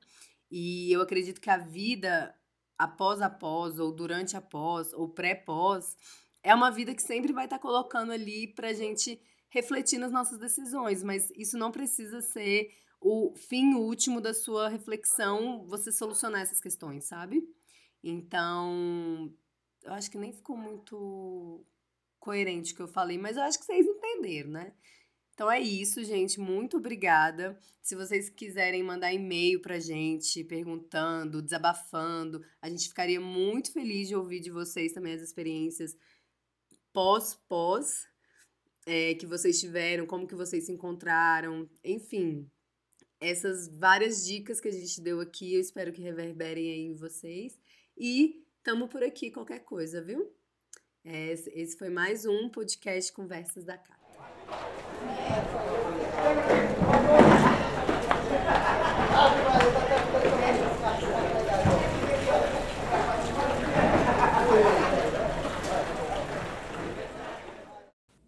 E 0.50 0.92
eu 0.92 1.02
acredito 1.02 1.42
que 1.42 1.50
a 1.50 1.58
vida 1.58 2.36
após 2.78 3.22
após, 3.22 3.78
ou 3.78 3.92
durante 3.92 4.36
após, 4.36 4.92
ou 4.94 5.08
pré-pós, 5.08 5.96
é 6.42 6.54
uma 6.54 6.72
vida 6.72 6.96
que 6.96 7.02
sempre 7.02 7.32
vai 7.32 7.46
estar 7.46 7.58
tá 7.58 7.62
colocando 7.62 8.12
ali 8.12 8.48
pra 8.48 8.74
gente 8.74 9.22
refletir 9.50 10.00
nas 10.00 10.12
nossas 10.12 10.40
decisões, 10.40 11.04
mas 11.04 11.30
isso 11.32 11.58
não 11.58 11.72
precisa 11.72 12.22
ser 12.22 12.72
o 13.02 13.34
fim 13.36 13.74
último 13.74 14.22
da 14.22 14.34
sua 14.34 14.70
reflexão 14.70 15.66
você 15.66 15.92
solucionar 15.92 16.42
essas 16.42 16.62
questões, 16.62 17.06
sabe? 17.06 17.44
Então, 18.04 19.34
eu 19.84 19.92
acho 19.94 20.10
que 20.10 20.20
nem 20.20 20.32
ficou 20.32 20.56
muito 20.56 21.66
coerente 22.20 22.74
o 22.74 22.76
que 22.76 22.82
eu 22.84 22.88
falei, 22.88 23.18
mas 23.18 23.36
eu 23.36 23.44
acho 23.44 23.58
que 23.60 23.66
vocês 23.66 23.86
entenderam, 23.86 24.52
né? 24.52 24.74
Então 25.34 25.50
é 25.50 25.60
isso, 25.60 26.04
gente. 26.04 26.40
Muito 26.40 26.78
obrigada. 26.78 27.58
Se 27.82 27.96
vocês 27.96 28.30
quiserem 28.30 28.84
mandar 28.84 29.12
e-mail 29.12 29.60
pra 29.60 29.80
gente, 29.80 30.44
perguntando, 30.44 31.42
desabafando, 31.42 32.46
a 32.62 32.70
gente 32.70 32.88
ficaria 32.88 33.20
muito 33.20 33.74
feliz 33.74 34.08
de 34.08 34.16
ouvir 34.16 34.40
de 34.40 34.52
vocês 34.52 34.94
também 34.94 35.14
as 35.14 35.22
experiências 35.22 35.98
pós-pós 36.94 38.08
é, 38.86 39.16
que 39.16 39.26
vocês 39.26 39.60
tiveram, 39.60 40.06
como 40.06 40.28
que 40.28 40.36
vocês 40.36 40.66
se 40.66 40.72
encontraram, 40.72 41.68
enfim, 41.84 42.48
essas 43.22 43.68
várias 43.68 44.26
dicas 44.26 44.60
que 44.60 44.68
a 44.68 44.72
gente 44.72 45.00
deu 45.00 45.22
aqui, 45.22 45.54
eu 45.54 45.62
espero 45.62 45.94
que 45.94 46.02
reverberem 46.02 46.72
aí 46.72 46.82
em 46.88 46.96
vocês. 46.96 47.58
E 47.96 48.44
tamo 48.64 48.88
por 48.88 49.04
aqui 49.04 49.30
qualquer 49.30 49.60
coisa, 49.60 50.02
viu? 50.02 50.34
É, 51.06 51.32
esse 51.32 51.78
foi 51.78 51.90
mais 51.90 52.26
um 52.26 52.50
podcast 52.50 53.14
Conversas 53.14 53.64
da 53.64 53.78
Cata. 53.78 54.02